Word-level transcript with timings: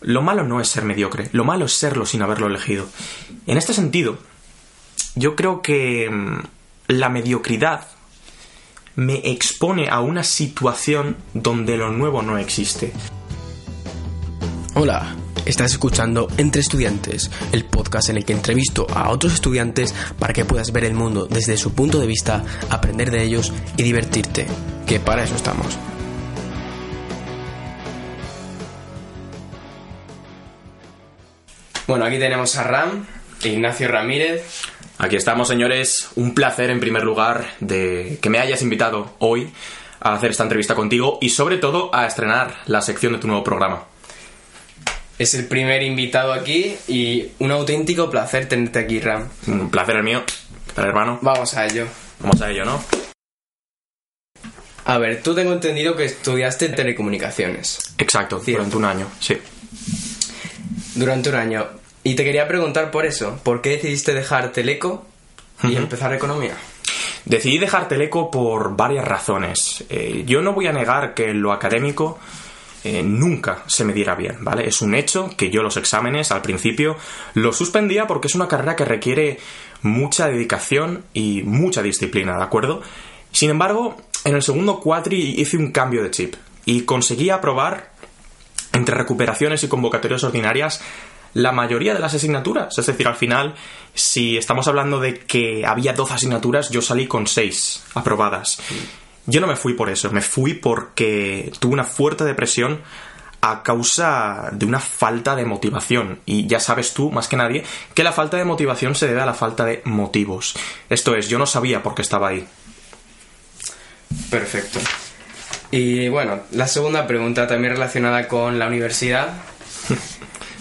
lo 0.00 0.22
malo 0.22 0.44
no 0.44 0.60
es 0.60 0.68
ser 0.68 0.84
mediocre, 0.84 1.28
lo 1.32 1.44
malo 1.44 1.66
es 1.66 1.72
serlo 1.72 2.06
sin 2.06 2.22
haberlo 2.22 2.46
elegido. 2.46 2.86
En 3.46 3.58
este 3.58 3.72
sentido, 3.72 4.18
yo 5.14 5.36
creo 5.36 5.62
que 5.62 6.08
mm, 6.10 6.40
la 6.88 7.08
mediocridad 7.08 7.86
me 8.94 9.30
expone 9.30 9.88
a 9.88 10.00
una 10.00 10.24
situación 10.24 11.16
donde 11.34 11.76
lo 11.76 11.90
nuevo 11.90 12.22
no 12.22 12.38
existe. 12.38 12.92
Hola, 14.74 15.16
estás 15.44 15.72
escuchando 15.72 16.28
Entre 16.36 16.60
Estudiantes, 16.60 17.30
el 17.52 17.64
podcast 17.64 18.10
en 18.10 18.18
el 18.18 18.24
que 18.24 18.32
entrevisto 18.32 18.86
a 18.94 19.10
otros 19.10 19.34
estudiantes 19.34 19.94
para 20.18 20.32
que 20.32 20.44
puedas 20.44 20.72
ver 20.72 20.84
el 20.84 20.94
mundo 20.94 21.26
desde 21.26 21.56
su 21.56 21.72
punto 21.72 21.98
de 21.98 22.06
vista, 22.06 22.44
aprender 22.70 23.10
de 23.10 23.24
ellos 23.24 23.52
y 23.76 23.82
divertirte, 23.82 24.46
que 24.86 25.00
para 25.00 25.24
eso 25.24 25.34
estamos. 25.34 25.78
Bueno, 31.86 32.04
aquí 32.04 32.18
tenemos 32.18 32.56
a 32.56 32.64
Ram, 32.64 33.06
Ignacio 33.44 33.88
Ramírez. 33.88 34.62
Aquí 34.98 35.16
estamos, 35.16 35.48
señores. 35.48 36.08
Un 36.16 36.34
placer, 36.34 36.70
en 36.70 36.80
primer 36.80 37.04
lugar, 37.04 37.46
de 37.60 38.18
que 38.20 38.30
me 38.30 38.38
hayas 38.38 38.62
invitado 38.62 39.14
hoy 39.18 39.52
a 40.00 40.14
hacer 40.14 40.30
esta 40.30 40.42
entrevista 40.42 40.74
contigo 40.74 41.18
y, 41.20 41.30
sobre 41.30 41.58
todo, 41.58 41.94
a 41.94 42.06
estrenar 42.06 42.56
la 42.66 42.82
sección 42.82 43.12
de 43.12 43.18
tu 43.18 43.26
nuevo 43.28 43.44
programa. 43.44 43.84
Es 45.18 45.34
el 45.34 45.46
primer 45.46 45.82
invitado 45.82 46.32
aquí 46.32 46.76
y 46.88 47.30
un 47.38 47.50
auténtico 47.50 48.10
placer 48.10 48.48
tenerte 48.48 48.80
aquí, 48.80 49.00
Ram. 49.00 49.28
Un 49.46 49.70
placer 49.70 49.96
el 49.96 50.02
mío. 50.02 50.24
¿Qué 50.66 50.72
tal, 50.74 50.86
hermano? 50.86 51.18
Vamos 51.22 51.54
a 51.54 51.66
ello. 51.66 51.86
Vamos 52.20 52.40
a 52.42 52.50
ello, 52.50 52.64
¿no? 52.64 52.82
A 54.84 54.98
ver, 54.98 55.22
tú 55.22 55.34
tengo 55.34 55.52
entendido 55.52 55.96
que 55.96 56.04
estudiaste 56.04 56.68
telecomunicaciones. 56.68 57.94
Exacto, 57.98 58.40
Cierto. 58.40 58.64
durante 58.64 58.76
un 58.76 58.84
año, 58.84 59.06
sí. 59.20 59.36
Durante 60.96 61.28
un 61.28 61.36
año. 61.36 61.66
Y 62.02 62.14
te 62.14 62.24
quería 62.24 62.48
preguntar 62.48 62.90
por 62.90 63.06
eso, 63.06 63.38
¿por 63.42 63.60
qué 63.60 63.70
decidiste 63.70 64.14
dejar 64.14 64.52
Teleco 64.52 65.06
y 65.62 65.76
empezar 65.76 66.12
economía? 66.14 66.56
Decidí 67.24 67.58
dejar 67.58 67.88
Teleco 67.88 68.30
por 68.30 68.76
varias 68.76 69.04
razones. 69.04 69.84
Eh, 69.88 70.24
yo 70.26 70.42
no 70.42 70.52
voy 70.52 70.68
a 70.68 70.72
negar 70.72 71.14
que 71.14 71.34
lo 71.34 71.52
académico 71.52 72.18
eh, 72.84 73.02
nunca 73.02 73.64
se 73.66 73.84
me 73.84 73.92
diera 73.92 74.14
bien, 74.14 74.36
¿vale? 74.40 74.68
Es 74.68 74.80
un 74.80 74.94
hecho 74.94 75.28
que 75.36 75.50
yo 75.50 75.62
los 75.62 75.76
exámenes 75.76 76.30
al 76.30 76.42
principio 76.42 76.96
los 77.34 77.56
suspendía 77.56 78.06
porque 78.06 78.28
es 78.28 78.36
una 78.36 78.46
carrera 78.46 78.76
que 78.76 78.84
requiere 78.84 79.38
mucha 79.82 80.28
dedicación 80.28 81.04
y 81.12 81.42
mucha 81.42 81.82
disciplina, 81.82 82.36
¿de 82.36 82.44
acuerdo? 82.44 82.82
Sin 83.32 83.50
embargo, 83.50 83.96
en 84.24 84.36
el 84.36 84.42
segundo 84.42 84.78
cuatri 84.78 85.34
hice 85.40 85.56
un 85.56 85.72
cambio 85.72 86.04
de 86.04 86.12
chip 86.12 86.36
y 86.64 86.82
conseguí 86.82 87.30
aprobar 87.30 87.90
entre 88.76 88.94
recuperaciones 88.94 89.64
y 89.64 89.68
convocatorias 89.68 90.22
ordinarias 90.24 90.82
la 91.34 91.52
mayoría 91.52 91.92
de 91.92 92.00
las 92.00 92.14
asignaturas. 92.14 92.78
Es 92.78 92.86
decir, 92.86 93.06
al 93.06 93.14
final, 93.14 93.54
si 93.94 94.38
estamos 94.38 94.68
hablando 94.68 95.00
de 95.00 95.18
que 95.18 95.66
había 95.66 95.92
12 95.92 96.14
asignaturas, 96.14 96.70
yo 96.70 96.80
salí 96.80 97.06
con 97.06 97.26
6 97.26 97.84
aprobadas. 97.94 98.58
Yo 99.26 99.40
no 99.40 99.46
me 99.46 99.56
fui 99.56 99.74
por 99.74 99.90
eso, 99.90 100.10
me 100.10 100.22
fui 100.22 100.54
porque 100.54 101.52
tuve 101.58 101.74
una 101.74 101.84
fuerte 101.84 102.24
depresión 102.24 102.80
a 103.42 103.62
causa 103.62 104.48
de 104.52 104.64
una 104.64 104.80
falta 104.80 105.36
de 105.36 105.44
motivación. 105.44 106.20
Y 106.24 106.46
ya 106.46 106.58
sabes 106.58 106.94
tú, 106.94 107.10
más 107.10 107.28
que 107.28 107.36
nadie, 107.36 107.64
que 107.92 108.02
la 108.02 108.12
falta 108.12 108.38
de 108.38 108.44
motivación 108.44 108.94
se 108.94 109.06
debe 109.06 109.20
a 109.20 109.26
la 109.26 109.34
falta 109.34 109.66
de 109.66 109.82
motivos. 109.84 110.54
Esto 110.88 111.14
es, 111.14 111.28
yo 111.28 111.38
no 111.38 111.46
sabía 111.46 111.82
por 111.82 111.94
qué 111.94 112.02
estaba 112.02 112.28
ahí. 112.28 112.46
Perfecto. 114.30 114.80
Y 115.70 116.08
bueno, 116.08 116.40
la 116.52 116.68
segunda 116.68 117.06
pregunta 117.06 117.46
también 117.46 117.72
relacionada 117.74 118.28
con 118.28 118.58
la 118.58 118.66
universidad. 118.68 119.28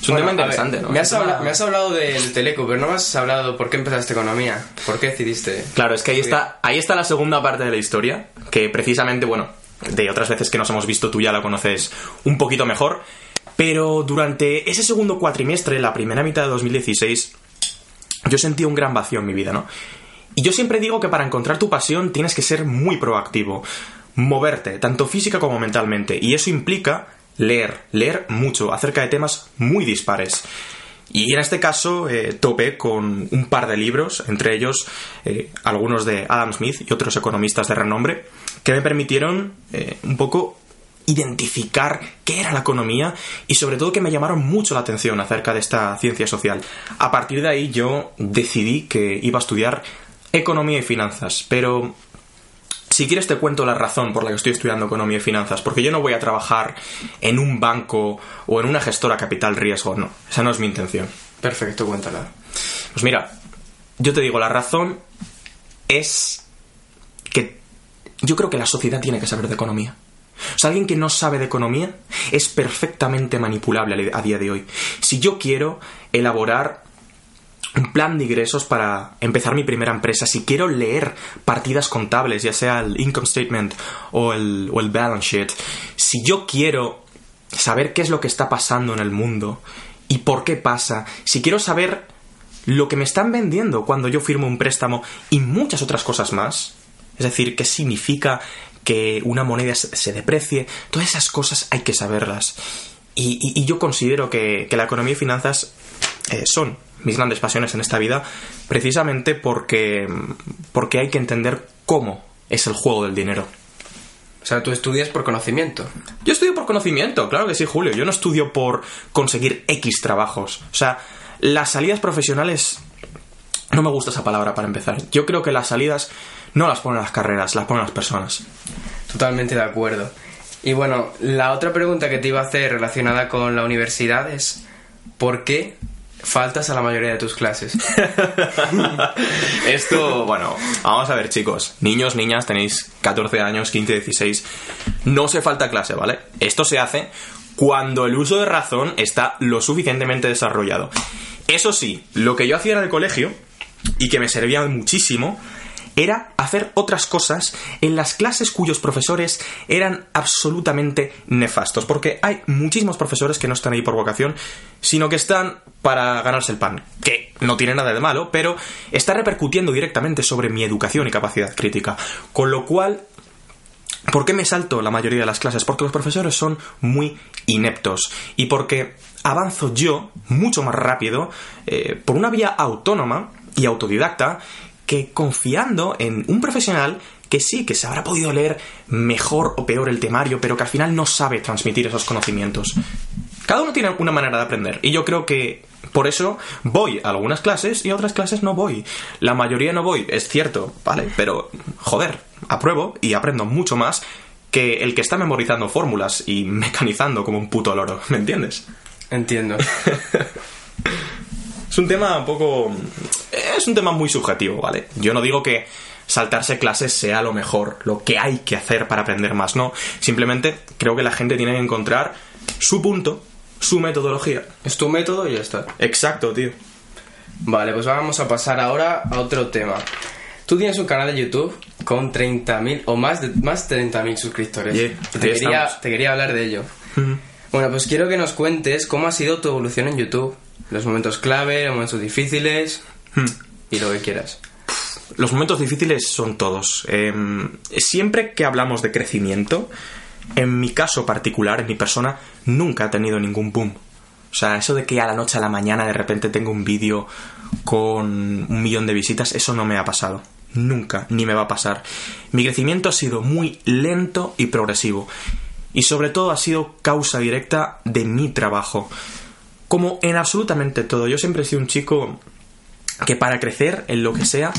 Es 0.01 0.09
un 0.09 0.17
Bueno, 0.17 0.27
tema 0.29 0.43
ver, 0.43 0.53
interesante, 0.53 0.81
¿no? 0.81 0.89
Me 0.89 0.99
has, 0.99 1.07
Es 1.07 1.13
una- 1.13 1.21
habla- 1.33 1.39
me 1.39 1.49
has 1.49 1.61
hablado 1.61 1.89
del 1.91 2.31
Teleco, 2.31 2.67
pero 2.67 2.79
no 2.79 2.87
me 2.89 2.93
has 2.93 3.15
hablado 3.15 3.57
por 3.57 3.71
qué 3.71 3.77
empezaste 3.77 4.13
economía. 4.13 4.63
¿Por 4.85 4.99
qué 4.99 5.07
decidiste? 5.07 5.65
Claro, 5.73 5.95
es 5.95 6.03
que 6.03 6.11
ahí 6.11 6.19
está, 6.19 6.59
ahí 6.61 6.77
está 6.77 6.93
la 6.95 7.03
segunda 7.03 7.41
parte 7.41 7.63
de 7.63 7.71
la 7.71 7.77
historia, 7.77 8.27
que 8.51 8.69
precisamente, 8.69 9.25
bueno, 9.25 9.47
de 9.89 10.07
otras 10.11 10.29
veces 10.29 10.51
que 10.51 10.59
nos 10.59 10.69
hemos 10.69 10.85
visto 10.85 11.09
tú 11.09 11.21
ya 11.21 11.31
la 11.31 11.41
conoces 11.41 11.91
un 12.23 12.37
poquito 12.37 12.67
mejor, 12.67 13.01
pero 13.55 14.03
durante 14.03 14.69
ese 14.69 14.83
segundo 14.83 15.17
cuatrimestre, 15.17 15.79
la 15.79 15.91
primera 15.91 16.21
mitad 16.21 16.43
de 16.43 16.49
2016, 16.49 17.31
yo 18.29 18.37
sentí 18.37 18.63
un 18.63 18.75
gran 18.75 18.93
vacío 18.93 19.21
en 19.21 19.25
mi 19.25 19.33
vida, 19.33 19.53
¿no? 19.53 19.65
Y 20.35 20.43
yo 20.43 20.51
siempre 20.51 20.79
digo 20.79 20.99
que 20.99 21.09
para 21.09 21.25
encontrar 21.25 21.57
tu 21.57 21.67
pasión 21.67 22.11
tienes 22.13 22.35
que 22.35 22.43
ser 22.43 22.63
muy 22.65 22.97
proactivo, 22.97 23.63
moverte, 24.15 24.79
tanto 24.79 25.07
física 25.07 25.39
como 25.39 25.59
mentalmente, 25.59 26.17
y 26.21 26.33
eso 26.33 26.49
implica 26.49 27.07
leer, 27.37 27.81
leer 27.91 28.25
mucho 28.29 28.73
acerca 28.73 29.01
de 29.01 29.07
temas 29.07 29.49
muy 29.57 29.85
dispares. 29.85 30.43
Y 31.11 31.33
en 31.33 31.39
este 31.39 31.59
caso 31.59 32.09
eh, 32.09 32.33
topé 32.33 32.77
con 32.77 33.27
un 33.31 33.45
par 33.45 33.67
de 33.67 33.77
libros, 33.77 34.23
entre 34.27 34.55
ellos 34.55 34.87
eh, 35.23 35.51
algunos 35.63 36.03
de 36.05 36.25
Adam 36.27 36.51
Smith 36.51 36.83
y 36.89 36.93
otros 36.93 37.15
economistas 37.15 37.67
de 37.67 37.75
renombre, 37.75 38.25
que 38.63 38.73
me 38.73 38.81
permitieron 38.81 39.53
eh, 39.71 39.97
un 40.03 40.17
poco 40.17 40.57
identificar 41.05 42.01
qué 42.23 42.41
era 42.41 42.51
la 42.51 42.61
economía 42.61 43.13
y 43.45 43.55
sobre 43.55 43.77
todo 43.77 43.91
que 43.91 44.01
me 44.01 44.09
llamaron 44.09 44.39
mucho 44.39 44.73
la 44.73 44.79
atención 44.79 45.19
acerca 45.19 45.53
de 45.53 45.59
esta 45.59 45.95
ciencia 45.97 46.25
social. 46.25 46.61
A 46.97 47.11
partir 47.11 47.41
de 47.41 47.49
ahí 47.49 47.69
yo 47.69 48.13
decidí 48.17 48.83
que 48.83 49.19
iba 49.21 49.37
a 49.37 49.41
estudiar 49.41 49.83
economía 50.31 50.79
y 50.79 50.81
finanzas, 50.81 51.45
pero 51.47 51.93
si 52.95 53.07
quieres 53.07 53.27
te 53.27 53.35
cuento 53.35 53.65
la 53.65 53.73
razón 53.73 54.13
por 54.13 54.23
la 54.23 54.29
que 54.29 54.37
estoy 54.37 54.53
estudiando 54.53 54.85
economía 54.85 55.17
y 55.17 55.19
finanzas, 55.19 55.61
porque 55.61 55.83
yo 55.83 55.91
no 55.91 55.99
voy 55.99 56.13
a 56.13 56.19
trabajar 56.19 56.75
en 57.19 57.39
un 57.39 57.59
banco 57.59 58.21
o 58.47 58.61
en 58.61 58.67
una 58.67 58.79
gestora 58.79 59.17
capital 59.17 59.57
riesgo, 59.57 59.97
no, 59.97 60.09
esa 60.31 60.43
no 60.43 60.51
es 60.51 60.59
mi 60.59 60.67
intención. 60.67 61.05
Perfecto, 61.41 61.85
cuéntala. 61.85 62.25
Pues 62.93 63.03
mira, 63.03 63.33
yo 63.97 64.13
te 64.13 64.21
digo, 64.21 64.39
la 64.39 64.47
razón 64.47 64.97
es 65.89 66.45
que 67.25 67.59
yo 68.21 68.37
creo 68.37 68.49
que 68.49 68.57
la 68.57 68.65
sociedad 68.65 69.01
tiene 69.01 69.19
que 69.19 69.27
saber 69.27 69.49
de 69.49 69.55
economía. 69.55 69.93
O 70.55 70.57
sea, 70.57 70.69
alguien 70.69 70.87
que 70.87 70.95
no 70.95 71.09
sabe 71.09 71.37
de 71.37 71.43
economía 71.43 71.97
es 72.31 72.47
perfectamente 72.47 73.39
manipulable 73.39 74.09
a 74.13 74.21
día 74.21 74.37
de 74.37 74.51
hoy. 74.51 74.65
Si 75.01 75.19
yo 75.19 75.37
quiero 75.37 75.81
elaborar 76.13 76.84
un 77.77 77.91
plan 77.91 78.17
de 78.17 78.25
ingresos 78.25 78.63
para 78.63 79.15
empezar 79.21 79.55
mi 79.55 79.63
primera 79.63 79.91
empresa, 79.91 80.25
si 80.25 80.43
quiero 80.43 80.67
leer 80.67 81.15
partidas 81.43 81.87
contables, 81.87 82.43
ya 82.43 82.53
sea 82.53 82.79
el 82.79 82.99
income 82.99 83.27
statement 83.27 83.73
o 84.11 84.33
el, 84.33 84.69
o 84.73 84.79
el 84.79 84.89
balance 84.89 85.37
sheet, 85.37 85.51
si 85.95 86.23
yo 86.23 86.45
quiero 86.45 87.05
saber 87.51 87.93
qué 87.93 88.01
es 88.01 88.09
lo 88.09 88.19
que 88.19 88.27
está 88.27 88.49
pasando 88.49 88.93
en 88.93 88.99
el 88.99 89.11
mundo 89.11 89.61
y 90.07 90.19
por 90.19 90.43
qué 90.43 90.55
pasa, 90.55 91.05
si 91.23 91.41
quiero 91.41 91.59
saber 91.59 92.07
lo 92.65 92.87
que 92.87 92.95
me 92.95 93.03
están 93.03 93.31
vendiendo 93.31 93.85
cuando 93.85 94.07
yo 94.07 94.19
firmo 94.21 94.47
un 94.47 94.57
préstamo 94.57 95.03
y 95.29 95.39
muchas 95.39 95.81
otras 95.81 96.03
cosas 96.03 96.33
más, 96.33 96.75
es 97.17 97.23
decir, 97.23 97.55
qué 97.55 97.65
significa 97.65 98.41
que 98.83 99.21
una 99.23 99.43
moneda 99.43 99.73
se 99.75 100.13
deprecie, 100.13 100.67
todas 100.91 101.09
esas 101.09 101.29
cosas 101.31 101.67
hay 101.71 101.79
que 101.79 101.93
saberlas. 101.93 102.55
Y 103.17 103.63
yo 103.63 103.79
considero 103.79 104.29
que, 104.29 104.67
que 104.69 104.75
la 104.75 104.83
economía 104.83 105.13
y 105.13 105.15
finanzas 105.15 105.73
eh, 106.31 106.43
son 106.45 106.77
mis 107.05 107.17
grandes 107.17 107.39
pasiones 107.39 107.73
en 107.73 107.81
esta 107.81 107.97
vida, 107.97 108.23
precisamente 108.67 109.35
porque, 109.35 110.07
porque 110.71 110.99
hay 110.99 111.09
que 111.09 111.17
entender 111.17 111.67
cómo 111.85 112.23
es 112.49 112.67
el 112.67 112.73
juego 112.73 113.05
del 113.05 113.15
dinero. 113.15 113.45
O 114.41 114.45
sea, 114.45 114.61
tú 114.61 114.71
estudias 114.71 115.09
por 115.09 115.23
conocimiento. 115.23 115.87
Yo 116.23 116.33
estudio 116.33 116.53
por 116.53 116.67
conocimiento, 116.67 117.27
claro 117.29 117.47
que 117.47 117.55
sí, 117.55 117.65
Julio. 117.65 117.93
Yo 117.93 118.05
no 118.05 118.11
estudio 118.11 118.53
por 118.53 118.83
conseguir 119.11 119.65
X 119.67 120.01
trabajos. 120.01 120.61
O 120.71 120.75
sea, 120.75 120.99
las 121.39 121.71
salidas 121.71 121.99
profesionales... 121.99 122.79
No 123.71 123.81
me 123.81 123.89
gusta 123.89 124.11
esa 124.11 124.23
palabra 124.23 124.53
para 124.53 124.67
empezar. 124.67 124.97
Yo 125.09 125.25
creo 125.25 125.41
que 125.41 125.51
las 125.51 125.67
salidas 125.67 126.11
no 126.53 126.67
las 126.67 126.79
ponen 126.79 127.01
las 127.01 127.09
carreras, 127.09 127.55
las 127.55 127.65
ponen 127.65 127.81
las 127.81 127.91
personas. 127.91 128.43
Totalmente 129.11 129.55
de 129.55 129.63
acuerdo. 129.63 130.11
Y 130.61 130.73
bueno, 130.73 131.09
la 131.19 131.51
otra 131.51 131.73
pregunta 131.73 132.09
que 132.09 132.19
te 132.19 132.27
iba 132.27 132.39
a 132.39 132.43
hacer 132.43 132.71
relacionada 132.71 133.27
con 133.27 133.55
la 133.55 133.65
universidad 133.65 134.31
es 134.31 134.63
¿por 135.17 135.43
qué 135.43 135.77
faltas 136.25 136.69
a 136.69 136.73
la 136.73 136.81
mayoría 136.81 137.11
de 137.11 137.17
tus 137.17 137.35
clases? 137.35 137.77
Esto, 139.67 140.25
bueno, 140.25 140.55
vamos 140.83 141.09
a 141.09 141.15
ver, 141.15 141.29
chicos. 141.29 141.75
Niños, 141.79 142.15
niñas, 142.15 142.45
tenéis 142.45 142.91
14 143.01 143.39
años, 143.39 143.71
15, 143.71 143.93
16. 143.93 144.45
No 145.05 145.27
se 145.27 145.41
falta 145.41 145.69
clase, 145.69 145.93
¿vale? 145.93 146.19
Esto 146.39 146.65
se 146.65 146.79
hace 146.79 147.09
cuando 147.55 148.05
el 148.05 148.17
uso 148.17 148.39
de 148.39 148.45
razón 148.45 148.93
está 148.97 149.35
lo 149.39 149.61
suficientemente 149.61 150.27
desarrollado. 150.27 150.89
Eso 151.47 151.71
sí, 151.71 152.03
lo 152.13 152.35
que 152.35 152.47
yo 152.47 152.55
hacía 152.55 152.73
en 152.73 152.83
el 152.83 152.89
colegio, 152.89 153.31
y 153.99 154.09
que 154.09 154.19
me 154.19 154.29
servía 154.29 154.65
muchísimo, 154.65 155.39
era 155.95 156.31
hacer 156.37 156.71
otras 156.73 157.05
cosas 157.05 157.55
en 157.81 157.95
las 157.95 158.13
clases 158.13 158.51
cuyos 158.51 158.79
profesores 158.79 159.39
eran 159.67 160.05
absolutamente 160.13 161.13
nefastos. 161.27 161.85
Porque 161.85 162.19
hay 162.21 162.41
muchísimos 162.47 162.97
profesores 162.97 163.39
que 163.39 163.47
no 163.47 163.53
están 163.53 163.73
ahí 163.73 163.81
por 163.81 163.95
vocación, 163.95 164.35
sino 164.81 165.09
que 165.09 165.15
están 165.15 165.59
para 165.81 166.21
ganarse 166.21 166.51
el 166.51 166.57
pan. 166.57 166.83
Que 167.03 167.33
no 167.39 167.57
tiene 167.57 167.75
nada 167.75 167.93
de 167.93 167.99
malo, 167.99 168.31
pero 168.31 168.55
está 168.91 169.13
repercutiendo 169.13 169.71
directamente 169.71 170.23
sobre 170.23 170.49
mi 170.49 170.63
educación 170.63 171.07
y 171.07 171.11
capacidad 171.11 171.55
crítica. 171.55 171.97
Con 172.33 172.51
lo 172.51 172.65
cual, 172.65 173.01
¿Por 174.11 174.23
qué 174.23 174.33
me 174.33 174.45
salto 174.45 174.83
la 174.83 174.91
mayoría 174.91 175.21
de 175.21 175.25
las 175.25 175.39
clases? 175.39 175.65
Porque 175.65 175.83
los 175.83 175.91
profesores 175.91 176.35
son 176.35 176.59
muy 176.79 177.17
ineptos 177.47 178.11
y 178.35 178.45
porque 178.45 178.93
avanzo 179.23 179.73
yo 179.73 180.11
mucho 180.27 180.61
más 180.61 180.75
rápido 180.75 181.31
eh, 181.65 181.99
por 182.05 182.15
una 182.15 182.29
vía 182.29 182.49
autónoma 182.49 183.31
y 183.55 183.65
autodidacta 183.65 184.39
que 184.85 185.11
confiando 185.11 185.95
en 185.99 186.25
un 186.27 186.41
profesional 186.41 186.99
que 187.29 187.39
sí, 187.39 187.65
que 187.65 187.75
se 187.75 187.87
habrá 187.87 188.03
podido 188.03 188.31
leer 188.31 188.57
mejor 188.87 189.55
o 189.57 189.65
peor 189.65 189.89
el 189.89 189.99
temario, 189.99 190.39
pero 190.39 190.55
que 190.55 190.63
al 190.63 190.69
final 190.69 190.95
no 190.95 191.05
sabe 191.05 191.39
transmitir 191.39 191.87
esos 191.87 192.05
conocimientos. 192.05 192.75
Cada 193.45 193.61
uno 193.61 193.73
tiene 193.73 193.89
una 193.97 194.11
manera 194.11 194.37
de 194.37 194.43
aprender 194.43 194.79
y 194.81 194.91
yo 194.91 195.05
creo 195.05 195.25
que 195.25 195.63
por 195.91 196.07
eso 196.07 196.37
voy 196.63 196.99
a 197.03 197.09
algunas 197.09 197.41
clases 197.41 197.85
y 197.85 197.89
a 197.89 197.95
otras 197.95 198.13
clases 198.13 198.43
no 198.43 198.53
voy. 198.53 198.83
La 199.19 199.33
mayoría 199.33 199.73
no 199.73 199.83
voy, 199.83 200.05
es 200.09 200.27
cierto, 200.27 200.73
¿vale? 200.83 201.09
Pero, 201.15 201.51
joder, 201.77 202.19
apruebo 202.47 202.95
y 203.01 203.13
aprendo 203.13 203.45
mucho 203.45 203.75
más 203.75 204.03
que 204.51 204.83
el 204.83 204.95
que 204.95 205.01
está 205.01 205.17
memorizando 205.17 205.69
fórmulas 205.69 206.23
y 206.27 206.45
mecanizando 206.45 207.23
como 207.23 207.37
un 207.37 207.49
puto 207.49 207.75
loro, 207.75 207.99
¿me 208.09 208.17
entiendes? 208.17 208.67
Entiendo. 209.09 209.57
es 211.75 211.79
un 211.79 211.89
tema 211.89 212.19
un 212.19 212.25
poco... 212.25 212.71
Es 213.57 213.67
un 213.67 213.75
tema 213.75 213.91
muy 213.91 214.07
subjetivo, 214.07 214.61
¿vale? 214.61 214.87
Yo 214.95 215.13
no 215.13 215.21
digo 215.21 215.43
que 215.43 215.67
saltarse 216.07 216.57
clases 216.57 216.93
sea 216.93 217.21
lo 217.21 217.33
mejor, 217.33 217.79
lo 217.83 218.01
que 218.01 218.17
hay 218.17 218.37
que 218.45 218.55
hacer 218.55 218.87
para 218.87 219.01
aprender 219.01 219.33
más, 219.33 219.57
no. 219.57 219.73
Simplemente 219.99 220.55
creo 220.77 220.95
que 220.95 221.03
la 221.03 221.11
gente 221.11 221.35
tiene 221.35 221.51
que 221.51 221.59
encontrar 221.59 222.13
su 222.59 222.81
punto, 222.81 223.21
su 223.59 223.81
metodología. 223.81 224.45
Es 224.63 224.77
tu 224.77 224.87
método 224.87 225.27
y 225.27 225.33
ya 225.33 225.41
está. 225.41 225.65
Exacto, 225.77 226.31
tío. 226.31 226.51
Vale, 227.41 227.73
pues 227.73 227.85
vamos 227.85 228.21
a 228.21 228.27
pasar 228.29 228.61
ahora 228.61 229.01
a 229.11 229.19
otro 229.19 229.47
tema. 229.47 229.75
Tú 230.45 230.57
tienes 230.57 230.79
un 230.79 230.85
canal 230.85 231.13
de 231.13 231.23
YouTube 231.23 231.59
con 231.83 232.13
30.000 232.13 232.83
o 232.85 232.95
más 232.95 233.19
de, 233.19 233.31
más 233.43 233.67
de 233.67 233.83
30.000 233.83 234.15
suscriptores. 234.15 234.73
Yeah, 234.73 234.97
te, 235.11 235.19
quería, 235.19 235.69
te 235.81 235.89
quería 235.89 236.13
hablar 236.13 236.31
de 236.31 236.45
ello. 236.45 236.63
Bueno, 237.51 237.69
pues 237.69 237.85
quiero 237.85 238.07
que 238.07 238.15
nos 238.15 238.31
cuentes 238.31 238.87
cómo 238.87 239.07
ha 239.07 239.11
sido 239.11 239.41
tu 239.41 239.49
evolución 239.49 239.89
en 239.89 239.97
YouTube. 239.97 240.37
Los 240.71 240.85
momentos 240.85 241.17
clave, 241.17 241.65
los 241.65 241.73
momentos 241.75 242.01
difíciles 242.01 242.81
Hmm. 243.15 243.25
y 243.71 243.79
lo 243.79 243.91
que 243.91 243.99
quieras. 243.99 244.39
Los 245.17 245.31
momentos 245.31 245.59
difíciles 245.59 246.09
son 246.09 246.37
todos. 246.37 246.85
Em, 246.89 247.49
siempre 247.77 248.33
que 248.33 248.45
hablamos 248.45 248.81
de 248.81 248.91
crecimiento, 248.91 249.69
en 250.35 250.59
mi 250.59 250.71
caso 250.73 251.05
particular, 251.05 251.61
en 251.61 251.67
mi 251.67 251.75
persona, 251.75 252.17
nunca 252.45 252.85
he 252.85 252.89
tenido 252.89 253.19
ningún 253.19 253.51
boom. 253.51 253.73
O 254.31 254.35
sea, 254.35 254.57
eso 254.57 254.75
de 254.75 254.85
que 254.85 254.99
a 254.99 255.07
la 255.07 255.15
noche 255.15 255.37
a 255.37 255.41
la 255.41 255.49
mañana 255.49 255.85
de 255.85 255.93
repente 255.93 256.29
tengo 256.29 256.51
un 256.51 256.65
vídeo 256.65 257.07
con 257.63 258.05
un 258.49 258.63
millón 258.63 258.85
de 258.85 258.93
visitas, 258.93 259.33
eso 259.33 259.53
no 259.53 259.63
me 259.63 259.77
ha 259.77 259.85
pasado. 259.85 260.21
Nunca, 260.53 261.05
ni 261.09 261.25
me 261.25 261.33
va 261.33 261.41
a 261.41 261.47
pasar. 261.47 261.83
Mi 262.31 262.43
crecimiento 262.43 262.89
ha 262.89 262.93
sido 262.93 263.21
muy 263.21 263.59
lento 263.65 264.33
y 264.37 264.47
progresivo. 264.47 265.07
Y 265.73 265.83
sobre 265.83 266.09
todo 266.09 266.31
ha 266.31 266.37
sido 266.37 266.75
causa 266.81 267.19
directa 267.19 267.79
de 267.85 268.05
mi 268.05 268.29
trabajo. 268.29 268.89
Como 269.75 269.99
en 270.01 270.15
absolutamente 270.15 270.85
todo. 270.85 271.05
Yo 271.05 271.17
siempre 271.17 271.41
he 271.41 271.45
sido 271.45 271.59
un 271.59 271.67
chico 271.67 272.17
que 273.05 273.17
para 273.17 273.41
crecer 273.41 273.83
en 273.89 274.03
lo 274.03 274.13
que 274.13 274.25
sea 274.25 274.53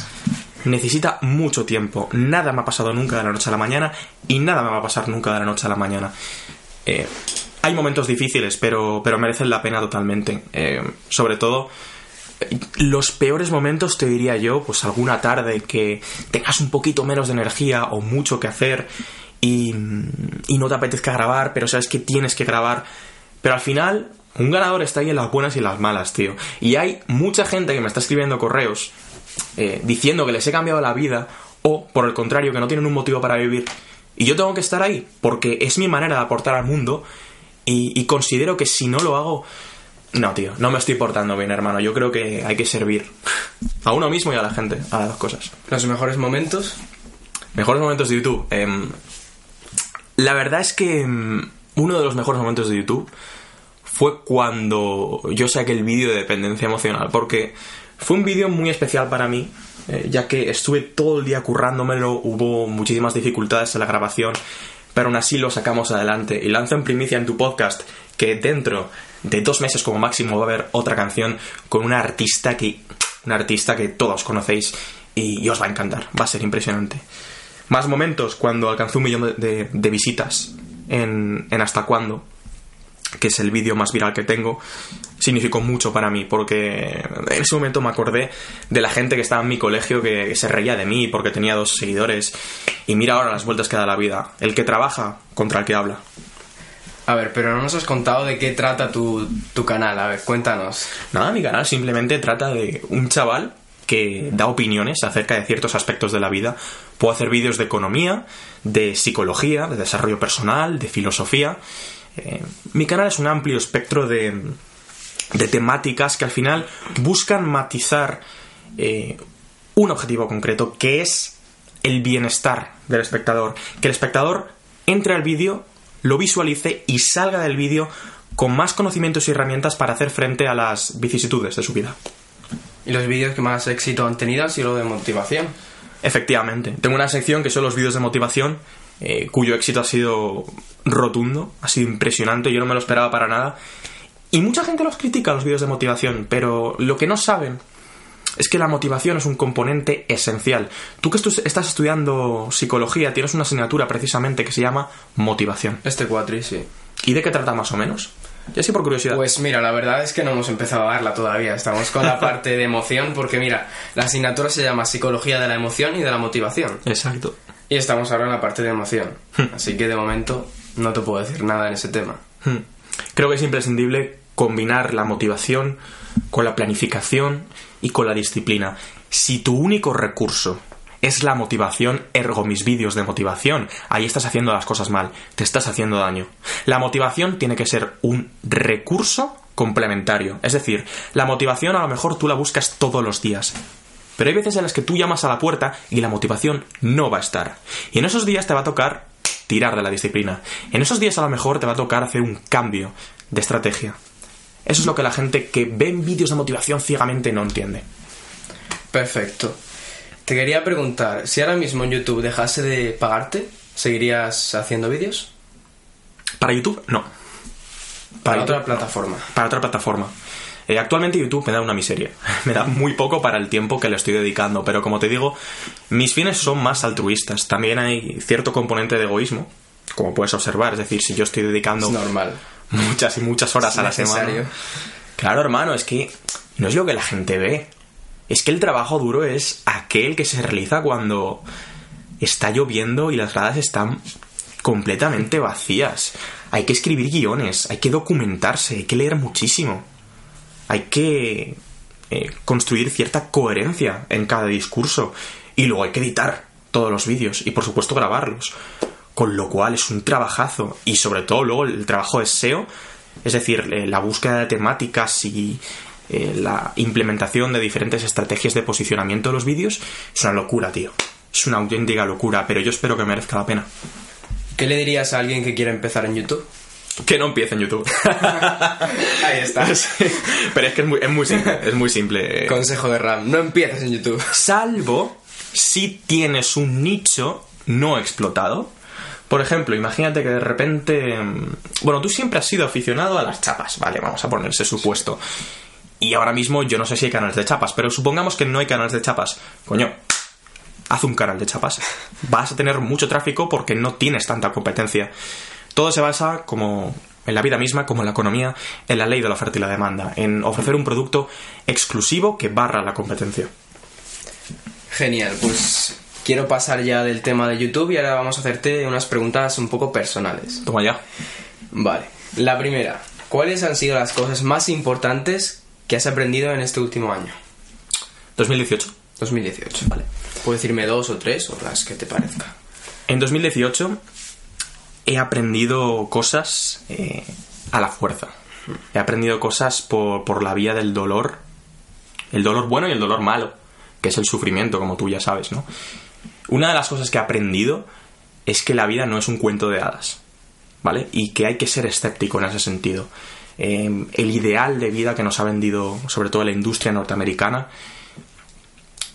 necesita 0.67 1.19
mucho 1.23 1.65
tiempo. 1.65 2.11
Nada 2.13 2.53
me 2.53 2.61
ha 2.61 2.65
pasado 2.67 2.93
nunca 2.93 3.17
de 3.17 3.23
la 3.23 3.33
noche 3.33 3.49
a 3.49 3.53
la 3.53 3.57
mañana 3.57 3.93
y 4.29 4.41
nada 4.41 4.63
me 4.63 4.69
va 4.69 4.77
a 4.77 4.83
pasar 4.83 5.09
nunca 5.09 5.33
de 5.33 5.39
la 5.39 5.47
noche 5.47 5.65
a 5.65 5.71
la 5.71 5.77
mañana. 5.77 6.13
Eh, 6.85 7.07
hay 7.63 7.73
momentos 7.73 8.07
difíciles, 8.07 8.59
pero, 8.59 9.01
pero 9.03 9.19
merecen 9.19 9.49
la 9.49 9.63
pena 9.63 9.81
totalmente. 9.81 10.43
Eh, 10.53 10.83
sobre 11.09 11.39
todo, 11.39 11.71
eh, 12.39 12.59
los 12.81 13.11
peores 13.11 13.51
momentos 13.51 13.97
te 13.97 14.05
diría 14.05 14.37
yo, 14.37 14.65
pues 14.65 14.85
alguna 14.85 15.23
tarde 15.23 15.63
que 15.63 16.03
tengas 16.31 16.61
un 16.61 16.69
poquito 16.69 17.07
menos 17.07 17.29
de 17.29 17.33
energía 17.33 17.85
o 17.85 18.03
mucho 18.03 18.39
que 18.39 18.49
hacer 18.49 18.87
y, 19.41 19.75
y 20.47 20.59
no 20.59 20.69
te 20.69 20.75
apetezca 20.75 21.15
grabar, 21.15 21.55
pero 21.55 21.67
sabes 21.69 21.89
que 21.89 22.01
tienes 22.01 22.35
que 22.35 22.45
grabar. 22.45 22.85
Pero 23.41 23.55
al 23.55 23.63
final, 23.63 24.11
un 24.39 24.51
ganador 24.51 24.83
está 24.83 25.01
ahí 25.01 25.11
en 25.11 25.17
las 25.17 25.31
buenas 25.31 25.57
y 25.57 25.59
en 25.59 25.65
las 25.65 25.81
malas, 25.81 26.13
tío. 26.13 26.37
Y 26.61 26.77
hay 26.77 27.01
mucha 27.07 27.45
gente 27.45 27.75
que 27.75 27.81
me 27.81 27.87
está 27.87 28.01
escribiendo 28.01 28.39
correos 28.39 28.93
eh, 29.57 29.81
diciendo 29.85 30.27
que 30.27 30.33
les 30.33 30.47
he 30.47 30.53
cambiado 30.53 30.81
la 30.81 30.93
vida 30.93 31.29
o, 31.63 31.87
por 31.87 32.07
el 32.07 32.15
contrario, 32.15 32.53
que 32.53 32.61
no 32.61 32.69
tienen 32.69 32.87
un 32.87 32.93
motivo 32.93 33.21
para 33.21 33.37
vivir. 33.37 33.65
Y 34.17 34.25
yo 34.25 34.37
tengo 34.37 34.55
que 34.55 34.61
estar 34.61 34.83
ahí 34.83 35.07
porque 35.21 35.59
es 35.61 35.79
mi 35.79 35.89
manera 35.89 36.17
de 36.17 36.23
aportar 36.23 36.55
al 36.55 36.65
mundo 36.65 37.05
y, 37.65 37.99
y 37.99 38.05
considero 38.07 38.57
que 38.57 38.67
si 38.67 38.89
no 38.89 38.99
lo 38.99 39.17
hago... 39.17 39.45
No, 40.13 40.33
tío, 40.33 40.53
no 40.59 40.71
me 40.71 40.79
estoy 40.79 40.95
portando 40.95 41.37
bien, 41.37 41.51
hermano. 41.51 41.81
Yo 41.81 41.93
creo 41.93 42.11
que 42.11 42.45
hay 42.45 42.57
que 42.57 42.65
servir 42.65 43.05
a 43.85 43.93
uno 43.93 44.09
mismo 44.09 44.33
y 44.33 44.37
a 44.37 44.43
la 44.43 44.51
gente, 44.51 44.79
a 44.91 45.01
las 45.01 45.09
dos 45.09 45.17
cosas. 45.17 45.51
Los 45.69 45.85
mejores 45.87 46.17
momentos. 46.17 46.77
Mejores 47.55 47.83
momentos 47.83 48.09
de 48.09 48.17
YouTube. 48.17 48.47
Em, 48.51 48.89
la 50.17 50.33
verdad 50.33 50.61
es 50.61 50.73
que 50.73 51.03
em, 51.03 51.51
uno 51.75 51.99
de 51.99 52.05
los 52.05 52.15
mejores 52.15 52.41
momentos 52.41 52.69
de 52.69 52.77
YouTube 52.77 53.11
fue 53.97 54.21
cuando 54.25 55.23
yo 55.33 55.49
saqué 55.49 55.73
el 55.73 55.83
vídeo 55.83 56.11
de 56.11 56.17
dependencia 56.17 56.67
emocional, 56.67 57.09
porque 57.11 57.55
fue 57.97 58.19
un 58.19 58.25
vídeo 58.25 58.51
muy 58.51 58.69
especial 58.69 59.09
para 59.09 59.27
mí, 59.27 59.49
eh, 59.89 60.09
ya 60.11 60.29
que 60.29 60.51
estuve 60.51 60.83
todo 60.83 61.21
el 61.21 61.25
día 61.25 61.43
currándomelo, 61.43 62.13
hubo 62.13 62.67
muchísimas 62.67 63.15
dificultades 63.15 63.75
en 63.75 63.79
la 63.81 63.87
grabación, 63.87 64.35
pero 64.93 65.07
aún 65.07 65.17
así 65.17 65.39
lo 65.39 65.51
sacamos 65.51 65.93
adelante. 65.93 66.39
Y 66.45 66.49
lanzo 66.51 66.75
en 66.75 66.85
primicia 66.85 67.17
en 67.17 67.25
tu 67.25 67.39
podcast 67.39 67.83
que 68.19 68.35
dentro 68.35 68.91
de 69.23 69.41
dos 69.41 69.63
meses 69.63 69.83
como 69.83 69.99
máximo 69.99 70.37
va 70.37 70.43
a 70.45 70.49
haber 70.55 70.69
otra 70.73 70.95
canción 70.95 71.39
con 71.71 71.83
una 71.83 71.99
artista 71.99 72.55
que, 72.55 72.81
una 73.25 73.37
artista 73.37 73.77
que 73.77 73.89
todos 73.89 74.25
conocéis 74.25 74.75
y, 75.15 75.49
os 75.49 75.59
va 75.63 75.65
a 75.65 75.71
encantar, 75.71 76.09
va 76.21 76.25
a 76.25 76.29
ser 76.29 76.43
impresionante. 76.43 77.01
Más 77.71 77.89
momentos 77.89 78.37
cuando 78.37 78.69
alcanzó 78.69 78.99
un 78.99 79.05
millón 79.05 79.23
de, 79.23 79.33
de- 79.49 79.69
de 79.73 79.91
visitas 79.91 80.55
en, 80.91 81.49
en 81.51 81.61
Hasta 81.63 81.85
Cuándo, 81.87 82.23
que 83.19 83.29
es 83.29 83.39
el 83.41 83.51
vídeo 83.51 83.75
más 83.75 83.93
viral 83.93 84.13
que 84.13 84.25
tengo, 84.25 84.59
significó 85.19 85.61
mucho 85.61 85.93
para 85.93 86.11
mí, 86.11 86.25
porque 86.25 87.05
en 87.31 87.43
ese 87.43 87.55
momento 87.55 87.81
me 87.81 87.89
acordé 87.89 88.31
de 88.71 88.81
la 88.81 88.91
gente 88.91 89.17
que 89.17 89.23
estaba 89.23 89.43
en 89.43 89.49
mi 89.49 89.59
colegio 89.59 90.03
que 90.03 90.35
se 90.35 90.49
reía 90.49 90.77
de 90.77 90.87
mí 90.87 91.09
porque 91.09 91.31
tenía 91.31 91.55
dos 91.55 91.77
seguidores. 91.77 92.35
Y 92.87 92.95
mira 92.95 93.15
ahora 93.15 93.33
las 93.33 93.45
vueltas 93.45 93.69
que 93.69 93.77
da 93.77 93.87
la 93.87 93.97
vida. 93.97 94.33
El 94.41 94.55
que 94.55 94.65
trabaja 94.65 95.19
contra 95.35 95.61
el 95.61 95.65
que 95.65 95.75
habla. 95.75 95.99
A 97.07 97.15
ver, 97.15 97.33
pero 97.33 97.55
no 97.55 97.63
nos 97.63 97.75
has 97.75 97.85
contado 97.85 98.25
de 98.25 98.37
qué 98.37 98.51
trata 98.53 98.91
tu, 98.91 99.29
tu 99.55 99.65
canal. 99.65 99.99
A 99.99 100.09
ver, 100.09 100.21
cuéntanos. 100.25 100.89
Nada, 101.13 101.31
mi 101.31 101.43
canal 101.43 101.65
simplemente 101.65 102.19
trata 102.19 102.53
de 102.53 102.83
un 102.89 103.09
chaval 103.09 103.55
que 103.87 104.31
da 104.33 104.47
opiniones 104.47 105.05
acerca 105.05 105.35
de 105.35 105.45
ciertos 105.45 105.75
aspectos 105.75 106.13
de 106.13 106.21
la 106.21 106.29
vida. 106.29 106.57
Puedo 106.99 107.15
hacer 107.15 107.31
vídeos 107.31 107.57
de 107.57 107.65
economía, 107.65 108.27
de 108.65 108.97
psicología, 108.97 109.69
de 109.69 109.77
desarrollo 109.77 110.19
personal, 110.19 110.79
de 110.79 110.89
filosofía. 110.89 111.59
Eh, 112.17 112.43
mi 112.73 112.87
canal 112.87 113.09
es 113.09 113.19
un 113.19 113.27
amplio 113.27 113.59
espectro 113.59 114.07
de, 114.07 114.33
de 115.33 115.49
temáticas 115.49 116.17
que 116.17 116.25
al 116.25 116.31
final 116.31 116.67
buscan 117.01 117.49
matizar 117.49 118.21
eh, 118.79 119.17
un 119.75 119.91
objetivo 119.91 120.29
concreto, 120.29 120.77
que 120.79 121.03
es 121.03 121.37
el 121.83 122.03
bienestar 122.03 122.75
del 122.89 123.01
espectador. 123.01 123.55
Que 123.81 123.89
el 123.89 123.93
espectador 123.93 124.57
entre 124.87 125.15
al 125.15 125.23
vídeo, 125.23 125.65
lo 126.03 126.19
visualice 126.19 126.85
y 126.87 127.01
salga 127.01 127.41
del 127.41 127.57
vídeo 127.57 127.89
con 128.37 128.55
más 128.55 128.73
conocimientos 128.73 129.27
y 129.27 129.33
herramientas 129.33 129.77
para 129.77 129.95
hacer 129.95 130.11
frente 130.11 130.47
a 130.47 130.55
las 130.55 131.01
vicisitudes 131.01 131.57
de 131.57 131.63
su 131.63 131.73
vida. 131.73 131.95
¿Y 132.85 132.93
los 132.93 133.07
vídeos 133.07 133.35
que 133.35 133.43
más 133.43 133.67
éxito 133.67 134.07
han 134.07 134.17
tenido 134.17 134.45
han 134.45 134.51
sido 134.51 134.71
los 134.71 134.79
de 134.79 134.85
motivación? 134.85 135.49
Efectivamente, 136.03 136.75
tengo 136.81 136.95
una 136.95 137.09
sección 137.09 137.43
que 137.43 137.51
son 137.51 137.65
los 137.65 137.75
vídeos 137.75 137.95
de 137.95 138.01
motivación, 138.01 138.59
eh, 139.01 139.29
cuyo 139.31 139.55
éxito 139.55 139.81
ha 139.81 139.85
sido 139.85 140.45
rotundo, 140.85 141.53
ha 141.61 141.69
sido 141.69 141.89
impresionante, 141.89 142.53
yo 142.53 142.61
no 142.61 142.67
me 142.67 142.75
lo 142.75 142.81
esperaba 142.81 143.11
para 143.11 143.29
nada. 143.29 143.57
Y 144.31 144.41
mucha 144.41 144.65
gente 144.65 144.85
los 144.85 144.97
critica 144.97 145.35
los 145.35 145.45
vídeos 145.45 145.61
de 145.61 145.67
motivación, 145.67 146.27
pero 146.29 146.75
lo 146.79 146.97
que 146.97 147.07
no 147.07 147.17
saben 147.17 147.59
es 148.37 148.49
que 148.49 148.59
la 148.59 148.69
motivación 148.69 149.17
es 149.17 149.27
un 149.27 149.35
componente 149.35 150.05
esencial. 150.09 150.69
Tú 151.01 151.11
que 151.11 151.19
estás 151.19 151.69
estudiando 151.69 152.49
psicología, 152.51 153.15
tienes 153.15 153.35
una 153.35 153.43
asignatura 153.43 153.89
precisamente 153.89 154.45
que 154.45 154.53
se 154.53 154.61
llama 154.61 154.91
motivación. 155.17 155.79
Este 155.85 156.07
cuatri, 156.07 156.43
sí. 156.43 156.65
¿Y 157.05 157.15
de 157.15 157.23
qué 157.23 157.31
trata 157.31 157.55
más 157.55 157.73
o 157.73 157.77
menos? 157.77 158.13
Ya 158.55 158.63
sí 158.63 158.73
por 158.73 158.83
curiosidad. 158.83 159.17
Pues 159.17 159.41
mira, 159.41 159.61
la 159.61 159.73
verdad 159.73 160.03
es 160.05 160.13
que 160.13 160.23
no 160.23 160.31
hemos 160.31 160.49
empezado 160.49 160.89
a 160.89 160.93
darla 160.93 161.15
todavía. 161.15 161.55
Estamos 161.55 161.91
con 161.91 162.05
la 162.05 162.21
parte 162.21 162.57
de 162.57 162.63
emoción 162.63 163.13
porque 163.15 163.39
mira, 163.39 163.69
la 163.95 164.05
asignatura 164.05 164.49
se 164.49 164.63
llama 164.63 164.85
Psicología 164.85 165.41
de 165.41 165.49
la 165.49 165.55
Emoción 165.55 165.97
y 165.97 166.03
de 166.03 166.11
la 166.11 166.19
Motivación. 166.19 166.79
Exacto. 166.85 167.35
Y 167.69 167.77
estamos 167.77 168.13
ahora 168.13 168.25
en 168.25 168.33
la 168.33 168.41
parte 168.41 168.63
de 168.63 168.71
emoción. 168.71 169.11
Así 169.55 169.77
que 169.77 169.89
de 169.89 169.97
momento 169.97 170.47
no 170.77 170.93
te 170.93 171.01
puedo 171.01 171.25
decir 171.25 171.43
nada 171.43 171.69
en 171.69 171.75
ese 171.75 171.89
tema. 171.89 172.17
Hmm. 172.45 172.59
Creo 173.15 173.29
que 173.29 173.37
es 173.37 173.43
imprescindible 173.43 174.19
combinar 174.35 174.95
la 174.95 175.05
motivación 175.05 175.79
con 176.31 176.45
la 176.45 176.55
planificación 176.55 177.45
y 177.81 177.91
con 177.91 178.07
la 178.07 178.15
disciplina. 178.15 178.77
Si 179.11 179.39
tu 179.41 179.57
único 179.57 179.93
recurso 179.93 180.61
es 181.03 181.23
la 181.23 181.35
motivación, 181.35 182.03
ergo 182.13 182.45
mis 182.45 182.65
vídeos 182.65 182.95
de 182.95 183.03
motivación, 183.03 183.69
ahí 183.89 184.05
estás 184.05 184.27
haciendo 184.27 184.53
las 184.53 184.67
cosas 184.67 184.91
mal, 184.91 185.11
te 185.35 185.45
estás 185.45 185.67
haciendo 185.69 185.99
daño. 185.99 186.27
La 186.65 186.79
motivación 186.79 187.39
tiene 187.39 187.57
que 187.57 187.67
ser 187.67 187.95
un 188.03 188.31
recurso 188.43 189.37
complementario. 189.55 190.39
Es 190.43 190.53
decir, 190.53 190.85
la 191.15 191.25
motivación 191.25 191.77
a 191.77 191.83
lo 191.83 191.89
mejor 191.89 192.19
tú 192.19 192.29
la 192.29 192.35
buscas 192.35 192.77
todos 192.79 193.03
los 193.03 193.23
días. 193.23 193.55
Pero 194.17 194.31
hay 194.31 194.37
veces 194.37 194.57
en 194.57 194.63
las 194.63 194.73
que 194.73 194.83
tú 194.83 194.97
llamas 194.97 195.25
a 195.25 195.29
la 195.29 195.39
puerta 195.39 195.79
y 195.91 196.01
la 196.01 196.09
motivación 196.09 196.65
no 196.81 197.11
va 197.11 197.19
a 197.19 197.21
estar. 197.21 197.57
Y 197.93 197.99
en 197.99 198.05
esos 198.05 198.25
días 198.27 198.47
te 198.47 198.55
va 198.55 198.61
a 198.61 198.65
tocar 198.65 199.07
tirar 199.47 199.77
de 199.77 199.83
la 199.83 199.91
disciplina. 199.91 200.41
En 200.73 200.83
esos 200.83 201.01
días 201.01 201.19
a 201.19 201.23
lo 201.23 201.29
mejor 201.29 201.59
te 201.59 201.67
va 201.67 201.73
a 201.73 201.77
tocar 201.77 202.03
hacer 202.03 202.21
un 202.21 202.37
cambio 202.49 202.93
de 203.31 203.41
estrategia. 203.41 203.95
Eso 204.65 204.83
es 204.83 204.87
lo 204.87 204.95
que 204.95 205.03
la 205.03 205.13
gente 205.13 205.49
que 205.49 205.65
ve 205.65 205.93
vídeos 205.93 206.31
de 206.31 206.37
motivación 206.37 206.81
ciegamente 206.81 207.33
no 207.33 207.43
entiende. 207.43 207.83
Perfecto. 208.91 209.55
Te 210.25 210.35
quería 210.35 210.65
preguntar, 210.65 211.29
si 211.29 211.41
ahora 211.41 211.55
mismo 211.55 211.85
en 211.85 211.93
YouTube 211.93 212.21
dejase 212.21 212.63
de 212.63 212.91
pagarte, 212.91 213.49
¿seguirías 213.77 214.57
haciendo 214.57 214.89
vídeos? 214.89 215.31
Para 216.41 216.53
YouTube, 216.53 216.83
no. 216.89 217.05
Para, 218.25 218.43
otra 218.43 218.65
plataforma. 218.65 219.17
Para 219.35 219.47
otra 219.47 219.61
plataforma. 219.61 220.09
Eh, 220.69 220.79
actualmente 220.79 221.19
YouTube 221.19 221.47
me 221.47 221.53
da 221.53 221.61
una 221.61 221.75
miseria. 221.75 222.11
me 222.45 222.53
da 222.53 222.65
muy 222.65 222.95
poco 222.95 223.23
para 223.23 223.39
el 223.39 223.49
tiempo 223.49 223.79
que 223.79 223.89
le 223.89 223.97
estoy 223.97 224.15
dedicando. 224.15 224.65
Pero 224.65 224.83
como 224.83 224.99
te 224.99 225.09
digo, 225.09 225.37
mis 225.91 226.13
fines 226.15 226.39
son 226.39 226.63
más 226.63 226.85
altruistas. 226.85 227.47
También 227.49 227.79
hay 227.79 228.19
cierto 228.21 228.53
componente 228.53 228.97
de 228.97 229.05
egoísmo, 229.05 229.49
como 229.95 230.15
puedes 230.15 230.35
observar. 230.35 230.73
Es 230.73 230.79
decir, 230.79 231.01
si 231.03 231.15
yo 231.15 231.25
estoy 231.25 231.43
dedicando 231.45 231.87
Es 231.87 231.93
normal. 231.93 232.35
muchas 232.71 233.17
y 233.19 233.21
muchas 233.21 233.55
horas 233.55 233.75
Es 233.75 233.79
a 233.79 233.83
la 233.83 233.89
necesario. 233.91 234.35
semana. 234.35 234.51
Claro, 235.17 235.41
hermano, 235.41 235.73
es 235.75 235.85
que 235.85 236.11
no 236.59 236.69
es 236.69 236.75
lo 236.75 236.85
que 236.85 236.95
la 236.95 237.03
gente 237.03 237.39
ve. 237.39 237.69
Es 238.29 238.43
que 238.43 238.51
el 238.51 238.59
trabajo 238.59 238.99
duro 238.99 239.25
es 239.25 239.63
aquel 239.67 240.17
que 240.17 240.25
se 240.25 240.43
realiza 240.43 240.83
cuando 240.83 241.43
está 242.21 242.51
lloviendo 242.51 243.13
y 243.13 243.17
las 243.17 243.33
gradas 243.35 243.57
están 243.57 244.01
completamente 244.63 245.39
vacías. 245.39 246.13
Hay 246.51 246.65
que 246.65 246.73
escribir 246.73 247.11
guiones, 247.11 247.71
hay 247.71 247.77
que 247.77 247.91
documentarse, 247.91 248.77
hay 248.77 248.83
que 248.85 248.97
leer 248.97 249.15
muchísimo. 249.17 249.85
Hay 250.69 250.83
que 250.91 251.55
eh, 252.11 252.31
construir 252.45 252.91
cierta 252.91 253.31
coherencia 253.31 254.07
en 254.09 254.27
cada 254.27 254.47
discurso. 254.47 255.13
Y 255.57 255.67
luego 255.67 255.85
hay 255.85 255.91
que 255.91 256.01
editar 256.01 256.45
todos 256.71 256.91
los 256.91 257.07
vídeos 257.07 257.47
y 257.47 257.51
por 257.51 257.65
supuesto 257.65 257.95
grabarlos. 257.95 258.55
Con 259.15 259.37
lo 259.37 259.49
cual 259.49 259.75
es 259.75 259.91
un 259.91 260.03
trabajazo. 260.03 260.79
Y 260.85 260.97
sobre 260.97 261.23
todo 261.23 261.43
luego 261.45 261.65
el 261.65 261.87
trabajo 261.87 262.21
de 262.21 262.27
SEO, 262.27 262.67
es 263.25 263.33
decir, 263.33 263.69
eh, 263.73 263.87
la 263.87 263.99
búsqueda 263.99 264.41
de 264.41 264.47
temáticas 264.47 265.25
y 265.25 265.59
eh, 266.09 266.35
la 266.37 266.73
implementación 266.77 267.53
de 267.53 267.61
diferentes 267.61 268.05
estrategias 268.05 268.55
de 268.55 268.63
posicionamiento 268.63 269.31
de 269.31 269.35
los 269.35 269.45
vídeos, 269.45 269.81
es 270.15 270.25
una 270.25 270.35
locura, 270.35 270.71
tío. 270.71 270.93
Es 271.33 271.47
una 271.47 271.57
auténtica 271.57 272.05
locura, 272.05 272.47
pero 272.47 272.61
yo 272.61 272.71
espero 272.71 272.97
que 272.97 273.05
merezca 273.05 273.37
la 273.37 273.47
pena. 273.47 273.67
¿Qué 274.57 274.67
le 274.67 274.77
dirías 274.77 275.13
a 275.13 275.19
alguien 275.19 275.45
que 275.45 275.55
quiera 275.55 275.71
empezar 275.71 276.05
en 276.07 276.15
YouTube? 276.15 276.45
Que 277.05 277.19
no 277.19 277.27
empiece 277.27 277.55
en 277.55 277.61
YouTube. 277.61 277.87
Ahí 279.25 279.41
está. 279.43 279.67
Sí, 279.75 280.07
Pero 280.55 280.67
es 280.69 280.75
que 280.75 280.83
es 280.83 280.89
muy, 280.89 280.99
es 281.03 281.11
muy 281.11 281.27
simple. 281.27 281.59
Es 281.63 281.75
muy 281.75 281.91
simple. 281.91 282.47
Consejo 282.47 282.89
de 282.89 282.99
Ram, 282.99 283.31
no 283.31 283.39
empieces 283.39 283.83
en 283.83 283.93
YouTube. 283.93 284.23
Salvo 284.33 285.17
si 285.53 286.01
tienes 286.07 286.57
un 286.57 286.83
nicho 286.83 287.45
no 287.67 287.99
explotado. 287.99 288.71
Por 289.29 289.41
ejemplo, 289.41 289.75
imagínate 289.75 290.23
que 290.23 290.29
de 290.31 290.41
repente... 290.41 291.19
mm, 291.19 291.57
Bueno, 291.83 292.01
tú 292.01 292.09
siempre 292.09 292.39
has 292.39 292.47
sido 292.47 292.65
aficionado 292.65 293.19
a 293.19 293.23
las 293.23 293.41
chapas, 293.41 293.79
¿vale? 293.79 293.99
Vamos 294.01 294.25
a 294.25 294.31
poner 294.31 294.51
ese 294.51 294.65
supuesto. 294.65 295.19
Y 295.99 296.15
ahora 296.15 296.33
mismo 296.33 296.63
yo 296.63 296.79
no 296.79 296.87
sé 296.87 296.97
si 296.97 297.07
hay 297.07 297.11
canales 297.11 297.37
de 297.37 297.45
chapas, 297.45 297.73
pero 297.73 297.91
supongamos 297.91 298.37
que 298.37 298.45
no 298.45 298.59
hay 298.59 298.67
canales 298.67 298.93
de 298.93 299.03
chapas. 299.03 299.39
Coño, 299.65 299.93
haz 300.89 301.05
un 301.05 301.15
canal 301.15 301.39
de 301.39 301.47
chapas. 301.47 301.81
Vas 302.23 302.53
a 302.53 302.57
tener 302.57 302.79
mucho 302.81 303.09
tráfico 303.09 303.49
porque 303.49 303.75
no 303.75 303.95
tienes 303.95 304.27
tanta 304.27 304.53
competencia. 304.53 305.11
Todo 305.77 305.93
se 305.93 306.01
basa, 306.01 306.45
como 306.47 306.95
en 307.27 307.35
la 307.35 307.43
vida 307.43 307.59
misma, 307.59 307.85
como 307.85 308.01
en 308.01 308.07
la 308.07 308.13
economía, 308.13 308.55
en 308.89 308.97
la 308.97 309.05
ley 309.05 309.21
de 309.21 309.29
la 309.29 309.35
oferta 309.35 309.59
y 309.59 309.61
la 309.61 309.69
demanda, 309.69 310.15
en 310.17 310.43
ofrecer 310.43 310.75
un 310.75 310.85
producto 310.85 311.29
exclusivo 311.67 312.39
que 312.39 312.49
barra 312.49 312.83
la 312.83 312.95
competencia. 312.95 313.47
Genial, 314.91 315.37
pues 315.39 315.99
quiero 316.25 316.49
pasar 316.49 316.83
ya 316.83 317.05
del 317.05 317.21
tema 317.21 317.47
de 317.47 317.59
YouTube 317.59 317.91
y 317.91 317.99
ahora 317.99 318.15
vamos 318.15 318.39
a 318.39 318.41
hacerte 318.41 318.87
unas 318.87 319.05
preguntas 319.05 319.59
un 319.59 319.69
poco 319.69 319.93
personales. 319.93 320.63
Toma 320.65 320.83
ya. 320.83 320.99
Vale, 321.73 322.07
la 322.37 322.57
primera, 322.57 323.03
¿cuáles 323.29 323.63
han 323.63 323.77
sido 323.77 323.99
las 323.99 324.15
cosas 324.15 324.43
más 324.43 324.71
importantes 324.71 325.63
que 325.89 325.97
has 325.97 326.07
aprendido 326.07 326.55
en 326.55 326.61
este 326.61 326.81
último 326.81 327.13
año? 327.13 327.35
2018. 328.39 328.95
2018, 329.21 329.85
vale. 329.89 330.05
Puedes 330.43 330.63
decirme 330.63 330.87
dos 330.87 331.11
o 331.11 331.19
tres 331.19 331.51
o 331.51 331.59
las 331.63 331.85
que 331.85 331.97
te 331.97 332.07
parezca. 332.07 332.57
En 333.09 333.21
2018 333.21 333.99
he 335.07 335.19
aprendido 335.19 336.09
cosas 336.11 336.85
eh, 336.89 337.25
a 337.71 337.81
la 337.81 337.89
fuerza. 337.89 338.29
He 338.93 338.99
aprendido 338.99 339.39
cosas 339.39 339.81
por, 339.81 340.25
por 340.25 340.43
la 340.43 340.53
vía 340.53 340.75
del 340.75 340.93
dolor. 340.93 341.39
El 342.33 342.43
dolor 342.43 342.69
bueno 342.69 342.89
y 342.89 342.93
el 342.93 343.01
dolor 343.01 343.21
malo, 343.21 343.55
que 344.01 344.09
es 344.09 344.19
el 344.19 344.25
sufrimiento, 344.25 344.81
como 344.81 344.97
tú 344.97 345.09
ya 345.09 345.21
sabes, 345.21 345.53
¿no? 345.53 345.65
Una 346.49 346.69
de 346.69 346.75
las 346.75 346.89
cosas 346.89 347.11
que 347.11 347.19
he 347.19 347.21
aprendido 347.21 347.87
es 348.45 348.63
que 348.63 348.75
la 348.75 348.87
vida 348.87 349.07
no 349.07 349.19
es 349.19 349.29
un 349.29 349.39
cuento 349.39 349.69
de 349.69 349.81
hadas, 349.81 350.21
¿vale? 350.83 351.09
Y 351.13 351.31
que 351.31 351.47
hay 351.47 351.57
que 351.57 351.67
ser 351.67 351.87
escéptico 351.87 352.39
en 352.39 352.47
ese 352.47 352.59
sentido. 352.59 353.09
Eh, 353.59 354.07
el 354.13 354.31
ideal 354.31 354.79
de 354.81 354.91
vida 354.91 355.15
que 355.15 355.23
nos 355.23 355.41
ha 355.41 355.45
vendido, 355.45 355.99
sobre 356.09 356.31
todo 356.31 356.45
la 356.45 356.51
industria 356.51 356.93
norteamericana, 356.93 357.69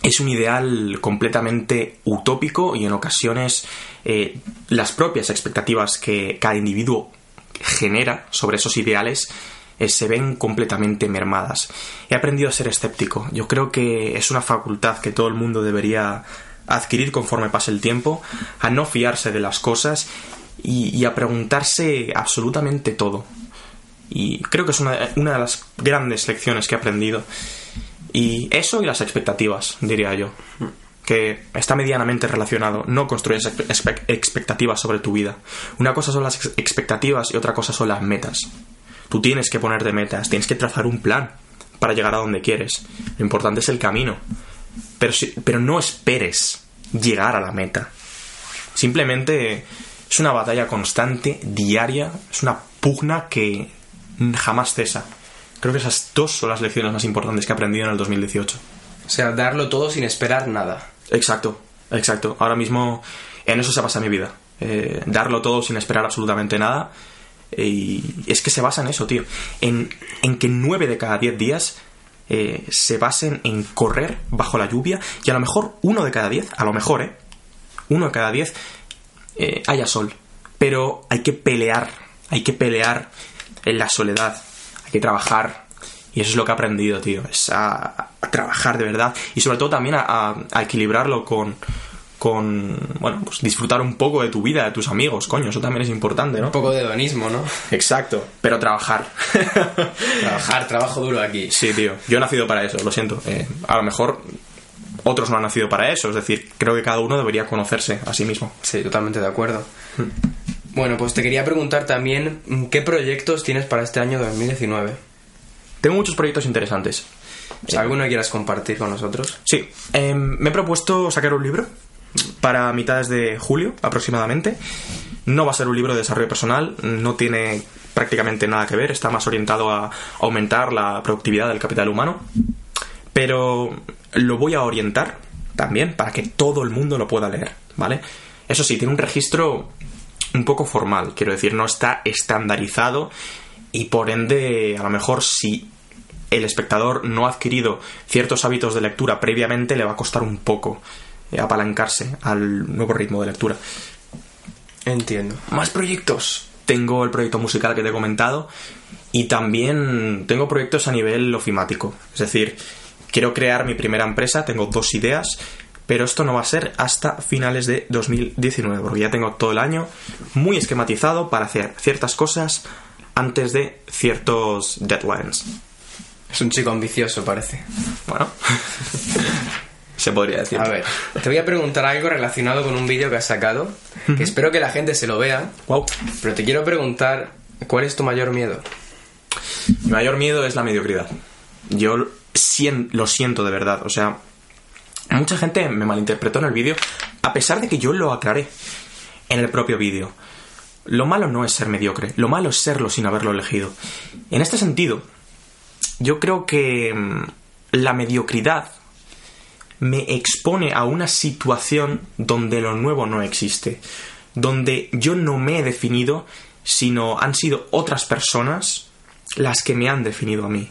es 0.02 0.18
un 0.20 0.28
ideal 0.28 0.98
completamente 1.00 1.98
utópico 2.04 2.74
y 2.74 2.84
en 2.84 2.92
ocasiones 2.92 3.64
eh, 4.04 4.38
las 4.68 4.92
propias 4.92 5.30
expectativas 5.30 5.98
que 5.98 6.38
cada 6.40 6.56
individuo 6.56 7.12
genera 7.60 8.26
sobre 8.30 8.56
esos 8.56 8.76
ideales 8.76 9.28
eh, 9.78 9.88
se 9.88 10.08
ven 10.08 10.36
completamente 10.36 11.08
mermadas. 11.08 11.68
He 12.10 12.14
aprendido 12.14 12.48
a 12.48 12.52
ser 12.52 12.68
escéptico. 12.68 13.28
Yo 13.32 13.46
creo 13.46 13.70
que 13.70 14.16
es 14.16 14.30
una 14.30 14.42
facultad 14.42 14.98
que 14.98 15.12
todo 15.12 15.28
el 15.28 15.34
mundo 15.34 15.62
debería 15.62 16.24
adquirir 16.66 17.12
conforme 17.12 17.50
pase 17.50 17.70
el 17.70 17.80
tiempo, 17.80 18.22
a 18.60 18.70
no 18.70 18.86
fiarse 18.86 19.32
de 19.32 19.40
las 19.40 19.58
cosas 19.58 20.08
y, 20.62 21.04
a 21.04 21.14
preguntarse 21.14 22.12
absolutamente 22.14 22.92
todo. 22.92 23.24
Y 24.10 24.40
creo 24.42 24.64
que 24.64 24.72
es 24.72 24.80
una 24.80 24.92
de 24.96 25.38
las 25.38 25.64
grandes 25.78 26.28
lecciones 26.28 26.68
que 26.68 26.74
he 26.74 26.78
aprendido. 26.78 27.24
Y 28.12 28.48
eso 28.54 28.82
y 28.82 28.86
las 28.86 29.00
expectativas, 29.00 29.76
diría 29.80 30.14
yo. 30.14 30.30
Que 31.04 31.44
está 31.54 31.74
medianamente 31.74 32.28
relacionado. 32.28 32.84
No 32.86 33.06
construyes 33.06 33.44
expe- 33.46 33.66
expe- 33.66 34.02
expectativas 34.08 34.80
sobre 34.80 34.98
tu 35.00 35.12
vida. 35.12 35.36
Una 35.78 35.94
cosa 35.94 36.12
son 36.12 36.22
las 36.22 36.36
ex- 36.36 36.52
expectativas 36.56 37.28
y 37.32 37.36
otra 37.36 37.54
cosa 37.54 37.72
son 37.72 37.88
las 37.88 38.02
metas. 38.02 38.38
Tú 39.08 39.20
tienes 39.20 39.50
que 39.50 39.58
ponerte 39.60 39.92
metas, 39.92 40.28
tienes 40.30 40.46
que 40.46 40.54
trazar 40.54 40.86
un 40.86 41.00
plan 41.02 41.32
para 41.78 41.92
llegar 41.92 42.14
a 42.14 42.18
donde 42.18 42.40
quieres. 42.40 42.84
Lo 43.18 43.24
importante 43.24 43.60
es 43.60 43.68
el 43.68 43.78
camino. 43.78 44.16
Pero, 44.98 45.12
pero 45.44 45.58
no 45.58 45.78
esperes 45.78 46.62
llegar 46.92 47.34
a 47.34 47.40
la 47.40 47.50
meta. 47.52 47.90
Simplemente 48.74 49.64
es 50.10 50.20
una 50.20 50.32
batalla 50.32 50.66
constante, 50.66 51.40
diaria, 51.42 52.12
es 52.30 52.42
una 52.42 52.58
pugna 52.80 53.28
que 53.28 53.70
jamás 54.36 54.74
cesa. 54.74 55.04
Creo 55.62 55.72
que 55.72 55.78
esas 55.78 56.10
dos 56.12 56.32
son 56.32 56.50
las 56.50 56.60
lecciones 56.60 56.92
más 56.92 57.04
importantes 57.04 57.46
que 57.46 57.52
he 57.52 57.54
aprendido 57.54 57.84
en 57.84 57.92
el 57.92 57.96
2018. 57.96 58.58
O 59.06 59.08
sea, 59.08 59.30
darlo 59.30 59.68
todo 59.68 59.90
sin 59.90 60.02
esperar 60.02 60.48
nada. 60.48 60.90
Exacto, 61.08 61.60
exacto. 61.92 62.36
Ahora 62.40 62.56
mismo 62.56 63.00
en 63.46 63.60
eso 63.60 63.70
se 63.70 63.80
basa 63.80 64.00
mi 64.00 64.08
vida. 64.08 64.32
Eh, 64.60 65.04
darlo 65.06 65.40
todo 65.40 65.62
sin 65.62 65.76
esperar 65.76 66.04
absolutamente 66.04 66.58
nada. 66.58 66.90
Eh, 67.52 67.64
Y 67.64 68.24
es 68.26 68.42
que 68.42 68.50
se 68.50 68.60
basa 68.60 68.82
en 68.82 68.88
eso, 68.88 69.06
tío. 69.06 69.22
En, 69.60 69.88
en 70.22 70.36
que 70.38 70.48
nueve 70.48 70.88
de 70.88 70.98
cada 70.98 71.18
diez 71.18 71.38
días 71.38 71.76
eh, 72.28 72.64
se 72.68 72.98
basen 72.98 73.40
en 73.44 73.62
correr 73.62 74.18
bajo 74.30 74.58
la 74.58 74.68
lluvia 74.68 74.98
y 75.22 75.30
a 75.30 75.34
lo 75.34 75.40
mejor 75.40 75.76
uno 75.82 76.04
de 76.04 76.10
cada 76.10 76.28
diez, 76.28 76.48
a 76.56 76.64
lo 76.64 76.72
mejor, 76.72 77.02
¿eh? 77.02 77.12
Uno 77.88 78.06
de 78.06 78.12
cada 78.12 78.32
diez 78.32 78.52
eh, 79.36 79.62
haya 79.68 79.86
sol. 79.86 80.12
Pero 80.58 81.06
hay 81.08 81.20
que 81.20 81.32
pelear, 81.32 81.88
hay 82.30 82.42
que 82.42 82.52
pelear 82.52 83.10
en 83.64 83.78
la 83.78 83.88
soledad, 83.88 84.42
hay 84.92 85.00
que 85.00 85.00
trabajar. 85.00 85.64
Y 86.14 86.20
eso 86.20 86.30
es 86.30 86.36
lo 86.36 86.44
que 86.44 86.52
he 86.52 86.54
aprendido, 86.54 87.00
tío. 87.00 87.22
Es 87.30 87.48
a, 87.48 88.10
a 88.20 88.30
trabajar 88.30 88.78
de 88.78 88.84
verdad. 88.84 89.14
Y 89.34 89.40
sobre 89.40 89.58
todo 89.58 89.70
también 89.70 89.94
a, 89.98 90.34
equilibrarlo 90.60 91.24
con, 91.24 91.54
con, 92.18 92.78
bueno, 93.00 93.22
pues 93.24 93.40
disfrutar 93.40 93.80
un 93.80 93.96
poco 93.96 94.22
de 94.22 94.28
tu 94.28 94.42
vida, 94.42 94.64
de 94.64 94.70
tus 94.70 94.88
amigos, 94.88 95.26
coño. 95.26 95.48
Eso 95.48 95.60
también 95.60 95.82
es 95.82 95.88
importante, 95.88 96.40
¿no? 96.40 96.46
Un 96.46 96.52
poco 96.52 96.70
de 96.70 96.82
hedonismo, 96.82 97.30
¿no? 97.30 97.42
Exacto. 97.70 98.24
Pero 98.40 98.58
trabajar. 98.58 99.06
Trabajar, 100.20 100.68
trabajo 100.68 101.00
duro 101.00 101.20
aquí. 101.20 101.50
Sí, 101.50 101.72
tío. 101.72 101.94
Yo 102.08 102.18
he 102.18 102.20
nacido 102.20 102.46
para 102.46 102.64
eso, 102.64 102.78
lo 102.84 102.92
siento. 102.92 103.22
Eh, 103.26 103.46
a 103.66 103.76
lo 103.76 103.82
mejor 103.82 104.20
otros 105.04 105.30
no 105.30 105.36
han 105.36 105.42
nacido 105.42 105.68
para 105.68 105.90
eso. 105.90 106.10
Es 106.10 106.14
decir, 106.14 106.52
creo 106.58 106.74
que 106.74 106.82
cada 106.82 107.00
uno 107.00 107.16
debería 107.16 107.46
conocerse 107.46 108.00
a 108.04 108.12
sí 108.12 108.24
mismo. 108.24 108.52
Sí, 108.62 108.82
totalmente 108.82 109.20
de 109.20 109.26
acuerdo. 109.26 109.64
Bueno, 110.74 110.96
pues 110.96 111.12
te 111.12 111.22
quería 111.22 111.44
preguntar 111.44 111.84
también 111.84 112.40
qué 112.70 112.80
proyectos 112.80 113.42
tienes 113.42 113.66
para 113.66 113.82
este 113.82 114.00
año 114.00 114.18
2019. 114.18 114.92
Tengo 115.82 115.96
muchos 115.96 116.14
proyectos 116.14 116.46
interesantes. 116.46 117.04
Alguno 117.76 118.06
quieras 118.06 118.30
compartir 118.30 118.78
con 118.78 118.88
nosotros. 118.88 119.38
Sí, 119.44 119.68
eh, 119.92 120.14
me 120.14 120.48
he 120.48 120.52
propuesto 120.52 121.10
sacar 121.10 121.34
un 121.34 121.42
libro 121.42 121.66
para 122.40 122.72
mitades 122.72 123.08
de 123.08 123.38
julio 123.38 123.74
aproximadamente. 123.82 124.56
No 125.26 125.44
va 125.44 125.52
a 125.52 125.54
ser 125.54 125.68
un 125.68 125.76
libro 125.76 125.92
de 125.92 125.98
desarrollo 125.98 126.28
personal, 126.28 126.74
no 126.82 127.14
tiene 127.16 127.62
prácticamente 127.92 128.48
nada 128.48 128.66
que 128.66 128.74
ver, 128.74 128.90
está 128.90 129.10
más 129.10 129.26
orientado 129.26 129.70
a 129.70 129.90
aumentar 130.20 130.72
la 130.72 131.02
productividad 131.02 131.48
del 131.48 131.58
capital 131.58 131.88
humano, 131.88 132.20
pero 133.12 133.76
lo 134.14 134.38
voy 134.38 134.54
a 134.54 134.62
orientar 134.62 135.18
también 135.54 135.94
para 135.94 136.12
que 136.12 136.22
todo 136.22 136.62
el 136.62 136.70
mundo 136.70 136.96
lo 136.96 137.06
pueda 137.06 137.28
leer, 137.28 137.52
¿vale? 137.76 138.00
Eso 138.48 138.64
sí, 138.64 138.78
tiene 138.78 138.92
un 138.92 138.98
registro 138.98 139.68
un 140.34 140.44
poco 140.44 140.64
formal, 140.64 141.14
quiero 141.14 141.32
decir, 141.32 141.54
no 141.54 141.64
está 141.66 142.02
estandarizado 142.04 143.10
y 143.72 143.86
por 143.86 144.10
ende, 144.10 144.76
a 144.78 144.82
lo 144.82 144.90
mejor 144.90 145.22
si 145.22 145.68
el 146.30 146.44
espectador 146.44 147.04
no 147.04 147.26
ha 147.26 147.30
adquirido 147.30 147.80
ciertos 148.06 148.44
hábitos 148.44 148.74
de 148.74 148.80
lectura 148.80 149.20
previamente, 149.20 149.76
le 149.76 149.84
va 149.84 149.92
a 149.92 149.96
costar 149.96 150.22
un 150.22 150.38
poco 150.38 150.80
eh, 151.30 151.40
apalancarse 151.40 152.16
al 152.22 152.74
nuevo 152.74 152.94
ritmo 152.94 153.20
de 153.20 153.26
lectura. 153.26 153.56
Entiendo. 154.84 155.36
Más 155.50 155.70
proyectos. 155.70 156.48
Tengo 156.64 157.04
el 157.04 157.10
proyecto 157.10 157.38
musical 157.38 157.74
que 157.74 157.82
te 157.82 157.88
he 157.88 157.92
comentado 157.92 158.48
y 159.10 159.24
también 159.24 160.24
tengo 160.26 160.48
proyectos 160.48 160.88
a 160.88 160.92
nivel 160.92 161.34
ofimático. 161.34 161.94
Es 162.14 162.20
decir, 162.20 162.56
quiero 163.10 163.34
crear 163.34 163.64
mi 163.64 163.74
primera 163.74 164.04
empresa, 164.04 164.44
tengo 164.44 164.66
dos 164.66 164.94
ideas, 164.94 165.38
pero 165.86 166.04
esto 166.04 166.24
no 166.24 166.34
va 166.34 166.40
a 166.40 166.44
ser 166.44 166.72
hasta 166.76 167.16
finales 167.16 167.66
de 167.66 167.86
2019, 167.88 168.82
porque 168.82 169.00
ya 169.00 169.10
tengo 169.10 169.32
todo 169.32 169.52
el 169.52 169.58
año 169.58 169.86
muy 170.34 170.56
esquematizado 170.56 171.28
para 171.30 171.46
hacer 171.46 171.74
ciertas 171.78 172.14
cosas 172.14 172.64
antes 173.14 173.52
de 173.52 173.80
ciertos 173.90 174.76
deadlines. 174.80 175.44
Es 176.30 176.40
un 176.40 176.50
chico 176.50 176.70
ambicioso, 176.70 177.24
parece. 177.24 177.62
Bueno, 178.06 178.26
se 179.96 180.12
podría 180.12 180.38
decir. 180.38 180.58
A 180.58 180.68
ver, 180.68 180.84
te 181.22 181.28
voy 181.28 181.38
a 181.38 181.44
preguntar 181.44 181.84
algo 181.84 182.08
relacionado 182.08 182.62
con 182.64 182.74
un 182.74 182.86
vídeo 182.86 183.10
que 183.10 183.16
has 183.16 183.26
sacado, 183.26 183.68
que 184.16 184.22
espero 184.22 184.50
que 184.50 184.60
la 184.60 184.70
gente 184.70 184.94
se 184.94 185.06
lo 185.06 185.18
vea, 185.18 185.50
Wow. 185.68 185.86
pero 186.22 186.34
te 186.34 186.44
quiero 186.44 186.64
preguntar, 186.64 187.32
¿cuál 187.66 187.84
es 187.84 187.94
tu 187.96 188.02
mayor 188.02 188.30
miedo? 188.30 188.60
Mi 189.84 189.90
mayor 189.90 190.16
miedo 190.16 190.44
es 190.46 190.54
la 190.56 190.62
mediocridad. 190.62 191.06
Yo 191.68 191.96
lo 191.96 193.06
siento 193.06 193.44
de 193.44 193.50
verdad. 193.50 193.82
O 193.84 193.88
sea, 193.90 194.16
mucha 195.16 195.36
gente 195.36 195.68
me 195.68 195.84
malinterpretó 195.84 196.38
en 196.38 196.46
el 196.46 196.52
vídeo, 196.52 196.76
a 197.22 197.32
pesar 197.32 197.60
de 197.60 197.68
que 197.68 197.78
yo 197.78 197.92
lo 197.92 198.12
aclaré 198.12 198.48
en 199.28 199.40
el 199.40 199.48
propio 199.48 199.78
vídeo. 199.78 200.12
Lo 200.84 201.06
malo 201.06 201.28
no 201.28 201.44
es 201.44 201.52
ser 201.52 201.68
mediocre, 201.68 202.12
lo 202.16 202.28
malo 202.28 202.50
es 202.50 202.56
serlo 202.56 202.90
sin 202.90 203.06
haberlo 203.06 203.30
elegido. 203.30 203.72
En 204.30 204.42
este 204.42 204.58
sentido, 204.58 205.02
yo 205.98 206.18
creo 206.18 206.44
que 206.46 206.92
mm, 206.92 207.22
la 207.72 207.92
mediocridad 207.92 208.72
me 209.78 210.14
expone 210.14 210.72
a 210.72 210.84
una 210.84 211.08
situación 211.08 212.02
donde 212.16 212.60
lo 212.60 212.74
nuevo 212.74 213.06
no 213.06 213.22
existe, 213.22 213.80
donde 214.34 214.88
yo 214.92 215.14
no 215.14 215.38
me 215.38 215.58
he 215.58 215.62
definido, 215.62 216.26
sino 216.64 217.18
han 217.18 217.34
sido 217.34 217.66
otras 217.70 218.04
personas 218.04 218.88
las 219.36 219.62
que 219.62 219.74
me 219.74 219.88
han 219.88 220.04
definido 220.04 220.44
a 220.44 220.48
mí. 220.48 220.70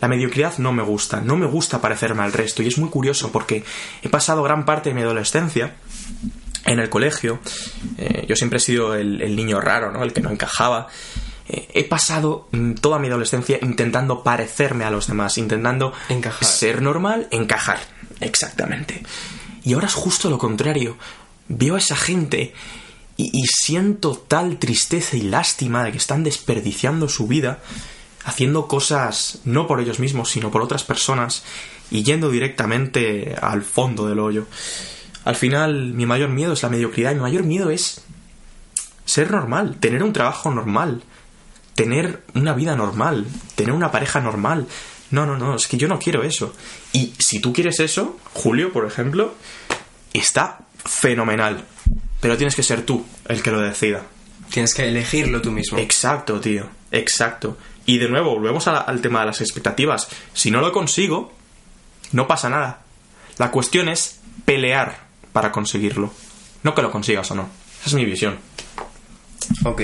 La 0.00 0.08
mediocridad 0.08 0.58
no 0.58 0.72
me 0.72 0.82
gusta, 0.82 1.20
no 1.20 1.36
me 1.36 1.46
gusta 1.46 1.80
parecerme 1.80 2.22
al 2.22 2.32
resto 2.32 2.62
y 2.62 2.68
es 2.68 2.78
muy 2.78 2.88
curioso 2.88 3.30
porque 3.30 3.64
he 4.02 4.08
pasado 4.08 4.42
gran 4.42 4.64
parte 4.64 4.90
de 4.90 4.94
mi 4.94 5.02
adolescencia 5.02 5.74
en 6.64 6.78
el 6.78 6.88
colegio, 6.88 7.40
eh, 7.98 8.24
yo 8.28 8.36
siempre 8.36 8.58
he 8.58 8.60
sido 8.60 8.94
el, 8.94 9.20
el 9.20 9.34
niño 9.36 9.60
raro, 9.60 9.90
¿no? 9.90 10.02
El 10.02 10.12
que 10.12 10.20
no 10.20 10.30
encajaba. 10.30 10.86
Eh, 11.48 11.68
he 11.74 11.84
pasado 11.84 12.48
mm, 12.52 12.74
toda 12.74 12.98
mi 12.98 13.08
adolescencia 13.08 13.58
intentando 13.62 14.22
parecerme 14.22 14.84
a 14.84 14.90
los 14.90 15.08
demás, 15.08 15.38
intentando 15.38 15.92
Encajar. 16.08 16.48
ser 16.48 16.80
normal, 16.82 17.26
encajar. 17.32 17.78
Exactamente. 18.20 19.02
Y 19.64 19.74
ahora 19.74 19.88
es 19.88 19.94
justo 19.94 20.30
lo 20.30 20.38
contrario. 20.38 20.96
Veo 21.48 21.74
a 21.74 21.78
esa 21.78 21.96
gente 21.96 22.54
y, 23.16 23.30
y 23.36 23.46
siento 23.46 24.16
tal 24.16 24.58
tristeza 24.58 25.16
y 25.16 25.22
lástima 25.22 25.82
de 25.84 25.90
que 25.90 25.98
están 25.98 26.22
desperdiciando 26.22 27.08
su 27.08 27.26
vida 27.26 27.58
haciendo 28.24 28.68
cosas 28.68 29.40
no 29.44 29.66
por 29.66 29.80
ellos 29.80 29.98
mismos, 29.98 30.30
sino 30.30 30.50
por 30.50 30.62
otras 30.62 30.84
personas 30.84 31.42
y 31.90 32.02
yendo 32.02 32.30
directamente 32.30 33.36
al 33.40 33.62
fondo 33.62 34.08
del 34.08 34.18
hoyo. 34.18 34.46
Al 35.24 35.36
final, 35.36 35.92
mi 35.92 36.06
mayor 36.06 36.30
miedo 36.30 36.54
es 36.54 36.62
la 36.62 36.68
mediocridad, 36.68 37.14
mi 37.14 37.20
mayor 37.20 37.44
miedo 37.44 37.70
es 37.70 38.02
ser 39.04 39.30
normal, 39.30 39.76
tener 39.78 40.02
un 40.02 40.12
trabajo 40.12 40.50
normal, 40.50 41.02
tener 41.74 42.22
una 42.34 42.54
vida 42.54 42.76
normal, 42.76 43.26
tener 43.54 43.72
una 43.72 43.92
pareja 43.92 44.20
normal. 44.20 44.66
No, 45.10 45.26
no, 45.26 45.36
no, 45.36 45.54
es 45.54 45.68
que 45.68 45.76
yo 45.76 45.88
no 45.88 45.98
quiero 45.98 46.22
eso. 46.22 46.54
Y 46.92 47.12
si 47.18 47.40
tú 47.40 47.52
quieres 47.52 47.78
eso, 47.80 48.18
Julio, 48.32 48.72
por 48.72 48.86
ejemplo, 48.86 49.34
está 50.12 50.60
fenomenal. 50.84 51.64
Pero 52.20 52.36
tienes 52.36 52.56
que 52.56 52.62
ser 52.62 52.82
tú 52.86 53.04
el 53.28 53.42
que 53.42 53.50
lo 53.50 53.60
decida. 53.60 54.02
Tienes 54.50 54.74
que 54.74 54.88
elegirlo 54.88 55.42
tú 55.42 55.50
mismo. 55.50 55.78
Exacto, 55.78 56.40
tío. 56.40 56.68
Exacto. 56.90 57.56
Y 57.86 57.98
de 57.98 58.08
nuevo, 58.08 58.30
volvemos 58.34 58.66
la- 58.66 58.78
al 58.78 59.00
tema 59.00 59.20
de 59.20 59.26
las 59.26 59.40
expectativas. 59.40 60.08
Si 60.34 60.50
no 60.50 60.60
lo 60.60 60.72
consigo, 60.72 61.32
no 62.12 62.26
pasa 62.28 62.48
nada. 62.48 62.80
La 63.38 63.50
cuestión 63.50 63.88
es 63.88 64.20
pelear 64.44 64.98
para 65.32 65.50
conseguirlo. 65.52 66.12
No 66.62 66.74
que 66.74 66.82
lo 66.82 66.90
consigas 66.90 67.30
o 67.30 67.34
no. 67.34 67.48
Esa 67.80 67.88
es 67.90 67.94
mi 67.94 68.04
visión. 68.04 68.38
Ok. 69.64 69.80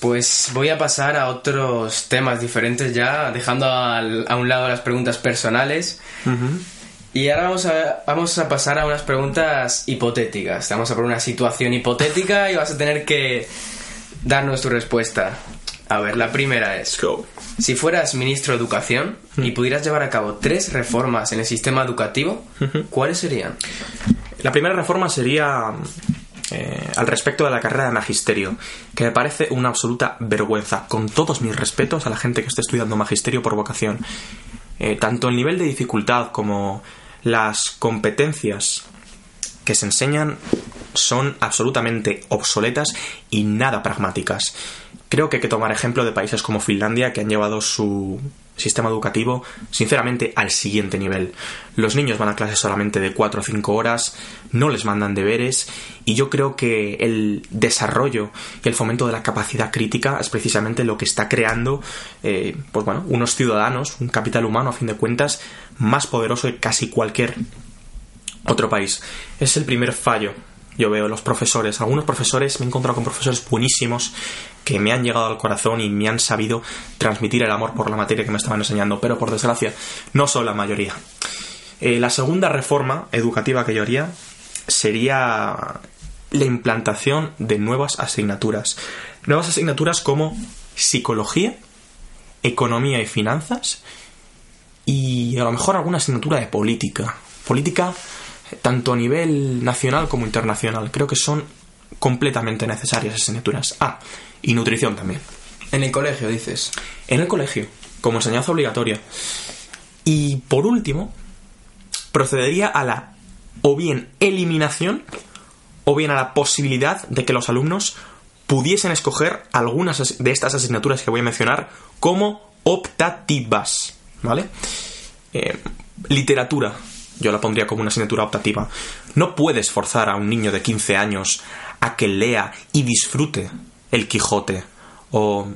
Pues 0.00 0.48
voy 0.54 0.70
a 0.70 0.78
pasar 0.78 1.16
a 1.16 1.28
otros 1.28 2.06
temas 2.08 2.40
diferentes 2.40 2.94
ya, 2.94 3.30
dejando 3.32 3.70
al- 3.70 4.24
a 4.28 4.36
un 4.36 4.48
lado 4.48 4.66
las 4.68 4.80
preguntas 4.80 5.18
personales. 5.18 6.00
Y 7.12 7.28
ahora 7.28 7.42
vamos 7.44 7.66
a, 7.66 8.02
vamos 8.06 8.38
a 8.38 8.48
pasar 8.48 8.78
a 8.78 8.86
unas 8.86 9.02
preguntas 9.02 9.82
hipotéticas. 9.86 10.68
Te 10.68 10.74
vamos 10.74 10.90
a 10.90 10.94
poner 10.94 11.10
una 11.10 11.20
situación 11.20 11.74
hipotética 11.74 12.50
y 12.50 12.56
vas 12.56 12.70
a 12.70 12.78
tener 12.78 13.04
que 13.04 13.46
darnos 14.24 14.62
tu 14.62 14.70
respuesta. 14.70 15.36
A 15.90 15.98
ver, 15.98 16.16
la 16.16 16.30
primera 16.30 16.80
es... 16.80 16.98
go. 17.00 17.26
Si 17.58 17.74
fueras 17.74 18.14
ministro 18.14 18.54
de 18.54 18.60
Educación 18.60 19.18
y 19.36 19.50
pudieras 19.50 19.82
llevar 19.82 20.04
a 20.04 20.08
cabo 20.08 20.34
tres 20.34 20.72
reformas 20.72 21.32
en 21.32 21.40
el 21.40 21.44
sistema 21.44 21.82
educativo, 21.82 22.44
¿cuáles 22.90 23.18
serían? 23.18 23.56
La 24.42 24.52
primera 24.52 24.74
reforma 24.76 25.08
sería 25.08 25.74
eh, 26.52 26.92
al 26.94 27.08
respecto 27.08 27.44
de 27.44 27.50
la 27.50 27.58
carrera 27.58 27.86
de 27.86 27.90
magisterio, 27.90 28.56
que 28.94 29.02
me 29.02 29.10
parece 29.10 29.48
una 29.50 29.70
absoluta 29.70 30.16
vergüenza, 30.20 30.86
con 30.86 31.08
todos 31.08 31.40
mis 31.42 31.56
respetos 31.56 32.06
a 32.06 32.10
la 32.10 32.16
gente 32.16 32.42
que 32.42 32.48
esté 32.48 32.60
estudiando 32.60 32.94
magisterio 32.94 33.42
por 33.42 33.56
vocación. 33.56 33.98
Eh, 34.78 34.94
tanto 34.94 35.28
el 35.28 35.34
nivel 35.34 35.58
de 35.58 35.64
dificultad 35.64 36.30
como 36.30 36.84
las 37.24 37.70
competencias 37.80 38.84
que 39.64 39.74
se 39.74 39.86
enseñan 39.86 40.38
son 40.94 41.36
absolutamente 41.40 42.24
obsoletas 42.28 42.94
y 43.28 43.42
nada 43.42 43.82
pragmáticas. 43.82 44.54
Creo 45.10 45.28
que 45.28 45.36
hay 45.36 45.40
que 45.40 45.48
tomar 45.48 45.72
ejemplo 45.72 46.04
de 46.04 46.12
países 46.12 46.40
como 46.40 46.60
Finlandia 46.60 47.12
que 47.12 47.20
han 47.20 47.28
llevado 47.28 47.60
su 47.60 48.20
sistema 48.56 48.88
educativo, 48.90 49.42
sinceramente, 49.72 50.32
al 50.36 50.50
siguiente 50.50 50.98
nivel. 50.98 51.32
Los 51.74 51.96
niños 51.96 52.16
van 52.16 52.28
a 52.28 52.36
clases 52.36 52.60
solamente 52.60 53.00
de 53.00 53.12
4 53.12 53.40
o 53.40 53.44
5 53.44 53.74
horas, 53.74 54.16
no 54.52 54.68
les 54.68 54.84
mandan 54.84 55.16
deberes, 55.16 55.68
y 56.04 56.14
yo 56.14 56.30
creo 56.30 56.54
que 56.54 56.94
el 57.00 57.44
desarrollo 57.50 58.30
y 58.62 58.68
el 58.68 58.74
fomento 58.74 59.06
de 59.06 59.12
la 59.12 59.24
capacidad 59.24 59.72
crítica 59.72 60.18
es 60.20 60.30
precisamente 60.30 60.84
lo 60.84 60.96
que 60.96 61.06
está 61.06 61.28
creando, 61.28 61.82
eh, 62.22 62.56
pues 62.70 62.86
bueno, 62.86 63.04
unos 63.08 63.34
ciudadanos, 63.34 63.96
un 64.00 64.10
capital 64.10 64.44
humano, 64.44 64.70
a 64.70 64.74
fin 64.74 64.86
de 64.86 64.94
cuentas, 64.94 65.40
más 65.78 66.06
poderoso 66.06 66.46
que 66.46 66.58
casi 66.58 66.88
cualquier 66.88 67.34
otro 68.44 68.68
país. 68.68 69.02
Es 69.40 69.56
el 69.56 69.64
primer 69.64 69.92
fallo. 69.92 70.34
Yo 70.78 70.88
veo 70.88 71.08
los 71.08 71.20
profesores, 71.20 71.80
algunos 71.80 72.04
profesores, 72.04 72.60
me 72.60 72.64
he 72.64 72.68
encontrado 72.68 72.94
con 72.94 73.04
profesores 73.04 73.44
buenísimos 73.48 74.12
que 74.64 74.78
me 74.78 74.92
han 74.92 75.02
llegado 75.04 75.26
al 75.26 75.38
corazón 75.38 75.80
y 75.80 75.90
me 75.90 76.08
han 76.08 76.18
sabido 76.18 76.62
transmitir 76.98 77.42
el 77.42 77.50
amor 77.50 77.74
por 77.74 77.90
la 77.90 77.96
materia 77.96 78.24
que 78.24 78.30
me 78.30 78.38
estaban 78.38 78.60
enseñando, 78.60 79.00
pero 79.00 79.18
por 79.18 79.30
desgracia 79.30 79.74
no 80.12 80.26
son 80.26 80.46
la 80.46 80.54
mayoría. 80.54 80.94
Eh, 81.80 81.98
la 81.98 82.10
segunda 82.10 82.48
reforma 82.48 83.08
educativa 83.12 83.64
que 83.64 83.74
yo 83.74 83.82
haría 83.82 84.10
sería 84.66 85.80
la 86.30 86.44
implantación 86.44 87.32
de 87.38 87.58
nuevas 87.58 87.98
asignaturas. 87.98 88.76
Nuevas 89.26 89.48
asignaturas 89.48 90.00
como 90.00 90.36
psicología, 90.74 91.58
economía 92.42 93.00
y 93.00 93.06
finanzas 93.06 93.82
y 94.84 95.38
a 95.38 95.44
lo 95.44 95.52
mejor 95.52 95.76
alguna 95.76 95.98
asignatura 95.98 96.40
de 96.40 96.46
política. 96.46 97.16
Política 97.46 97.92
tanto 98.62 98.92
a 98.92 98.96
nivel 98.96 99.64
nacional 99.64 100.08
como 100.08 100.26
internacional. 100.26 100.90
Creo 100.90 101.06
que 101.06 101.16
son 101.16 101.44
completamente 101.98 102.66
necesarias 102.66 103.14
asignaturas. 103.14 103.76
Ah, 103.80 103.98
y 104.42 104.54
nutrición 104.54 104.96
también. 104.96 105.20
En 105.72 105.82
el 105.84 105.90
colegio, 105.90 106.28
dices. 106.28 106.70
En 107.08 107.20
el 107.20 107.28
colegio, 107.28 107.66
como 108.00 108.18
enseñanza 108.18 108.52
obligatoria. 108.52 109.00
Y 110.04 110.36
por 110.48 110.66
último, 110.66 111.12
procedería 112.12 112.66
a 112.68 112.84
la 112.84 113.14
o 113.62 113.76
bien 113.76 114.08
eliminación 114.20 115.02
o 115.84 115.94
bien 115.94 116.10
a 116.10 116.14
la 116.14 116.34
posibilidad 116.34 117.06
de 117.08 117.24
que 117.24 117.32
los 117.32 117.48
alumnos 117.48 117.96
pudiesen 118.46 118.90
escoger 118.90 119.42
algunas 119.52 120.00
as- 120.00 120.18
de 120.18 120.30
estas 120.30 120.54
asignaturas 120.54 121.02
que 121.02 121.10
voy 121.10 121.20
a 121.20 121.24
mencionar 121.24 121.70
como 122.00 122.50
optativas, 122.64 123.94
¿vale? 124.22 124.46
Eh, 125.32 125.56
literatura, 126.08 126.74
yo 127.20 127.32
la 127.32 127.40
pondría 127.40 127.66
como 127.66 127.82
una 127.82 127.88
asignatura 127.88 128.24
optativa. 128.24 128.68
No 129.14 129.34
puedes 129.34 129.70
forzar 129.70 130.08
a 130.08 130.16
un 130.16 130.28
niño 130.28 130.50
de 130.50 130.62
15 130.62 130.96
años 130.96 131.42
a 131.80 131.96
que 131.96 132.08
lea 132.08 132.52
y 132.72 132.82
disfrute 132.82 133.50
El 133.92 134.08
Quijote 134.08 134.64
o 135.10 135.48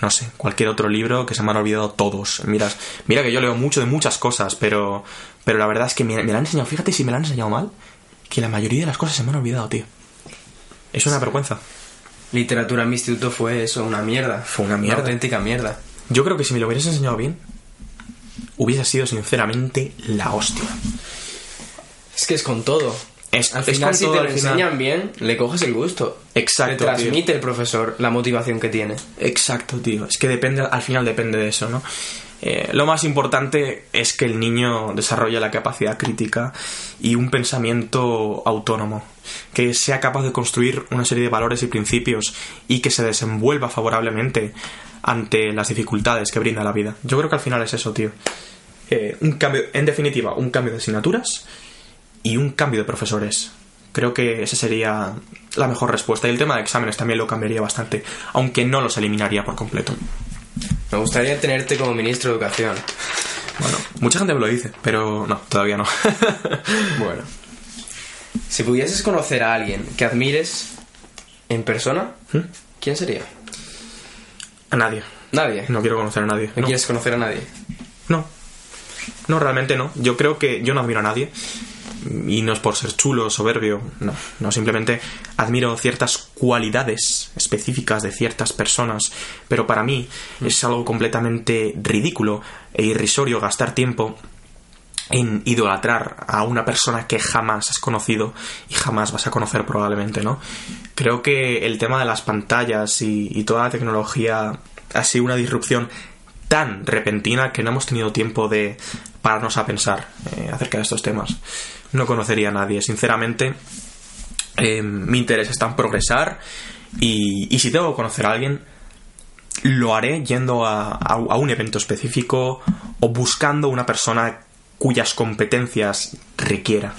no 0.00 0.10
sé, 0.10 0.28
cualquier 0.36 0.68
otro 0.68 0.88
libro 0.88 1.24
que 1.24 1.34
se 1.34 1.42
me 1.42 1.50
han 1.50 1.56
olvidado 1.56 1.90
todos. 1.90 2.42
Mira, 2.44 2.70
mira 3.06 3.22
que 3.22 3.32
yo 3.32 3.40
leo 3.40 3.54
mucho 3.54 3.80
de 3.80 3.86
muchas 3.86 4.18
cosas, 4.18 4.54
pero, 4.54 5.04
pero 5.44 5.58
la 5.58 5.66
verdad 5.66 5.86
es 5.86 5.94
que 5.94 6.04
me, 6.04 6.16
me 6.22 6.32
la 6.32 6.38
han 6.38 6.44
enseñado, 6.44 6.68
fíjate 6.68 6.92
si 6.92 7.04
me 7.04 7.12
la 7.12 7.16
han 7.16 7.24
enseñado 7.24 7.48
mal, 7.48 7.70
que 8.28 8.40
la 8.40 8.48
mayoría 8.48 8.80
de 8.80 8.86
las 8.86 8.98
cosas 8.98 9.16
se 9.16 9.22
me 9.22 9.30
han 9.30 9.36
olvidado, 9.36 9.68
tío. 9.68 9.84
Es 10.92 11.06
una 11.06 11.18
vergüenza. 11.18 11.58
literatura 12.32 12.82
en 12.82 12.90
mi 12.90 12.96
instituto 12.96 13.30
fue 13.30 13.62
eso, 13.62 13.84
una 13.84 14.02
mierda. 14.02 14.40
Fue 14.40 14.66
una 14.66 14.76
mierda. 14.76 15.00
auténtica 15.00 15.38
mierda. 15.38 15.78
Yo 16.08 16.24
creo 16.24 16.36
que 16.36 16.44
si 16.44 16.54
me 16.54 16.60
lo 16.60 16.66
hubieras 16.66 16.86
enseñado 16.86 17.16
bien, 17.16 17.38
hubiese 18.56 18.84
sido 18.84 19.06
sinceramente 19.06 19.92
la 20.08 20.32
hostia. 20.32 20.64
Es 22.16 22.26
que 22.26 22.34
es 22.34 22.42
con 22.42 22.62
todo. 22.62 22.94
Es, 23.32 23.54
Al 23.54 23.60
es 23.62 23.76
final, 23.76 23.90
con 23.90 23.98
si 23.98 24.04
todo, 24.04 24.14
te 24.14 24.22
lo 24.22 24.30
enseñan 24.30 24.78
bien, 24.78 25.12
le 25.18 25.36
coges 25.36 25.62
el 25.62 25.74
gusto. 25.74 26.18
Exacto, 26.34 26.76
Te 26.76 26.84
transmite 26.84 27.32
el 27.32 27.40
profesor 27.40 27.96
la 27.98 28.10
motivación 28.10 28.60
que 28.60 28.68
tiene. 28.68 28.96
Exacto, 29.18 29.78
tío. 29.78 30.06
Es 30.06 30.16
que 30.16 30.28
depende, 30.28 30.62
al 30.62 30.82
final 30.82 31.04
depende 31.04 31.38
de 31.38 31.48
eso, 31.48 31.68
¿no? 31.68 31.82
Eh, 32.42 32.68
lo 32.72 32.84
más 32.86 33.04
importante 33.04 33.86
es 33.92 34.12
que 34.12 34.26
el 34.26 34.38
niño 34.38 34.92
desarrolle 34.94 35.40
la 35.40 35.50
capacidad 35.50 35.96
crítica 35.96 36.52
y 37.00 37.14
un 37.14 37.30
pensamiento 37.30 38.42
autónomo, 38.44 39.02
que 39.54 39.72
sea 39.74 40.00
capaz 40.00 40.22
de 40.22 40.32
construir 40.32 40.84
una 40.90 41.04
serie 41.04 41.24
de 41.24 41.30
valores 41.30 41.62
y 41.62 41.66
principios 41.66 42.34
y 42.68 42.80
que 42.80 42.90
se 42.90 43.04
desenvuelva 43.04 43.70
favorablemente 43.70 44.52
ante 45.06 45.52
las 45.52 45.68
dificultades 45.68 46.30
que 46.32 46.40
brinda 46.40 46.64
la 46.64 46.72
vida. 46.72 46.96
Yo 47.04 47.16
creo 47.16 47.30
que 47.30 47.36
al 47.36 47.40
final 47.40 47.62
es 47.62 47.72
eso, 47.72 47.92
tío. 47.92 48.10
Eh, 48.90 49.16
un 49.20 49.32
cambio, 49.32 49.62
en 49.72 49.86
definitiva, 49.86 50.34
un 50.34 50.50
cambio 50.50 50.72
de 50.72 50.78
asignaturas 50.78 51.46
y 52.24 52.36
un 52.36 52.50
cambio 52.50 52.80
de 52.80 52.84
profesores. 52.84 53.52
Creo 53.92 54.12
que 54.12 54.42
esa 54.42 54.56
sería 54.56 55.14
la 55.54 55.68
mejor 55.68 55.92
respuesta. 55.92 56.26
Y 56.26 56.32
el 56.32 56.38
tema 56.38 56.56
de 56.56 56.62
exámenes 56.62 56.96
también 56.96 57.18
lo 57.18 57.26
cambiaría 57.26 57.60
bastante, 57.60 58.02
aunque 58.32 58.64
no 58.64 58.80
los 58.80 58.96
eliminaría 58.98 59.44
por 59.44 59.54
completo. 59.54 59.94
Me 60.90 60.98
gustaría 60.98 61.40
tenerte 61.40 61.76
como 61.76 61.94
ministro 61.94 62.30
de 62.30 62.36
educación. 62.36 62.74
Bueno, 63.60 63.78
mucha 64.00 64.18
gente 64.18 64.34
me 64.34 64.40
lo 64.40 64.48
dice, 64.48 64.72
pero 64.82 65.24
no, 65.26 65.38
todavía 65.48 65.76
no. 65.76 65.86
Bueno. 66.98 67.22
Si 68.48 68.64
pudieses 68.64 69.02
conocer 69.02 69.42
a 69.44 69.54
alguien 69.54 69.86
que 69.96 70.04
admires 70.04 70.72
en 71.48 71.62
persona, 71.62 72.10
¿Mm? 72.32 72.40
¿quién 72.80 72.96
sería? 72.96 73.22
A 74.70 74.76
nadie. 74.76 75.02
Nadie. 75.32 75.64
No 75.68 75.80
quiero 75.80 75.96
conocer 75.96 76.22
a 76.22 76.26
nadie. 76.26 76.46
¿No 76.56 76.62
No. 76.62 76.66
quieres 76.66 76.86
conocer 76.86 77.14
a 77.14 77.18
nadie? 77.18 77.40
no. 78.08 78.26
No, 79.28 79.38
realmente 79.38 79.76
no. 79.76 79.90
Yo 79.96 80.16
creo 80.16 80.38
que 80.38 80.62
yo 80.62 80.74
no 80.74 80.80
admiro 80.80 81.00
a 81.00 81.02
nadie. 81.02 81.30
Y 82.28 82.42
no 82.42 82.52
es 82.52 82.60
por 82.60 82.76
ser 82.76 82.94
chulo, 82.94 83.30
soberbio, 83.30 83.80
no. 84.00 84.14
No, 84.38 84.52
simplemente 84.52 85.00
admiro 85.36 85.76
ciertas 85.76 86.18
cualidades 86.34 87.32
específicas 87.36 88.02
de 88.04 88.12
ciertas 88.12 88.52
personas. 88.52 89.12
Pero 89.48 89.66
para 89.66 89.82
mí 89.82 90.08
es 90.44 90.62
algo 90.62 90.84
completamente 90.84 91.74
ridículo 91.82 92.42
e 92.74 92.84
irrisorio 92.84 93.40
gastar 93.40 93.74
tiempo 93.74 94.16
en 95.10 95.42
idolatrar 95.44 96.16
a 96.26 96.42
una 96.42 96.64
persona 96.64 97.06
que 97.06 97.18
jamás 97.18 97.70
has 97.70 97.78
conocido 97.78 98.34
y 98.68 98.74
jamás 98.74 99.12
vas 99.12 99.26
a 99.26 99.30
conocer 99.30 99.64
probablemente, 99.64 100.22
¿no? 100.22 100.40
Creo 100.94 101.22
que 101.22 101.66
el 101.66 101.78
tema 101.78 101.98
de 101.98 102.04
las 102.04 102.22
pantallas 102.22 103.02
y, 103.02 103.44
toda 103.44 103.64
la 103.64 103.70
tecnología 103.70 104.58
ha 104.94 105.04
sido 105.04 105.24
una 105.24 105.36
disrupción 105.36 105.88
tan 106.48 106.86
repentina 106.86 107.52
que 107.52 107.62
no 107.62 107.70
hemos 107.70 107.86
tenido 107.86 108.12
tiempo 108.12 108.48
de 108.48 108.76
pararnos 109.22 109.56
a 109.56 109.66
pensar 109.66 110.08
eh, 110.36 110.50
acerca 110.52 110.78
de 110.78 110.82
estos 110.82 111.02
temas. 111.02 111.36
No 111.92 112.06
conocería 112.06 112.48
a 112.48 112.52
nadie, 112.52 112.82
sinceramente. 112.82 113.54
eh, 114.56 114.82
mi 114.82 115.18
interés 115.18 115.50
está 115.50 115.66
en 115.66 115.76
progresar 115.76 116.40
y, 116.98 117.54
y 117.54 117.58
si 117.58 117.70
tengo 117.70 117.90
que 117.90 117.96
conocer 117.96 118.26
a 118.26 118.32
alguien, 118.32 118.62
lo 119.62 119.94
haré 119.94 120.24
yendo 120.24 120.66
a 120.66 121.36
un 121.36 121.50
evento 121.50 121.78
específico 121.78 122.60
o 123.00 123.08
buscando 123.08 123.68
una 123.68 123.86
persona 123.86 124.45
cuyas 124.78 125.14
competencias 125.14 126.16
requiera 126.36 126.94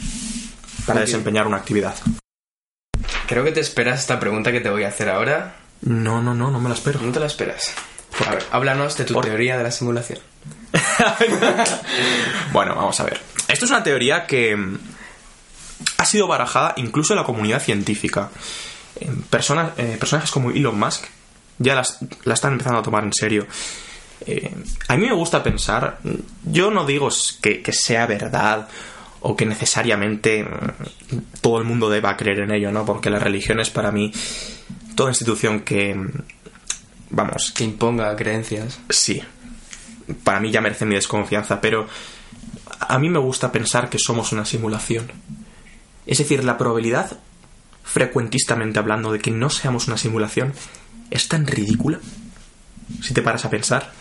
para 0.86 1.02
desempeñar 1.02 1.48
una 1.48 1.58
actividad. 1.58 1.96
Creo 3.28 3.44
que 3.44 3.52
te 3.52 3.60
esperas 3.60 4.00
esta 4.00 4.20
pregunta 4.20 4.52
que 4.52 4.62
te 4.62 4.70
voy 4.70 4.84
a 4.84 4.88
hacer 4.88 5.10
ahora. 5.10 5.56
No, 5.82 6.22
no, 6.22 6.34
no, 6.34 6.50
no 6.50 6.60
me 6.60 6.70
la 6.70 6.76
espero. 6.76 7.02
No 7.02 7.12
te 7.12 7.20
la 7.20 7.26
esperas. 7.26 7.74
A 8.26 8.32
ver, 8.32 8.46
háblanos 8.52 8.98
de 8.98 9.04
tu 9.04 9.20
teoría 9.22 9.58
de 9.58 9.64
la 9.64 9.72
simulación. 9.72 10.20
Bueno, 12.52 12.76
vamos 12.76 13.00
a 13.00 13.04
ver. 13.04 13.20
Esto 13.48 13.66
es 13.66 13.72
una 13.72 13.84
teoría 13.84 14.26
que 14.26 14.56
mm, 14.56 14.80
ha 15.98 16.06
sido 16.06 16.28
barajada 16.28 16.74
incluso 16.78 17.14
en 17.14 17.20
la 17.20 17.26
comunidad 17.26 17.62
científica. 17.62 18.30
Eh, 19.00 19.10
Personas, 19.30 19.72
eh, 19.78 19.98
personajes 20.00 20.32
como 20.32 20.50
Elon 20.52 20.80
Musk 20.80 21.04
ya 21.60 21.76
las, 21.76 22.00
la 22.24 22.34
están 22.34 22.54
empezando 22.54 22.80
a 22.80 22.84
tomar 22.84 23.04
en 23.04 23.14
serio. 23.14 23.48
Eh, 24.26 24.54
a 24.88 24.98
mí 24.98 25.06
me 25.06 25.14
gusta 25.14 25.44
pensar, 25.44 26.00
yo 26.44 26.72
no 26.72 26.86
digo 26.86 27.10
que, 27.42 27.62
que 27.62 27.72
sea 27.72 28.08
verdad 28.08 28.68
o 29.22 29.36
que 29.36 29.46
necesariamente 29.46 30.44
mm, 30.44 31.18
todo 31.42 31.60
el 31.60 31.66
mundo 31.66 31.90
deba 31.90 32.18
creer 32.18 32.40
en 32.40 32.52
ello, 32.52 32.72
¿no? 32.72 32.86
Porque 32.86 33.10
la 33.10 33.20
religión 33.20 33.60
es 33.60 33.70
para 33.70 33.92
mí 33.92 34.12
toda 34.96 35.12
institución 35.12 35.62
que, 35.62 35.96
mm, 35.96 36.12
vamos, 37.12 37.52
Que 37.52 37.64
imponga 37.64 38.16
creencias. 38.16 38.80
sí, 38.90 39.22
para 40.24 40.40
mí 40.40 40.52
ya 40.52 40.62
merece 40.62 40.86
mi 40.86 40.96
desconfianza, 40.96 41.62
pero 41.62 41.88
a 42.80 43.00
mí 43.00 43.10
me 43.10 43.20
gusta 43.20 43.52
pensar 43.52 43.90
que 43.90 44.00
somos 44.00 44.32
una 44.32 44.46
simulación. 44.46 45.12
Es 46.06 46.20
decir, 46.20 46.44
la 46.44 46.58
probabilidad, 46.58 47.20
frecuentistamente 47.84 48.80
hablando, 48.80 49.12
de 49.12 49.20
que 49.20 49.32
no 49.32 49.50
seamos 49.50 49.88
una 49.88 49.98
simulación 49.98 50.54
es 51.10 51.28
tan 51.28 51.48
ridícula, 51.48 52.00
si 53.02 53.14
te 53.14 53.22
paras 53.22 53.46
a 53.46 53.50
pensar. 53.50 53.92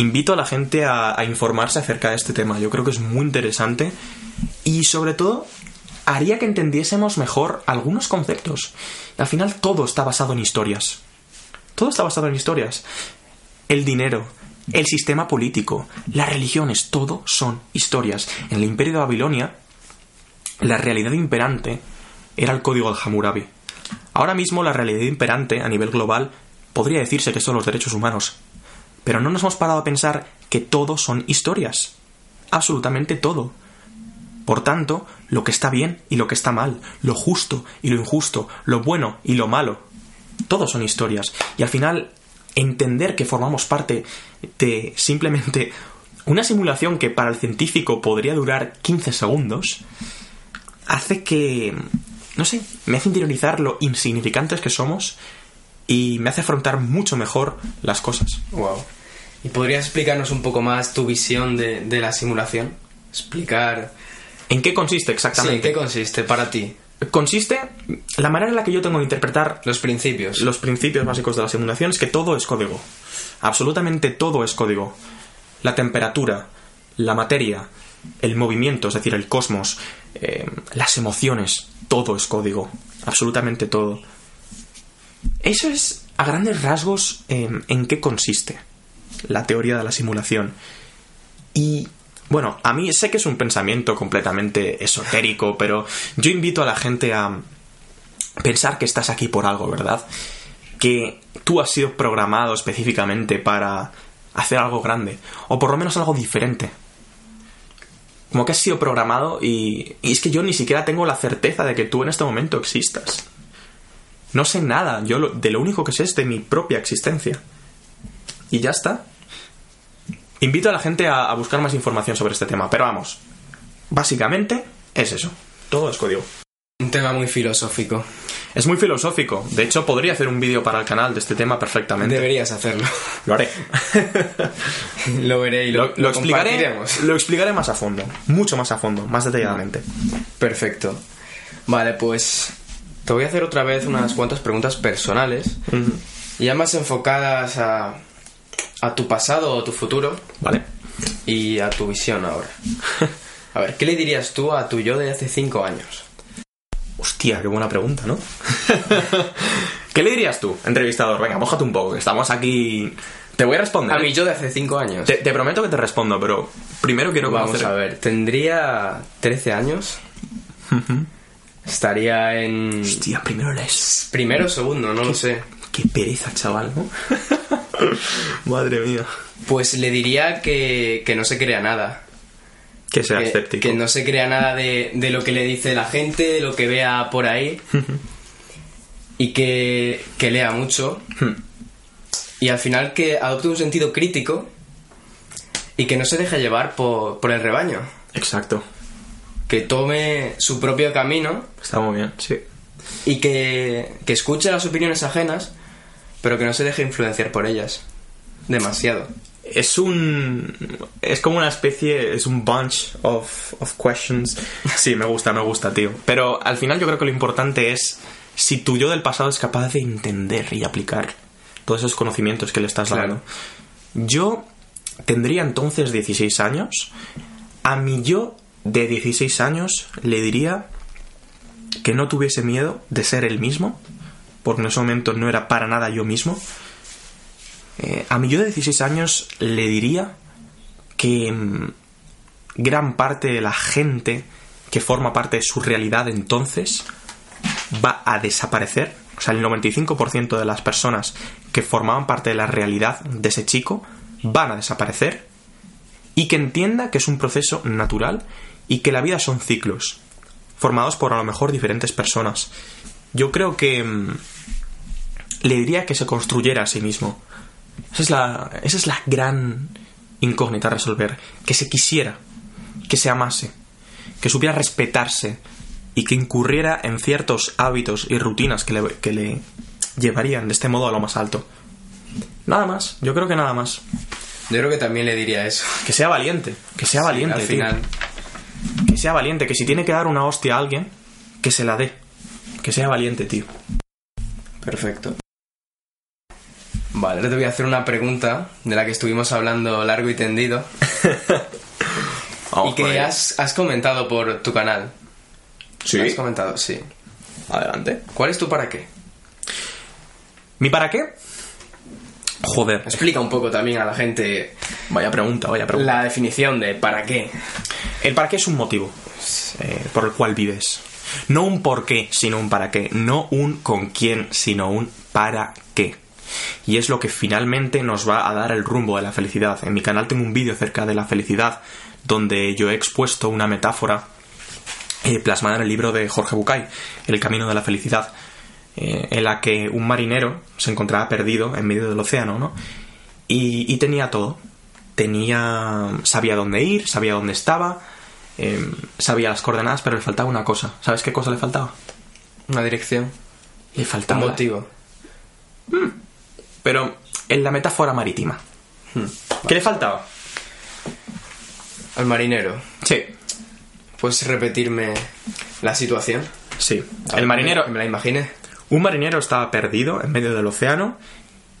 Invito 0.00 0.32
a 0.32 0.36
la 0.36 0.46
gente 0.46 0.84
a, 0.84 1.24
informarse 1.24 1.80
acerca 1.80 2.10
de 2.10 2.14
este 2.14 2.32
tema, 2.32 2.60
yo 2.60 2.70
creo 2.70 2.84
que 2.84 2.92
es 2.92 3.00
muy 3.00 3.22
interesante 3.22 3.90
y 4.62 4.84
sobre 4.84 5.12
todo 5.12 5.44
haría 6.06 6.38
que 6.38 6.44
entendiésemos 6.44 7.18
mejor 7.18 7.64
algunos 7.66 8.06
conceptos. 8.06 8.74
Al 9.18 9.26
final 9.26 9.56
todo 9.56 9.84
está 9.84 10.04
basado 10.04 10.34
en 10.34 10.38
historias. 10.38 11.00
Todo 11.74 11.88
está 11.88 12.04
basado 12.04 12.28
en 12.28 12.36
historias. 12.36 12.84
El 13.68 13.84
dinero, 13.84 14.24
el 14.72 14.86
sistema 14.86 15.26
político, 15.26 15.88
las 16.12 16.28
religiones, 16.28 16.90
todo 16.90 17.24
son 17.26 17.60
historias. 17.72 18.28
En 18.50 18.58
el 18.58 18.64
imperio 18.64 18.92
de 18.92 18.98
Babilonia, 19.00 19.56
la 20.60 20.78
realidad 20.78 21.10
imperante 21.10 21.80
era 22.36 22.52
el 22.52 22.62
código 22.62 22.92
de 22.92 23.00
Hammurabi. 23.04 23.46
Ahora 24.14 24.34
mismo 24.34 24.62
la 24.62 24.72
realidad 24.72 25.00
imperante 25.00 25.60
a 25.60 25.68
nivel 25.68 25.90
global 25.90 26.30
podría 26.72 27.00
decirse 27.00 27.32
que 27.32 27.40
son 27.40 27.56
los 27.56 27.66
derechos 27.66 27.94
humanos. 27.94 28.36
Pero 29.08 29.22
no 29.22 29.30
nos 29.30 29.40
hemos 29.40 29.56
parado 29.56 29.78
a 29.78 29.84
pensar 29.84 30.26
que 30.50 30.60
todo 30.60 30.98
son 30.98 31.24
historias. 31.28 31.94
Absolutamente 32.50 33.16
todo. 33.16 33.52
Por 34.44 34.62
tanto, 34.62 35.06
lo 35.30 35.44
que 35.44 35.50
está 35.50 35.70
bien 35.70 36.02
y 36.10 36.16
lo 36.16 36.28
que 36.28 36.34
está 36.34 36.52
mal, 36.52 36.82
lo 37.00 37.14
justo 37.14 37.64
y 37.80 37.88
lo 37.88 37.98
injusto, 37.98 38.48
lo 38.66 38.82
bueno 38.82 39.16
y 39.24 39.32
lo 39.32 39.48
malo, 39.48 39.80
todos 40.46 40.72
son 40.72 40.82
historias. 40.82 41.32
Y 41.56 41.62
al 41.62 41.70
final, 41.70 42.10
entender 42.54 43.16
que 43.16 43.24
formamos 43.24 43.64
parte 43.64 44.04
de 44.58 44.92
simplemente 44.98 45.72
una 46.26 46.44
simulación 46.44 46.98
que 46.98 47.08
para 47.08 47.30
el 47.30 47.36
científico 47.36 48.02
podría 48.02 48.34
durar 48.34 48.74
15 48.82 49.14
segundos, 49.14 49.84
hace 50.86 51.24
que, 51.24 51.74
no 52.36 52.44
sé, 52.44 52.60
me 52.84 52.98
hace 52.98 53.08
interiorizar 53.08 53.58
lo 53.58 53.78
insignificantes 53.80 54.60
que 54.60 54.68
somos 54.68 55.16
y 55.86 56.18
me 56.18 56.28
hace 56.28 56.42
afrontar 56.42 56.78
mucho 56.78 57.16
mejor 57.16 57.56
las 57.80 58.02
cosas. 58.02 58.42
Wow. 58.52 58.84
¿Y 59.44 59.48
podrías 59.50 59.84
explicarnos 59.84 60.30
un 60.30 60.42
poco 60.42 60.62
más 60.62 60.94
tu 60.94 61.06
visión 61.06 61.56
de, 61.56 61.80
de 61.80 62.00
la 62.00 62.12
simulación? 62.12 62.74
Explicar. 63.10 63.92
¿En 64.48 64.62
qué 64.62 64.74
consiste 64.74 65.12
Sí, 65.12 65.14
exactamente? 65.14 65.68
¿en 65.68 65.74
qué 65.74 65.78
consiste 65.78 66.24
para 66.24 66.50
ti? 66.50 66.74
Consiste 67.10 67.60
la 68.16 68.28
manera 68.28 68.50
en 68.50 68.56
la 68.56 68.64
que 68.64 68.72
yo 68.72 68.82
tengo 68.82 68.98
de 68.98 69.04
interpretar 69.04 69.60
Los 69.64 69.78
principios. 69.78 70.40
los 70.40 70.58
principios 70.58 71.04
básicos 71.06 71.36
de 71.36 71.42
la 71.42 71.48
simulación 71.48 71.90
es 71.90 71.98
que 71.98 72.06
todo 72.08 72.36
es 72.36 72.46
código. 72.46 72.80
Absolutamente 73.40 74.10
todo 74.10 74.42
es 74.42 74.54
código. 74.54 74.96
La 75.62 75.76
temperatura, 75.76 76.48
la 76.96 77.14
materia, 77.14 77.68
el 78.20 78.34
movimiento, 78.34 78.88
es 78.88 78.94
decir, 78.94 79.14
el 79.14 79.28
cosmos, 79.28 79.78
eh, 80.16 80.46
las 80.74 80.96
emociones, 80.98 81.68
todo 81.86 82.16
es 82.16 82.26
código. 82.26 82.68
Absolutamente 83.06 83.66
todo. 83.66 84.02
Eso 85.40 85.68
es, 85.68 86.04
a 86.16 86.24
grandes 86.24 86.62
rasgos, 86.62 87.20
eh, 87.28 87.48
en 87.68 87.86
qué 87.86 88.00
consiste 88.00 88.58
la 89.26 89.44
teoría 89.44 89.76
de 89.76 89.84
la 89.84 89.92
simulación. 89.92 90.52
Y 91.54 91.88
bueno, 92.28 92.58
a 92.62 92.72
mí 92.72 92.92
sé 92.92 93.10
que 93.10 93.16
es 93.16 93.26
un 93.26 93.36
pensamiento 93.36 93.94
completamente 93.94 94.82
esotérico, 94.84 95.56
pero 95.56 95.86
yo 96.16 96.30
invito 96.30 96.62
a 96.62 96.66
la 96.66 96.76
gente 96.76 97.14
a 97.14 97.40
pensar 98.42 98.78
que 98.78 98.84
estás 98.84 99.10
aquí 99.10 99.28
por 99.28 99.46
algo, 99.46 99.68
¿verdad? 99.68 100.04
Que 100.78 101.20
tú 101.44 101.60
has 101.60 101.70
sido 101.70 101.96
programado 101.96 102.54
específicamente 102.54 103.38
para 103.38 103.92
hacer 104.34 104.58
algo 104.58 104.82
grande, 104.82 105.18
o 105.48 105.58
por 105.58 105.70
lo 105.70 105.78
menos 105.78 105.96
algo 105.96 106.14
diferente. 106.14 106.70
Como 108.30 108.44
que 108.44 108.52
has 108.52 108.58
sido 108.58 108.78
programado 108.78 109.38
y, 109.40 109.96
y 110.02 110.12
es 110.12 110.20
que 110.20 110.30
yo 110.30 110.42
ni 110.42 110.52
siquiera 110.52 110.84
tengo 110.84 111.06
la 111.06 111.16
certeza 111.16 111.64
de 111.64 111.74
que 111.74 111.86
tú 111.86 112.02
en 112.02 112.10
este 112.10 112.24
momento 112.24 112.58
existas. 112.58 113.26
No 114.34 114.44
sé 114.44 114.60
nada, 114.60 115.02
yo 115.02 115.30
de 115.30 115.50
lo 115.50 115.60
único 115.60 115.82
que 115.82 115.92
sé 115.92 116.02
es 116.02 116.14
de 116.14 116.26
mi 116.26 116.38
propia 116.40 116.78
existencia. 116.78 117.40
Y 118.50 118.60
ya 118.60 118.70
está. 118.70 119.04
Invito 120.40 120.68
a 120.68 120.72
la 120.72 120.78
gente 120.78 121.08
a, 121.08 121.24
a 121.24 121.34
buscar 121.34 121.60
más 121.60 121.74
información 121.74 122.16
sobre 122.16 122.32
este 122.32 122.46
tema, 122.46 122.70
pero 122.70 122.84
vamos, 122.84 123.18
básicamente 123.90 124.64
es 124.94 125.12
eso. 125.12 125.30
Todo 125.68 125.90
es 125.90 125.96
código. 125.96 126.22
Un 126.80 126.92
tema 126.92 127.12
muy 127.12 127.26
filosófico. 127.26 128.04
Es 128.54 128.66
muy 128.66 128.76
filosófico. 128.76 129.46
De 129.50 129.64
hecho, 129.64 129.84
podría 129.84 130.12
hacer 130.12 130.28
un 130.28 130.38
vídeo 130.38 130.62
para 130.62 130.78
el 130.78 130.86
canal 130.86 131.12
de 131.12 131.20
este 131.20 131.34
tema 131.34 131.58
perfectamente. 131.58 132.14
Deberías 132.14 132.52
hacerlo. 132.52 132.86
Lo 133.26 133.34
haré. 133.34 133.48
lo 135.22 135.40
veré 135.40 135.66
y 135.66 135.72
lo, 135.72 135.88
Lo, 135.88 135.94
lo 135.96 136.08
explicaré, 136.10 136.76
lo 137.02 137.14
explicaré 137.14 137.52
más 137.52 137.68
a 137.68 137.74
fondo. 137.74 138.04
Mucho 138.28 138.56
más 138.56 138.70
a 138.70 138.78
fondo, 138.78 139.06
más 139.06 139.24
detalladamente. 139.24 139.82
Perfecto. 140.38 140.96
Vale, 141.66 141.94
pues 141.94 142.50
te 143.04 143.12
voy 143.12 143.24
a 143.24 143.28
hacer 143.28 143.42
otra 143.42 143.62
vez 143.64 143.84
unas 143.86 144.14
cuantas 144.14 144.40
preguntas 144.40 144.76
personales, 144.76 145.56
ya 146.38 146.54
más 146.54 146.74
enfocadas 146.74 147.58
a, 147.58 147.94
a 148.80 148.94
tu 148.94 149.06
pasado 149.08 149.54
o 149.54 149.64
tu 149.64 149.72
futuro 149.72 150.16
¿Vale? 150.40 150.62
y 151.26 151.58
a 151.58 151.70
tu 151.70 151.86
visión 151.88 152.24
ahora. 152.24 152.48
A 153.54 153.60
ver, 153.60 153.76
¿qué 153.76 153.86
le 153.86 153.96
dirías 153.96 154.34
tú 154.34 154.52
a 154.52 154.68
tu 154.68 154.78
yo 154.78 154.98
de 154.98 155.10
hace 155.10 155.26
5 155.28 155.64
años? 155.64 156.04
Hostia, 156.98 157.40
qué 157.40 157.48
buena 157.48 157.68
pregunta, 157.68 158.04
¿no? 158.06 158.16
¿Qué 159.94 160.02
le 160.02 160.10
dirías 160.10 160.38
tú, 160.38 160.56
entrevistador? 160.64 161.20
Venga, 161.20 161.38
mójate 161.38 161.64
un 161.64 161.72
poco, 161.72 161.92
que 161.92 161.98
estamos 161.98 162.30
aquí... 162.30 162.92
Te 163.36 163.44
voy 163.44 163.56
a 163.56 163.60
responder. 163.60 163.96
A 163.96 164.00
mi 164.00 164.12
yo 164.12 164.24
de 164.24 164.32
hace 164.32 164.50
5 164.50 164.78
años. 164.78 165.06
Te, 165.06 165.14
te 165.14 165.32
prometo 165.32 165.62
que 165.62 165.68
te 165.68 165.76
respondo, 165.76 166.20
pero 166.20 166.50
primero 166.80 167.10
quiero 167.12 167.30
Vamos 167.30 167.48
conocer... 167.50 167.66
a 167.68 167.72
ver, 167.72 167.98
tendría 167.98 169.00
13 169.20 169.52
años. 169.52 169.98
Estaría 171.64 172.40
en 172.42 172.82
Hostia, 172.82 173.22
primero 173.22 173.52
lees. 173.52 174.08
primero 174.12 174.46
o 174.46 174.48
segundo, 174.48 174.92
no 174.92 175.04
lo 175.04 175.14
sé. 175.14 175.42
Qué 175.72 175.82
pereza, 175.92 176.32
chaval, 176.34 176.72
¿no? 176.76 176.88
Madre 178.44 178.80
mía. 178.80 179.04
Pues 179.46 179.74
le 179.74 179.90
diría 179.90 180.40
que, 180.42 181.02
que 181.06 181.14
no 181.14 181.24
se 181.24 181.38
crea 181.38 181.60
nada. 181.60 182.04
Que 182.90 183.02
sea 183.04 183.18
que, 183.18 183.24
escéptico. 183.24 183.62
que 183.62 183.74
no 183.74 183.86
se 183.86 184.04
crea 184.04 184.28
nada 184.28 184.54
de, 184.54 184.92
de 184.94 185.10
lo 185.10 185.22
que 185.22 185.32
le 185.32 185.44
dice 185.44 185.74
la 185.74 185.84
gente, 185.84 186.32
de 186.32 186.40
lo 186.40 186.56
que 186.56 186.66
vea 186.66 187.08
por 187.10 187.26
ahí. 187.26 187.60
y 189.18 189.32
que, 189.32 190.04
que 190.16 190.30
lea 190.30 190.52
mucho. 190.52 191.00
Hmm. 191.20 191.34
Y 192.40 192.48
al 192.48 192.58
final 192.58 192.94
que 192.94 193.18
adopte 193.18 193.48
un 193.48 193.56
sentido 193.56 193.92
crítico 193.92 194.48
y 195.76 195.86
que 195.86 195.96
no 195.96 196.04
se 196.04 196.16
deje 196.16 196.38
llevar 196.38 196.76
por, 196.76 197.20
por 197.20 197.32
el 197.32 197.42
rebaño. 197.42 197.80
Exacto. 198.14 198.62
Que 199.48 199.60
tome 199.62 200.34
su 200.38 200.60
propio 200.60 200.92
camino 200.92 201.44
Está 201.60 201.80
muy 201.80 201.96
bien, 201.96 202.12
sí. 202.18 202.38
y 203.06 203.18
que, 203.18 203.92
que 204.04 204.12
escuche 204.12 204.50
las 204.50 204.66
opiniones 204.66 205.02
ajenas, 205.02 205.52
pero 206.28 206.36
que 206.36 206.44
no 206.44 206.52
se 206.52 206.62
deje 206.62 206.82
influenciar 206.82 207.32
por 207.32 207.46
ellas. 207.46 207.80
Demasiado. 208.48 209.08
Es 209.42 209.78
un... 209.78 210.54
Es 211.00 211.22
como 211.22 211.38
una 211.38 211.48
especie... 211.48 212.12
Es 212.12 212.26
un 212.26 212.44
bunch 212.44 212.96
of, 213.00 213.54
of 213.60 213.72
questions. 213.82 214.36
Sí, 214.76 214.94
me 214.94 215.06
gusta, 215.06 215.32
me 215.32 215.40
gusta, 215.40 215.72
tío. 215.72 215.90
Pero 216.04 216.38
al 216.44 216.58
final 216.58 216.78
yo 216.78 216.84
creo 216.86 216.98
que 216.98 217.06
lo 217.06 217.10
importante 217.10 217.72
es 217.72 218.00
si 218.34 218.58
tu 218.58 218.76
yo 218.76 218.90
del 218.90 219.00
pasado 219.00 219.30
es 219.30 219.38
capaz 219.38 219.72
de 219.72 219.80
entender 219.80 220.48
y 220.52 220.64
aplicar 220.64 221.14
todos 221.64 221.80
esos 221.80 221.94
conocimientos 221.94 222.52
que 222.52 222.60
le 222.60 222.66
estás 222.66 222.88
Claro. 222.88 223.22
dando. 223.94 224.06
Yo 224.06 224.44
tendría 225.06 225.40
entonces 225.40 225.92
16 225.92 226.40
años. 226.40 226.92
A 227.62 227.76
mi 227.76 228.02
yo 228.02 228.36
de 228.64 228.86
16 228.86 229.40
años 229.40 229.86
le 230.02 230.20
diría 230.20 230.66
que 231.82 231.94
no 231.94 232.06
tuviese 232.06 232.42
miedo 232.42 232.82
de 232.90 233.02
ser 233.02 233.24
el 233.24 233.38
mismo, 233.38 233.80
porque 234.42 234.62
en 234.62 234.68
ese 234.68 234.80
momento 234.80 235.12
no 235.12 235.28
era 235.28 235.48
para 235.48 235.66
nada 235.66 235.88
yo 235.88 236.04
mismo. 236.04 236.38
Eh, 237.78 238.06
a 238.08 238.18
mi 238.18 238.28
yo 238.28 238.40
de 238.40 238.46
16 238.46 238.80
años 238.80 239.28
le 239.38 239.68
diría 239.68 240.16
que 240.96 241.30
mm, 241.30 241.72
gran 242.56 242.94
parte 242.94 243.28
de 243.28 243.40
la 243.40 243.52
gente 243.52 244.24
que 244.70 244.80
forma 244.80 245.12
parte 245.12 245.38
de 245.38 245.42
su 245.42 245.60
realidad 245.60 246.08
entonces 246.08 246.84
va 247.84 248.02
a 248.04 248.18
desaparecer. 248.18 248.94
O 249.16 249.20
sea, 249.20 249.34
el 249.34 249.44
95% 249.44 250.38
de 250.38 250.44
las 250.44 250.62
personas 250.62 251.14
que 251.52 251.62
formaban 251.62 252.06
parte 252.06 252.30
de 252.30 252.36
la 252.36 252.46
realidad 252.46 253.00
de 253.00 253.28
ese 253.28 253.46
chico 253.46 253.82
van 254.22 254.52
a 254.52 254.56
desaparecer 254.56 255.26
y 256.14 256.28
que 256.28 256.36
entienda 256.36 256.90
que 256.90 256.98
es 256.98 257.08
un 257.08 257.18
proceso 257.18 257.62
natural 257.64 258.26
y 258.66 258.80
que 258.80 258.92
la 258.92 259.00
vida 259.00 259.18
son 259.18 259.40
ciclos 259.40 260.00
formados 260.58 260.96
por 260.96 261.12
a 261.12 261.16
lo 261.16 261.24
mejor 261.24 261.52
diferentes 261.52 261.92
personas. 261.92 262.50
Yo 263.12 263.32
creo 263.32 263.56
que 263.56 263.82
mm, 263.82 264.16
le 265.42 265.54
diría 265.54 265.86
que 265.86 265.94
se 265.94 266.06
construyera 266.06 266.62
a 266.62 266.66
sí 266.66 266.80
mismo. 266.80 267.20
Esa 267.92 268.02
es 268.02 268.10
la, 268.10 268.50
esa 268.62 268.76
es 268.76 268.86
la 268.86 269.00
gran 269.06 269.68
incógnita 270.20 270.68
a 270.68 270.72
resolver. 270.72 271.18
Que 271.44 271.54
se 271.54 271.68
quisiera, 271.68 272.18
que 272.88 272.96
se 272.96 273.10
amase, 273.10 273.52
que 274.20 274.28
supiera 274.28 274.54
respetarse 274.54 275.38
y 275.94 276.04
que 276.04 276.14
incurriera 276.14 276.80
en 276.82 276.98
ciertos 276.98 277.54
hábitos 277.56 278.06
y 278.08 278.18
rutinas 278.18 278.64
que 278.64 278.74
le, 278.74 278.88
que 279.00 279.12
le 279.12 279.40
llevarían 279.96 280.48
de 280.48 280.52
este 280.52 280.68
modo 280.68 280.88
a 280.88 280.92
lo 280.92 281.00
más 281.00 281.16
alto. 281.16 281.46
Nada 282.46 282.66
más, 282.66 282.96
yo 283.00 283.14
creo 283.14 283.28
que 283.28 283.36
nada 283.36 283.52
más. 283.52 283.82
Yo 284.50 284.58
creo 284.58 284.70
que 284.70 284.78
también 284.78 285.06
le 285.06 285.14
diría 285.14 285.46
eso. 285.46 285.64
Que 285.86 285.92
sea 285.92 286.08
valiente, 286.08 286.54
que 286.76 286.86
sea 286.86 287.02
valiente. 287.02 287.34
Al 287.34 287.40
tío. 287.40 287.48
final. 287.48 287.82
Que 288.86 288.96
sea 288.96 289.12
valiente, 289.12 289.46
que 289.46 289.54
si 289.54 289.66
tiene 289.66 289.84
que 289.84 289.92
dar 289.92 290.06
una 290.06 290.24
hostia 290.24 290.56
a 290.56 290.58
alguien, 290.58 290.88
que 291.42 291.50
se 291.50 291.64
la 291.64 291.76
dé. 291.76 291.92
Que 292.62 292.72
sea 292.72 292.88
valiente, 292.88 293.24
tío. 293.24 293.44
Perfecto. 294.64 295.14
Vale, 296.92 297.16
ahora 297.18 297.28
te 297.30 297.34
voy 297.36 297.44
a 297.44 297.48
hacer 297.48 297.64
una 297.66 297.84
pregunta 297.84 298.48
de 298.64 298.74
la 298.74 298.84
que 298.84 298.90
estuvimos 298.90 299.32
hablando 299.32 299.84
largo 299.84 300.08
y 300.08 300.14
tendido 300.14 300.64
y 302.66 302.74
que 302.74 302.98
has, 302.98 303.38
has 303.38 303.54
comentado 303.54 304.08
por 304.08 304.42
tu 304.42 304.52
canal. 304.52 304.90
Sí. 305.84 306.00
Has 306.00 306.14
comentado, 306.14 306.56
sí. 306.56 306.80
Adelante. 307.50 308.02
¿Cuál 308.14 308.30
es 308.30 308.38
tu 308.38 308.48
para 308.48 308.68
qué? 308.68 308.86
¿Mi 310.58 310.70
para 310.70 310.90
qué? 310.90 311.14
Joder. 312.42 312.82
Explica 312.84 313.20
un 313.20 313.28
poco 313.28 313.50
también 313.50 313.78
a 313.78 313.84
la 313.84 313.94
gente 313.94 314.56
Vaya 314.90 315.10
pregunta, 315.10 315.48
vaya 315.48 315.66
pregunta. 315.66 315.92
la 315.92 316.04
definición 316.04 316.60
de 316.60 316.74
para 316.74 317.02
qué. 317.02 317.30
El 318.02 318.14
para 318.14 318.28
qué 318.28 318.36
es 318.36 318.46
un 318.46 318.56
motivo 318.56 318.90
eh, 319.60 319.78
por 319.92 320.04
el 320.04 320.12
cual 320.12 320.34
vives. 320.34 320.80
No 321.28 321.44
un 321.44 321.62
por 321.62 321.84
qué, 321.84 322.08
sino 322.10 322.38
un 322.38 322.48
para 322.48 322.70
qué. 322.70 322.88
No 322.92 323.28
un 323.30 323.58
con 323.58 323.86
quién, 323.90 324.28
sino 324.30 324.70
un 324.70 324.90
para 325.12 325.54
qué. 325.74 325.96
Y 326.66 326.76
es 326.76 326.88
lo 326.88 327.00
que 327.00 327.08
finalmente 327.08 327.82
nos 327.82 328.08
va 328.08 328.28
a 328.28 328.34
dar 328.34 328.52
el 328.52 328.64
rumbo 328.64 328.96
de 328.96 329.02
la 329.02 329.12
felicidad. 329.12 329.58
En 329.62 329.74
mi 329.74 329.80
canal 329.80 330.08
tengo 330.08 330.24
un 330.24 330.34
vídeo 330.34 330.52
acerca 330.52 330.86
de 330.86 330.94
la 330.94 331.04
felicidad 331.04 331.60
donde 332.04 332.54
yo 332.54 332.70
he 332.70 332.74
expuesto 332.74 333.28
una 333.28 333.46
metáfora 333.46 334.04
eh, 335.04 335.20
plasmada 335.20 335.56
en 335.56 335.62
el 335.62 335.68
libro 335.68 335.92
de 335.92 336.08
Jorge 336.08 336.36
Bucay, 336.36 336.66
El 337.06 337.20
camino 337.20 337.48
de 337.48 337.54
la 337.54 337.62
felicidad, 337.62 338.12
eh, 338.76 339.08
en 339.10 339.24
la 339.24 339.40
que 339.40 339.68
un 339.68 339.86
marinero 339.86 340.40
se 340.56 340.70
encontraba 340.70 341.08
perdido 341.08 341.56
en 341.56 341.66
medio 341.66 341.88
del 341.88 341.98
océano, 341.98 342.38
¿no? 342.38 342.52
Y, 343.26 343.72
y 343.72 343.76
tenía 343.76 344.10
todo. 344.10 344.38
Tenía. 344.94 345.90
sabía 346.02 346.34
dónde 346.34 346.62
ir, 346.62 346.88
sabía 346.88 347.14
dónde 347.14 347.32
estaba, 347.32 347.80
eh, 348.38 348.64
sabía 348.98 349.30
las 349.30 349.42
coordenadas, 349.42 349.82
pero 349.82 349.96
le 349.96 350.02
faltaba 350.02 350.28
una 350.28 350.44
cosa. 350.44 350.74
¿Sabes 350.80 351.02
qué 351.02 351.12
cosa 351.12 351.30
le 351.30 351.36
faltaba? 351.38 351.72
Una 352.48 352.62
dirección. 352.62 353.10
Le 353.74 353.82
Un 353.82 353.88
faltaba. 353.88 354.20
motivo. 354.20 354.66
Pero 356.62 356.96
en 357.28 357.44
la 357.44 357.50
metáfora 357.50 357.92
marítima. 357.92 358.38
¿Qué 359.46 359.54
le 359.54 359.60
faltaba? 359.60 360.06
Al 361.96 362.06
marinero. 362.06 362.60
Sí. 362.84 363.02
¿Puedes 364.00 364.26
repetirme 364.26 364.94
la 365.62 365.74
situación? 365.74 366.22
Sí. 366.58 366.82
El 367.16 367.26
marinero. 367.26 367.64
Que 367.64 367.70
me 367.70 367.78
la 367.78 367.84
imagine. 367.84 368.30
Un 368.70 368.82
marinero 368.82 369.18
estaba 369.18 369.50
perdido 369.50 370.02
en 370.02 370.12
medio 370.12 370.34
del 370.34 370.46
océano 370.46 370.96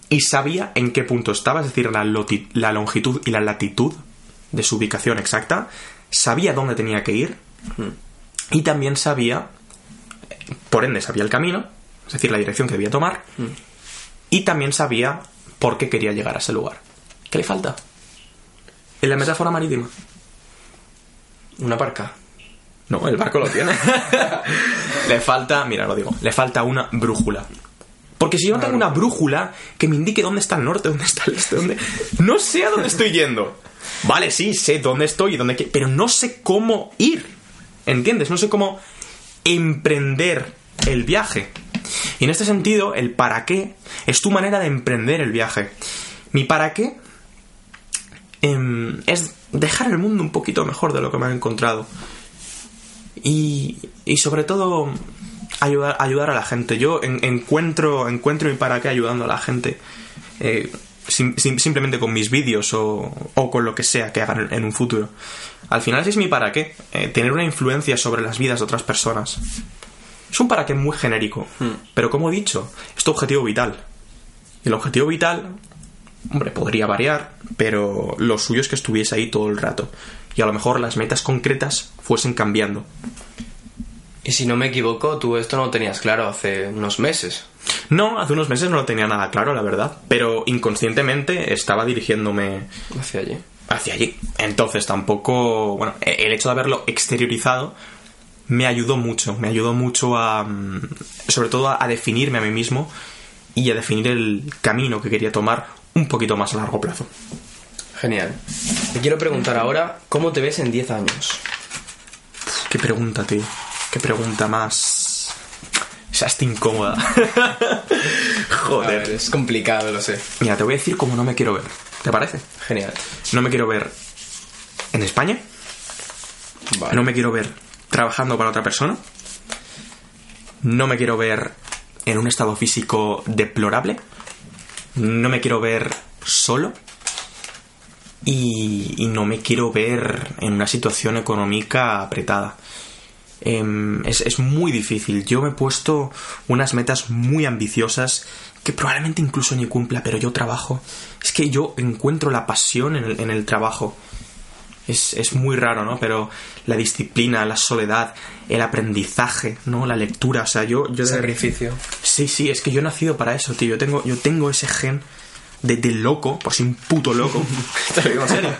y 0.08 0.20
sabía 0.20 0.72
en 0.74 0.92
qué 0.92 1.02
punto 1.04 1.32
estaba, 1.32 1.60
es 1.60 1.66
decir, 1.66 1.90
la 1.92 2.72
longitud 2.72 3.20
y 3.24 3.30
la 3.30 3.40
latitud 3.40 3.94
de 4.52 4.62
su 4.62 4.76
ubicación 4.76 5.18
exacta. 5.18 5.68
Sabía 6.10 6.52
dónde 6.52 6.74
tenía 6.74 7.04
que 7.04 7.12
ir 7.12 7.36
y 8.50 8.62
también 8.62 8.96
sabía, 8.96 9.48
por 10.70 10.84
ende, 10.84 11.00
sabía 11.00 11.22
el 11.22 11.30
camino, 11.30 11.66
es 12.06 12.14
decir, 12.14 12.30
la 12.30 12.38
dirección 12.38 12.66
que 12.68 12.74
debía 12.74 12.90
tomar 12.90 13.24
y 14.30 14.42
también 14.42 14.72
sabía 14.72 15.20
por 15.58 15.78
qué 15.78 15.88
quería 15.88 16.12
llegar 16.12 16.36
a 16.36 16.38
ese 16.38 16.52
lugar. 16.52 16.80
¿Qué 17.30 17.38
le 17.38 17.44
falta? 17.44 17.76
En 19.02 19.10
la 19.10 19.16
metáfora 19.16 19.50
marítima. 19.50 19.88
Una 21.58 21.76
barca. 21.76 22.12
No, 22.88 23.06
el 23.06 23.16
barco 23.16 23.38
lo 23.38 23.48
tiene. 23.48 23.72
le 25.08 25.20
falta, 25.20 25.64
mira, 25.64 25.86
lo 25.86 25.94
digo, 25.94 26.14
le 26.20 26.32
falta 26.32 26.62
una 26.62 26.88
brújula. 26.92 27.44
Porque 28.18 28.36
si 28.36 28.48
yo 28.48 28.54
no 28.54 28.60
tengo 28.60 28.74
una 28.74 28.88
brújula 28.88 29.54
que 29.78 29.86
me 29.86 29.94
indique 29.96 30.22
dónde 30.22 30.40
está 30.40 30.56
el 30.56 30.64
norte, 30.64 30.88
dónde 30.88 31.04
está 31.04 31.24
el 31.28 31.34
este, 31.34 31.56
dónde... 31.56 31.76
No 32.18 32.40
sé 32.40 32.64
a 32.64 32.70
dónde 32.70 32.88
estoy 32.88 33.12
yendo. 33.12 33.56
Vale, 34.02 34.32
sí, 34.32 34.54
sé 34.54 34.80
dónde 34.80 35.04
estoy 35.04 35.34
y 35.34 35.36
dónde... 35.36 35.54
Pero 35.72 35.86
no 35.86 36.08
sé 36.08 36.40
cómo 36.42 36.92
ir. 36.98 37.24
¿Entiendes? 37.86 38.28
No 38.28 38.36
sé 38.36 38.48
cómo 38.48 38.80
emprender 39.44 40.52
el 40.88 41.04
viaje. 41.04 41.48
Y 42.18 42.24
en 42.24 42.30
este 42.30 42.44
sentido, 42.44 42.94
el 42.94 43.12
para 43.12 43.44
qué 43.44 43.76
es 44.06 44.20
tu 44.20 44.32
manera 44.32 44.58
de 44.58 44.66
emprender 44.66 45.20
el 45.20 45.30
viaje. 45.30 45.70
Mi 46.32 46.44
para 46.44 46.74
qué 46.74 46.96
em, 48.42 49.00
es 49.06 49.34
dejar 49.52 49.90
el 49.90 49.98
mundo 49.98 50.22
un 50.22 50.30
poquito 50.30 50.64
mejor 50.64 50.92
de 50.92 51.00
lo 51.00 51.10
que 51.12 51.18
me 51.18 51.26
ha 51.26 51.32
encontrado. 51.32 51.86
Y, 53.22 53.78
y 54.04 54.16
sobre 54.18 54.44
todo 54.44 54.92
ayudar, 55.60 55.96
ayudar 56.00 56.30
a 56.30 56.34
la 56.34 56.42
gente. 56.42 56.78
Yo 56.78 57.00
en- 57.02 57.24
encuentro, 57.24 58.08
encuentro 58.08 58.48
mi 58.48 58.56
para 58.56 58.80
qué 58.80 58.88
ayudando 58.88 59.24
a 59.24 59.28
la 59.28 59.38
gente. 59.38 59.78
Eh, 60.40 60.70
sim- 61.06 61.34
sim- 61.36 61.58
simplemente 61.58 61.98
con 61.98 62.12
mis 62.12 62.30
vídeos 62.30 62.72
o, 62.74 63.12
o 63.34 63.50
con 63.50 63.64
lo 63.64 63.74
que 63.74 63.82
sea 63.82 64.12
que 64.12 64.22
hagan 64.22 64.48
en, 64.52 64.64
un 64.64 64.72
futuro. 64.72 65.08
Al 65.70 65.82
final 65.82 66.00
ese 66.00 66.10
es 66.10 66.16
mi 66.16 66.28
para 66.28 66.52
qué. 66.52 66.74
eh, 66.92 67.08
tener 67.08 67.32
una 67.32 67.44
influencia 67.44 67.96
sobre 67.96 68.22
las 68.22 68.38
vidas 68.38 68.60
de 68.60 68.64
otras 68.64 68.82
personas. 68.82 69.38
Es 70.30 70.40
un 70.40 70.48
para 70.48 70.66
qué 70.66 70.74
muy 70.74 70.96
genérico. 70.96 71.46
Pero 71.94 72.10
como 72.10 72.28
he 72.28 72.32
dicho, 72.32 72.70
es 72.96 73.02
tu 73.04 73.10
objetivo 73.12 73.42
vital. 73.44 73.76
El 74.64 74.74
objetivo 74.74 75.06
vital, 75.06 75.56
hombre, 76.30 76.50
podría 76.50 76.86
variar, 76.86 77.32
pero 77.56 78.14
lo 78.18 78.36
suyo 78.38 78.60
es 78.60 78.68
que 78.68 78.74
estuviese 78.74 79.14
ahí 79.14 79.30
todo 79.30 79.48
el 79.48 79.56
rato. 79.56 79.90
Y 80.36 80.42
a 80.42 80.46
lo 80.46 80.52
mejor 80.52 80.78
las 80.80 80.96
metas 80.98 81.22
concretas 81.22 81.92
fuesen 82.02 82.34
cambiando. 82.34 82.84
Y 84.24 84.32
si 84.32 84.46
no 84.46 84.56
me 84.56 84.66
equivoco, 84.66 85.18
tú 85.18 85.36
esto 85.36 85.56
no 85.56 85.66
lo 85.66 85.70
tenías 85.70 86.00
claro 86.00 86.26
hace 86.28 86.66
unos 86.68 86.98
meses. 86.98 87.44
No, 87.90 88.18
hace 88.20 88.32
unos 88.34 88.48
meses 88.48 88.68
no 88.68 88.76
lo 88.76 88.84
tenía 88.84 89.06
nada 89.06 89.30
claro, 89.30 89.54
la 89.54 89.62
verdad. 89.62 89.96
Pero 90.08 90.42
inconscientemente 90.46 91.52
estaba 91.52 91.84
dirigiéndome 91.84 92.62
Hacia 92.98 93.20
allí. 93.20 93.38
hacia 93.68 93.94
allí. 93.94 94.16
Entonces 94.38 94.84
tampoco, 94.86 95.76
bueno, 95.76 95.94
e- 96.00 96.26
el 96.26 96.32
hecho 96.32 96.48
de 96.48 96.52
haberlo 96.52 96.84
exteriorizado 96.86 97.74
me 98.48 98.66
ayudó 98.66 98.96
mucho, 98.96 99.36
me 99.38 99.48
ayudó 99.48 99.72
mucho 99.72 100.16
a, 100.18 100.42
mm, 100.44 100.80
sobre 101.28 101.48
todo 101.48 101.68
a, 101.68 101.82
a 101.82 101.86
definirme 101.88 102.38
a 102.38 102.40
mí 102.42 102.50
mismo 102.50 102.90
y 103.54 103.70
a 103.70 103.74
definir 103.74 104.08
el 104.08 104.52
camino 104.62 105.00
que 105.00 105.10
quería 105.10 105.30
tomar 105.32 105.66
un 105.94 106.06
poquito 106.08 106.36
más 106.36 106.54
a 106.54 106.58
largo 106.58 106.80
plazo. 106.80 107.06
Genial. 108.00 108.34
Te 108.92 109.00
quiero 109.00 109.18
preguntar 109.18 109.56
ahora, 109.56 109.98
¿cómo 110.08 110.32
te 110.32 110.40
ves 110.40 110.58
en 110.60 110.70
10 110.70 110.90
años? 110.92 111.30
Qué 112.70 112.78
pregunta, 112.78 113.24
tío. 113.24 113.42
Qué 113.90 114.00
pregunta 114.00 114.48
más... 114.48 115.34
Esa 116.12 116.26
está 116.26 116.44
incómoda. 116.44 116.96
Joder. 118.50 119.02
ver, 119.02 119.10
es 119.10 119.30
complicado, 119.30 119.92
lo 119.92 120.00
sé. 120.00 120.18
Mira, 120.40 120.56
te 120.56 120.64
voy 120.64 120.74
a 120.74 120.76
decir 120.78 120.96
cómo 120.96 121.14
no 121.14 121.22
me 121.22 121.34
quiero 121.34 121.54
ver. 121.54 121.64
¿Te 122.02 122.10
parece? 122.10 122.40
Genial. 122.66 122.92
No 123.32 123.42
me 123.42 123.50
quiero 123.50 123.66
ver 123.66 123.90
en 124.92 125.02
España. 125.02 125.38
Vale. 126.78 126.94
No 126.94 127.02
me 127.02 127.12
quiero 127.12 127.30
ver 127.30 127.52
trabajando 127.88 128.36
para 128.36 128.50
otra 128.50 128.62
persona. 128.62 128.96
No 130.62 130.86
me 130.86 130.96
quiero 130.96 131.16
ver 131.16 131.52
en 132.04 132.18
un 132.18 132.26
estado 132.26 132.56
físico 132.56 133.22
deplorable. 133.26 134.00
No 134.96 135.28
me 135.28 135.40
quiero 135.40 135.60
ver 135.60 135.94
solo. 136.24 136.72
Y, 138.24 138.94
y 138.98 139.06
no 139.06 139.24
me 139.24 139.38
quiero 139.40 139.70
ver 139.72 140.34
en 140.40 140.54
una 140.54 140.66
situación 140.66 141.16
económica 141.16 142.02
apretada. 142.02 142.56
Em, 143.40 144.04
es, 144.06 144.20
es 144.20 144.38
muy 144.38 144.72
difícil. 144.72 145.24
Yo 145.24 145.40
me 145.42 145.50
he 145.50 145.52
puesto 145.52 146.10
unas 146.48 146.74
metas 146.74 147.10
muy 147.10 147.46
ambiciosas 147.46 148.26
que 148.64 148.72
probablemente 148.72 149.22
incluso 149.22 149.54
ni 149.54 149.66
cumpla, 149.66 150.02
pero 150.02 150.18
yo 150.18 150.32
trabajo. 150.32 150.80
Es 151.22 151.32
que 151.32 151.48
yo 151.50 151.74
encuentro 151.76 152.30
la 152.30 152.46
pasión 152.46 152.96
en 152.96 153.04
el, 153.04 153.20
en 153.20 153.30
el 153.30 153.44
trabajo. 153.44 153.96
Es, 154.86 155.12
es 155.14 155.34
muy 155.34 155.56
raro, 155.56 155.84
¿no? 155.84 155.98
Pero 156.00 156.30
la 156.66 156.76
disciplina, 156.76 157.44
la 157.44 157.56
soledad, 157.56 158.14
el 158.48 158.62
aprendizaje, 158.62 159.58
¿no? 159.66 159.86
La 159.86 159.96
lectura, 159.96 160.42
o 160.42 160.46
sea, 160.46 160.64
yo... 160.64 160.90
yo 160.92 161.06
Sacrificio. 161.06 161.74
Sí, 162.02 162.26
sí, 162.26 162.50
es 162.50 162.62
que 162.62 162.70
yo 162.70 162.80
he 162.80 162.82
nacido 162.82 163.16
para 163.16 163.34
eso, 163.34 163.52
tío. 163.54 163.68
Yo 163.68 163.78
tengo, 163.78 164.02
yo 164.04 164.16
tengo 164.16 164.48
ese 164.48 164.66
gen 164.66 165.02
de, 165.62 165.76
de 165.76 165.92
loco, 165.92 166.38
por 166.38 166.54
si 166.54 166.62
un 166.62 166.74
puto 166.74 167.12
loco. 167.12 167.44
Te 167.94 168.02
lo 168.02 168.10
digo 168.10 168.22
en 168.22 168.28
serio. 168.28 168.50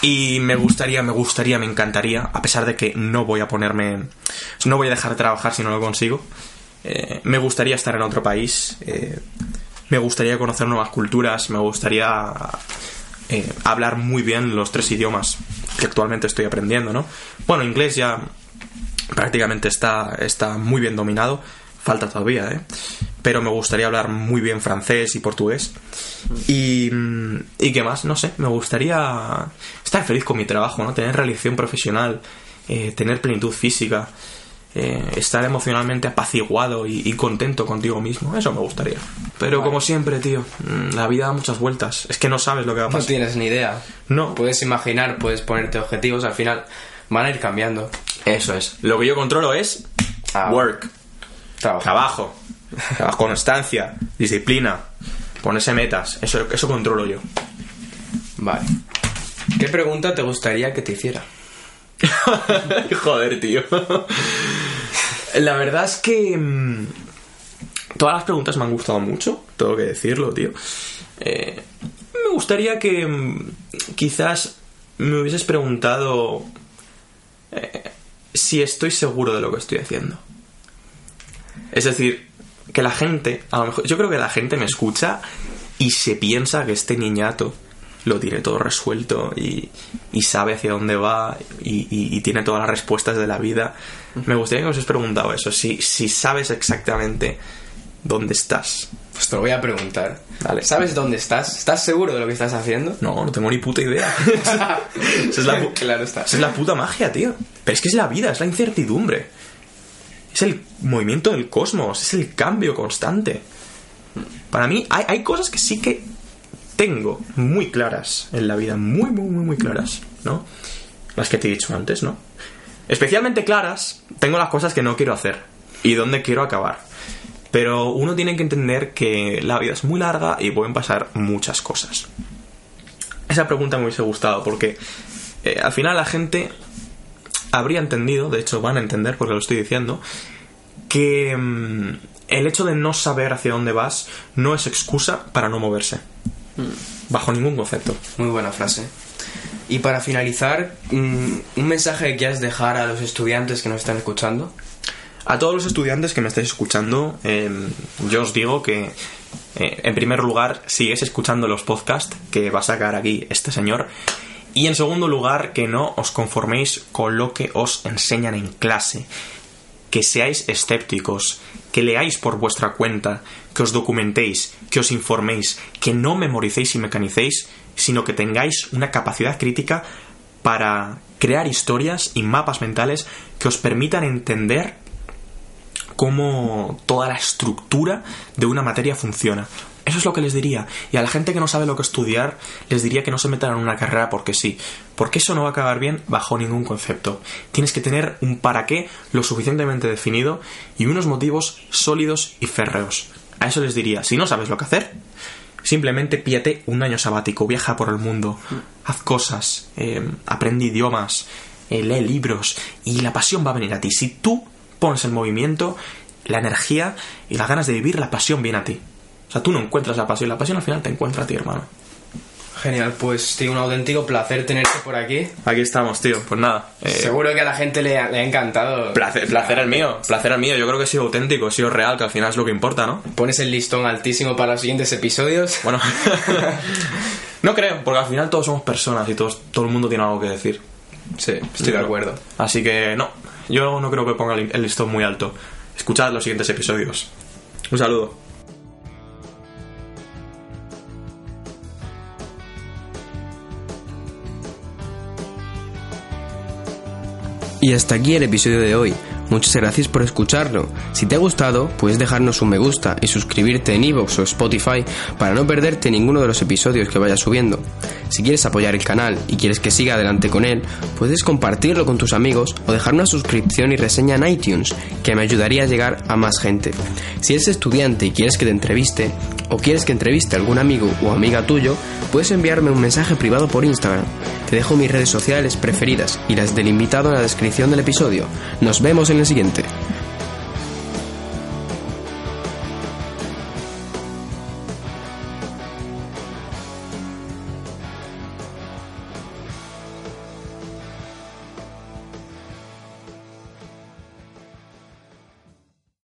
Y 0.00 0.38
me 0.40 0.54
gustaría, 0.54 1.02
me 1.02 1.12
gustaría, 1.12 1.58
me 1.58 1.66
encantaría, 1.66 2.22
a 2.22 2.40
pesar 2.40 2.64
de 2.64 2.76
que 2.76 2.92
no 2.94 3.24
voy 3.24 3.40
a 3.40 3.48
ponerme. 3.48 4.04
No 4.64 4.76
voy 4.76 4.86
a 4.86 4.90
dejar 4.90 5.12
de 5.12 5.16
trabajar 5.16 5.54
si 5.54 5.62
no 5.62 5.70
lo 5.70 5.80
consigo. 5.80 6.20
eh, 6.84 7.20
me 7.24 7.38
gustaría 7.38 7.74
estar 7.74 7.94
en 7.96 8.02
otro 8.02 8.22
país. 8.22 8.76
eh, 8.82 9.18
me 9.90 9.98
gustaría 9.98 10.38
conocer 10.38 10.68
nuevas 10.68 10.90
culturas. 10.90 11.50
Me 11.50 11.58
gustaría 11.58 12.32
eh, 13.30 13.50
hablar 13.64 13.96
muy 13.96 14.22
bien 14.22 14.54
los 14.54 14.70
tres 14.70 14.90
idiomas 14.92 15.38
que 15.78 15.86
actualmente 15.86 16.26
estoy 16.26 16.44
aprendiendo, 16.44 16.92
¿no? 16.92 17.06
Bueno, 17.46 17.64
inglés 17.64 17.96
ya 17.96 18.20
prácticamente 19.14 19.68
está, 19.68 20.14
está 20.20 20.58
muy 20.58 20.80
bien 20.80 20.94
dominado. 20.94 21.40
Falta 21.82 22.08
todavía, 22.08 22.48
¿eh? 22.50 22.60
Pero 23.22 23.42
me 23.42 23.50
gustaría 23.50 23.86
hablar 23.86 24.08
muy 24.08 24.40
bien 24.40 24.60
francés 24.60 25.14
y 25.16 25.20
portugués. 25.20 25.72
Y, 26.46 26.88
mm, 26.92 27.36
y 27.58 27.72
qué 27.72 27.82
más, 27.82 28.04
no 28.04 28.16
sé, 28.16 28.32
me 28.38 28.48
gustaría 28.48 29.46
estar 29.84 30.04
feliz 30.04 30.24
con 30.24 30.36
mi 30.36 30.44
trabajo, 30.44 30.82
¿no? 30.84 30.94
Tener 30.94 31.16
realización 31.16 31.56
profesional, 31.56 32.20
eh, 32.68 32.92
tener 32.96 33.20
plenitud 33.20 33.50
física, 33.52 34.08
eh, 34.74 35.02
estar 35.16 35.44
emocionalmente 35.44 36.06
apaciguado 36.08 36.86
y, 36.86 37.02
y 37.04 37.14
contento 37.14 37.66
contigo 37.66 38.00
mismo. 38.00 38.36
Eso 38.36 38.52
me 38.52 38.60
gustaría. 38.60 38.98
Pero 39.38 39.62
como 39.62 39.80
siempre, 39.80 40.18
tío, 40.20 40.44
mm, 40.64 40.94
la 40.94 41.08
vida 41.08 41.26
da 41.26 41.32
muchas 41.32 41.58
vueltas. 41.58 42.06
Es 42.08 42.18
que 42.18 42.28
no 42.28 42.38
sabes 42.38 42.66
lo 42.66 42.74
que 42.74 42.80
va 42.80 42.86
a 42.86 42.90
No 42.90 42.94
pasar. 42.94 43.08
tienes 43.08 43.34
ni 43.36 43.46
idea. 43.46 43.82
No. 44.08 44.34
Puedes 44.34 44.62
imaginar, 44.62 45.18
puedes 45.18 45.40
ponerte 45.42 45.78
objetivos, 45.78 46.22
al 46.24 46.34
final 46.34 46.64
van 47.08 47.26
a 47.26 47.30
ir 47.30 47.40
cambiando. 47.40 47.90
Eso 48.24 48.54
es. 48.54 48.76
Lo 48.82 48.98
que 49.00 49.06
yo 49.06 49.14
controlo 49.14 49.54
es 49.54 49.84
Ah. 50.34 50.50
work. 50.52 50.88
Trabajo. 51.58 51.82
Trabajo, 51.82 52.34
constancia, 53.16 53.94
disciplina, 54.18 54.80
ponerse 55.42 55.72
metas, 55.74 56.18
eso, 56.22 56.46
eso 56.50 56.68
controlo 56.68 57.06
yo. 57.06 57.18
Vale. 58.38 58.66
¿Qué 59.58 59.68
pregunta 59.68 60.14
te 60.14 60.22
gustaría 60.22 60.72
que 60.72 60.82
te 60.82 60.92
hiciera? 60.92 61.24
Joder, 63.02 63.40
tío. 63.40 63.62
La 65.34 65.56
verdad 65.56 65.84
es 65.84 65.96
que 65.96 66.36
mm, 66.36 66.86
todas 67.96 68.16
las 68.16 68.24
preguntas 68.24 68.56
me 68.56 68.64
han 68.64 68.72
gustado 68.72 69.00
mucho, 69.00 69.44
tengo 69.56 69.76
que 69.76 69.82
decirlo, 69.82 70.32
tío. 70.32 70.52
Eh, 71.20 71.60
me 72.12 72.30
gustaría 72.32 72.78
que 72.78 73.06
mm, 73.06 73.50
quizás 73.94 74.56
me 74.98 75.20
hubieses 75.20 75.44
preguntado 75.44 76.44
eh, 77.52 77.90
si 78.34 78.62
estoy 78.62 78.90
seguro 78.90 79.34
de 79.34 79.40
lo 79.40 79.50
que 79.52 79.58
estoy 79.58 79.78
haciendo. 79.78 80.18
Es 81.72 81.84
decir, 81.84 82.27
que 82.72 82.82
la 82.82 82.90
gente, 82.90 83.42
a 83.50 83.58
lo 83.58 83.66
mejor, 83.66 83.86
yo 83.86 83.96
creo 83.96 84.10
que 84.10 84.18
la 84.18 84.28
gente 84.28 84.56
me 84.56 84.64
escucha 84.64 85.20
y 85.78 85.90
se 85.92 86.14
piensa 86.16 86.64
que 86.66 86.72
este 86.72 86.96
niñato 86.96 87.54
lo 88.04 88.18
tiene 88.20 88.40
todo 88.40 88.58
resuelto 88.58 89.32
y, 89.36 89.68
y 90.12 90.22
sabe 90.22 90.54
hacia 90.54 90.70
dónde 90.72 90.96
va 90.96 91.36
y, 91.62 91.80
y- 91.90 92.16
y 92.16 92.20
tiene 92.20 92.42
todas 92.42 92.60
las 92.60 92.70
respuestas 92.70 93.16
de 93.16 93.26
la 93.26 93.38
vida. 93.38 93.74
Me 94.26 94.34
gustaría 94.34 94.64
que 94.64 94.70
os 94.70 94.76
hayas 94.76 94.86
preguntado 94.86 95.32
eso, 95.34 95.52
si, 95.52 95.82
si 95.82 96.08
sabes 96.08 96.50
exactamente 96.50 97.38
dónde 98.04 98.32
estás. 98.32 98.88
Pues 99.12 99.28
te 99.28 99.34
lo 99.36 99.42
voy 99.42 99.50
a 99.50 99.60
preguntar. 99.60 100.20
¿Sabes 100.62 100.94
dónde 100.94 101.16
estás? 101.16 101.58
¿Estás 101.58 101.84
seguro 101.84 102.14
de 102.14 102.20
lo 102.20 102.26
que 102.26 102.32
estás 102.32 102.52
haciendo? 102.54 102.96
No, 103.00 103.24
no 103.24 103.32
tengo 103.32 103.50
ni 103.50 103.58
puta 103.58 103.82
idea. 103.82 104.14
esa, 104.42 104.80
es 105.28 105.44
la, 105.44 105.70
claro 105.72 106.04
está. 106.04 106.22
esa 106.22 106.36
es 106.36 106.40
la 106.40 106.52
puta 106.52 106.74
magia, 106.76 107.10
tío. 107.12 107.34
Pero 107.64 107.74
es 107.74 107.80
que 107.80 107.88
es 107.88 107.94
la 107.94 108.06
vida, 108.06 108.30
es 108.30 108.38
la 108.40 108.46
incertidumbre. 108.46 109.26
Es 110.38 110.42
el 110.42 110.60
movimiento 110.82 111.32
del 111.32 111.48
cosmos, 111.48 112.00
es 112.00 112.14
el 112.14 112.32
cambio 112.32 112.72
constante. 112.72 113.42
Para 114.52 114.68
mí 114.68 114.86
hay, 114.88 115.04
hay 115.08 115.24
cosas 115.24 115.50
que 115.50 115.58
sí 115.58 115.80
que 115.80 116.00
tengo 116.76 117.20
muy 117.34 117.72
claras 117.72 118.28
en 118.32 118.46
la 118.46 118.54
vida, 118.54 118.76
muy, 118.76 119.10
muy, 119.10 119.28
muy, 119.28 119.44
muy 119.44 119.56
claras, 119.56 120.00
¿no? 120.22 120.46
Las 121.16 121.28
que 121.28 121.38
te 121.38 121.48
he 121.48 121.50
dicho 121.50 121.74
antes, 121.74 122.04
¿no? 122.04 122.16
Especialmente 122.86 123.42
claras, 123.42 124.04
tengo 124.20 124.38
las 124.38 124.48
cosas 124.48 124.74
que 124.74 124.80
no 124.80 124.96
quiero 124.96 125.12
hacer 125.12 125.42
y 125.82 125.94
dónde 125.94 126.22
quiero 126.22 126.42
acabar. 126.42 126.78
Pero 127.50 127.90
uno 127.90 128.14
tiene 128.14 128.36
que 128.36 128.44
entender 128.44 128.94
que 128.94 129.40
la 129.42 129.58
vida 129.58 129.72
es 129.72 129.82
muy 129.82 129.98
larga 129.98 130.36
y 130.38 130.52
pueden 130.52 130.72
pasar 130.72 131.08
muchas 131.14 131.62
cosas. 131.62 132.06
Esa 133.28 133.48
pregunta 133.48 133.76
me 133.76 133.86
hubiese 133.86 134.02
gustado 134.02 134.44
porque 134.44 134.78
eh, 135.42 135.58
al 135.60 135.72
final 135.72 135.96
la 135.96 136.04
gente 136.04 136.52
habría 137.52 137.80
entendido, 137.80 138.30
de 138.30 138.40
hecho 138.40 138.60
van 138.60 138.76
a 138.76 138.80
entender 138.80 139.16
porque 139.16 139.34
lo 139.34 139.40
estoy 139.40 139.56
diciendo, 139.56 140.00
que 140.88 141.36
mm, 141.36 141.98
el 142.28 142.46
hecho 142.46 142.64
de 142.64 142.74
no 142.74 142.92
saber 142.92 143.32
hacia 143.32 143.52
dónde 143.52 143.72
vas 143.72 144.08
no 144.36 144.54
es 144.54 144.66
excusa 144.66 145.26
para 145.32 145.48
no 145.48 145.58
moverse. 145.58 146.00
Bajo 147.08 147.32
ningún 147.32 147.56
concepto. 147.56 147.96
Muy 148.16 148.28
buena 148.28 148.52
frase. 148.52 148.86
Y 149.68 149.80
para 149.80 150.00
finalizar, 150.00 150.74
mm, 150.90 151.32
un 151.56 151.68
mensaje 151.68 152.12
que 152.12 152.16
quieras 152.16 152.40
dejar 152.40 152.76
a 152.76 152.86
los 152.86 153.00
estudiantes 153.00 153.62
que 153.62 153.68
nos 153.68 153.80
están 153.80 153.98
escuchando. 153.98 154.52
A 155.24 155.38
todos 155.38 155.54
los 155.54 155.66
estudiantes 155.66 156.14
que 156.14 156.22
me 156.22 156.28
estáis 156.28 156.48
escuchando, 156.48 157.18
eh, 157.22 157.50
yo 158.08 158.22
os 158.22 158.32
digo 158.32 158.62
que, 158.62 158.92
eh, 159.56 159.80
en 159.82 159.94
primer 159.94 160.20
lugar, 160.20 160.62
sigues 160.66 161.02
escuchando 161.02 161.46
los 161.46 161.62
podcasts 161.62 162.16
que 162.30 162.50
va 162.50 162.60
a 162.60 162.62
sacar 162.62 162.94
aquí 162.94 163.26
este 163.28 163.52
señor. 163.52 163.88
Y 164.54 164.66
en 164.66 164.74
segundo 164.74 165.08
lugar, 165.08 165.52
que 165.52 165.68
no 165.68 165.94
os 165.96 166.10
conforméis 166.10 166.84
con 166.92 167.16
lo 167.16 167.32
que 167.32 167.50
os 167.54 167.84
enseñan 167.86 168.34
en 168.34 168.48
clase. 168.48 169.06
Que 169.90 170.02
seáis 170.02 170.48
escépticos, 170.48 171.40
que 171.72 171.82
leáis 171.82 172.18
por 172.18 172.38
vuestra 172.38 172.74
cuenta, 172.74 173.22
que 173.54 173.62
os 173.62 173.72
documentéis, 173.72 174.54
que 174.70 174.80
os 174.80 174.92
informéis, 174.92 175.58
que 175.80 175.94
no 175.94 176.16
memoricéis 176.16 176.74
y 176.74 176.78
mecanicéis, 176.78 177.48
sino 177.74 178.04
que 178.04 178.12
tengáis 178.12 178.72
una 178.72 178.90
capacidad 178.90 179.38
crítica 179.38 179.84
para 180.42 180.98
crear 181.18 181.46
historias 181.46 182.12
y 182.14 182.22
mapas 182.22 182.60
mentales 182.60 183.06
que 183.38 183.48
os 183.48 183.58
permitan 183.58 184.04
entender 184.04 184.76
cómo 185.96 186.78
toda 186.86 187.08
la 187.08 187.16
estructura 187.16 188.04
de 188.36 188.46
una 188.46 188.62
materia 188.62 188.94
funciona. 188.94 189.48
Eso 189.88 189.96
es 189.96 190.04
lo 190.04 190.12
que 190.12 190.20
les 190.20 190.34
diría. 190.34 190.66
Y 190.92 190.98
a 190.98 191.02
la 191.02 191.08
gente 191.08 191.32
que 191.32 191.40
no 191.40 191.48
sabe 191.48 191.64
lo 191.64 191.74
que 191.74 191.80
estudiar, 191.80 192.36
les 192.68 192.82
diría 192.82 193.02
que 193.02 193.10
no 193.10 193.16
se 193.16 193.28
metan 193.28 193.52
en 193.52 193.58
una 193.58 193.76
carrera 193.76 194.10
porque 194.10 194.34
sí. 194.34 194.58
Porque 194.96 195.18
eso 195.18 195.34
no 195.34 195.42
va 195.42 195.48
a 195.48 195.50
acabar 195.52 195.78
bien 195.78 196.02
bajo 196.08 196.36
ningún 196.36 196.62
concepto. 196.62 197.22
Tienes 197.52 197.72
que 197.72 197.80
tener 197.80 198.18
un 198.20 198.38
para 198.38 198.66
qué 198.66 198.90
lo 199.12 199.22
suficientemente 199.22 199.88
definido 199.88 200.42
y 200.76 200.84
unos 200.84 201.06
motivos 201.06 201.62
sólidos 201.70 202.36
y 202.38 202.46
férreos. 202.46 203.08
A 203.40 203.48
eso 203.48 203.62
les 203.62 203.74
diría, 203.74 204.04
si 204.04 204.18
no 204.18 204.26
sabes 204.26 204.50
lo 204.50 204.58
que 204.58 204.66
hacer, 204.66 204.92
simplemente 205.62 206.18
píate 206.18 206.62
un 206.66 206.82
año 206.82 206.98
sabático, 206.98 207.46
viaja 207.46 207.76
por 207.76 207.88
el 207.88 207.96
mundo, 207.96 208.38
haz 208.84 209.02
cosas, 209.02 209.70
eh, 209.78 210.06
aprende 210.26 210.66
idiomas, 210.66 211.28
eh, 211.70 211.82
lee 211.82 212.02
libros 212.02 212.58
y 212.84 213.00
la 213.00 213.14
pasión 213.14 213.46
va 213.46 213.52
a 213.52 213.54
venir 213.54 213.72
a 213.72 213.80
ti. 213.80 213.90
Si 213.90 214.08
tú 214.08 214.44
pones 214.78 215.06
el 215.06 215.12
movimiento, 215.12 215.78
la 216.26 216.40
energía 216.40 216.94
y 217.30 217.38
las 217.38 217.48
ganas 217.48 217.66
de 217.66 217.72
vivir, 217.72 217.98
la 217.98 218.10
pasión 218.10 218.42
viene 218.42 218.58
a 218.58 218.64
ti. 218.64 218.80
O 219.28 219.30
sea, 219.30 219.42
tú 219.42 219.52
no 219.52 219.60
encuentras 219.60 219.96
la 219.96 220.06
pasión, 220.06 220.28
la 220.28 220.38
pasión 220.38 220.56
al 220.56 220.62
final 220.62 220.82
te 220.82 220.88
encuentra 220.88 221.24
a 221.24 221.26
ti, 221.26 221.34
hermano. 221.34 221.62
Genial, 222.62 222.92
pues 222.98 223.36
tío, 223.36 223.52
un 223.52 223.58
auténtico 223.58 224.04
placer 224.04 224.44
tenerte 224.44 224.80
por 224.82 224.96
aquí. 224.96 225.28
Aquí 225.44 225.60
estamos, 225.60 226.00
tío. 226.00 226.20
Pues 226.28 226.40
nada. 226.40 226.70
Eh, 226.82 226.90
Seguro 226.90 227.32
que 227.32 227.40
a 227.40 227.44
la 227.44 227.54
gente 227.54 227.82
le 227.82 227.98
ha, 227.98 228.10
encantado. 228.22 228.92
Placer, 228.94 229.28
placer 229.28 229.60
el 229.60 229.68
mío, 229.68 229.98
placer 230.06 230.32
el 230.32 230.40
mío. 230.40 230.56
Yo 230.56 230.66
creo 230.66 230.78
que 230.78 230.84
he 230.84 230.88
sido 230.88 231.04
auténtico, 231.04 231.48
he 231.48 231.50
sido 231.52 231.70
real, 231.70 231.96
que 231.96 232.04
al 232.04 232.10
final 232.10 232.30
es 232.30 232.36
lo 232.36 232.44
que 232.44 232.50
importa, 232.50 232.86
¿no? 232.86 233.02
Pones 233.14 233.38
el 233.38 233.52
listón 233.52 233.86
altísimo 233.86 234.34
para 234.34 234.52
los 234.52 234.60
siguientes 234.60 234.92
episodios. 234.92 235.60
Bueno, 235.62 235.78
no 237.42 237.54
creo, 237.54 237.84
porque 237.84 238.00
al 238.00 238.06
final 238.06 238.28
todos 238.28 238.46
somos 238.46 238.62
personas 238.62 239.08
y 239.08 239.14
todos, 239.14 239.40
todo 239.52 239.66
el 239.66 239.70
mundo 239.70 239.88
tiene 239.88 240.02
algo 240.02 240.20
que 240.20 240.28
decir. 240.28 240.60
Sí, 241.16 241.34
estoy 241.54 241.72
de 241.72 241.78
acuerdo. 241.78 242.14
Así 242.38 242.64
que 242.64 242.96
no, 242.96 243.10
yo 243.48 243.80
no 243.80 243.88
creo 243.88 244.04
que 244.04 244.14
ponga 244.14 244.34
el 244.34 244.62
listón 244.62 244.90
muy 244.90 245.04
alto. 245.04 245.32
Escuchad 245.76 246.12
los 246.12 246.24
siguientes 246.24 246.48
episodios. 246.48 247.08
Un 247.70 247.78
saludo. 247.78 248.27
Y 257.68 257.74
hasta 257.74 257.96
aquí 257.96 258.14
el 258.16 258.22
episodio 258.22 258.60
de 258.62 258.74
hoy. 258.74 258.94
Muchas 259.30 259.54
gracias 259.56 259.88
por 259.88 260.02
escucharlo. 260.02 260.68
Si 260.92 261.06
te 261.06 261.14
ha 261.14 261.18
gustado, 261.18 261.68
puedes 261.76 261.98
dejarnos 261.98 262.40
un 262.40 262.48
me 262.48 262.58
gusta 262.58 262.96
y 263.00 263.06
suscribirte 263.06 263.74
en 263.74 263.84
iVoox 263.84 264.18
o 264.18 264.22
Spotify 264.22 264.84
para 265.18 265.34
no 265.34 265.46
perderte 265.46 265.90
ninguno 265.90 266.20
de 266.20 266.28
los 266.28 266.40
episodios 266.40 266.88
que 266.88 266.98
vaya 266.98 267.16
subiendo. 267.16 267.60
Si 268.08 268.22
quieres 268.22 268.46
apoyar 268.46 268.74
el 268.74 268.84
canal 268.84 269.18
y 269.28 269.36
quieres 269.36 269.60
que 269.60 269.70
siga 269.70 269.94
adelante 269.94 270.30
con 270.30 270.44
él, 270.44 270.62
puedes 270.98 271.22
compartirlo 271.22 271.84
con 271.84 271.98
tus 271.98 272.12
amigos 272.12 272.54
o 272.66 272.72
dejar 272.72 272.94
una 272.94 273.06
suscripción 273.06 273.72
y 273.72 273.76
reseña 273.76 274.16
en 274.16 274.26
iTunes, 274.26 274.74
que 275.02 275.14
me 275.14 275.22
ayudaría 275.22 275.64
a 275.64 275.66
llegar 275.66 276.02
a 276.08 276.16
más 276.16 276.38
gente. 276.38 276.70
Si 277.20 277.34
eres 277.34 277.48
estudiante 277.48 278.06
y 278.06 278.10
quieres 278.12 278.38
que 278.38 278.46
te 278.46 278.50
entreviste, 278.50 279.12
o 279.50 279.56
quieres 279.56 279.84
que 279.84 279.92
entreviste 279.92 280.36
a 280.36 280.38
algún 280.38 280.58
amigo 280.58 280.90
o 281.02 281.10
amiga 281.10 281.46
tuyo, 281.46 281.76
puedes 282.12 282.30
enviarme 282.30 282.70
un 282.70 282.80
mensaje 282.80 283.16
privado 283.16 283.48
por 283.48 283.64
Instagram. 283.64 284.04
Te 284.48 284.56
dejo 284.56 284.76
mis 284.76 284.90
redes 284.90 285.08
sociales 285.08 285.56
preferidas 285.56 286.18
y 286.28 286.34
las 286.34 286.54
del 286.54 286.68
invitado 286.68 287.08
en 287.08 287.16
la 287.16 287.22
descripción 287.22 287.70
del 287.70 287.80
episodio. 287.80 288.26
Nos 288.60 288.80
vemos 288.80 289.10
el 289.20 289.26
siguiente. 289.26 289.64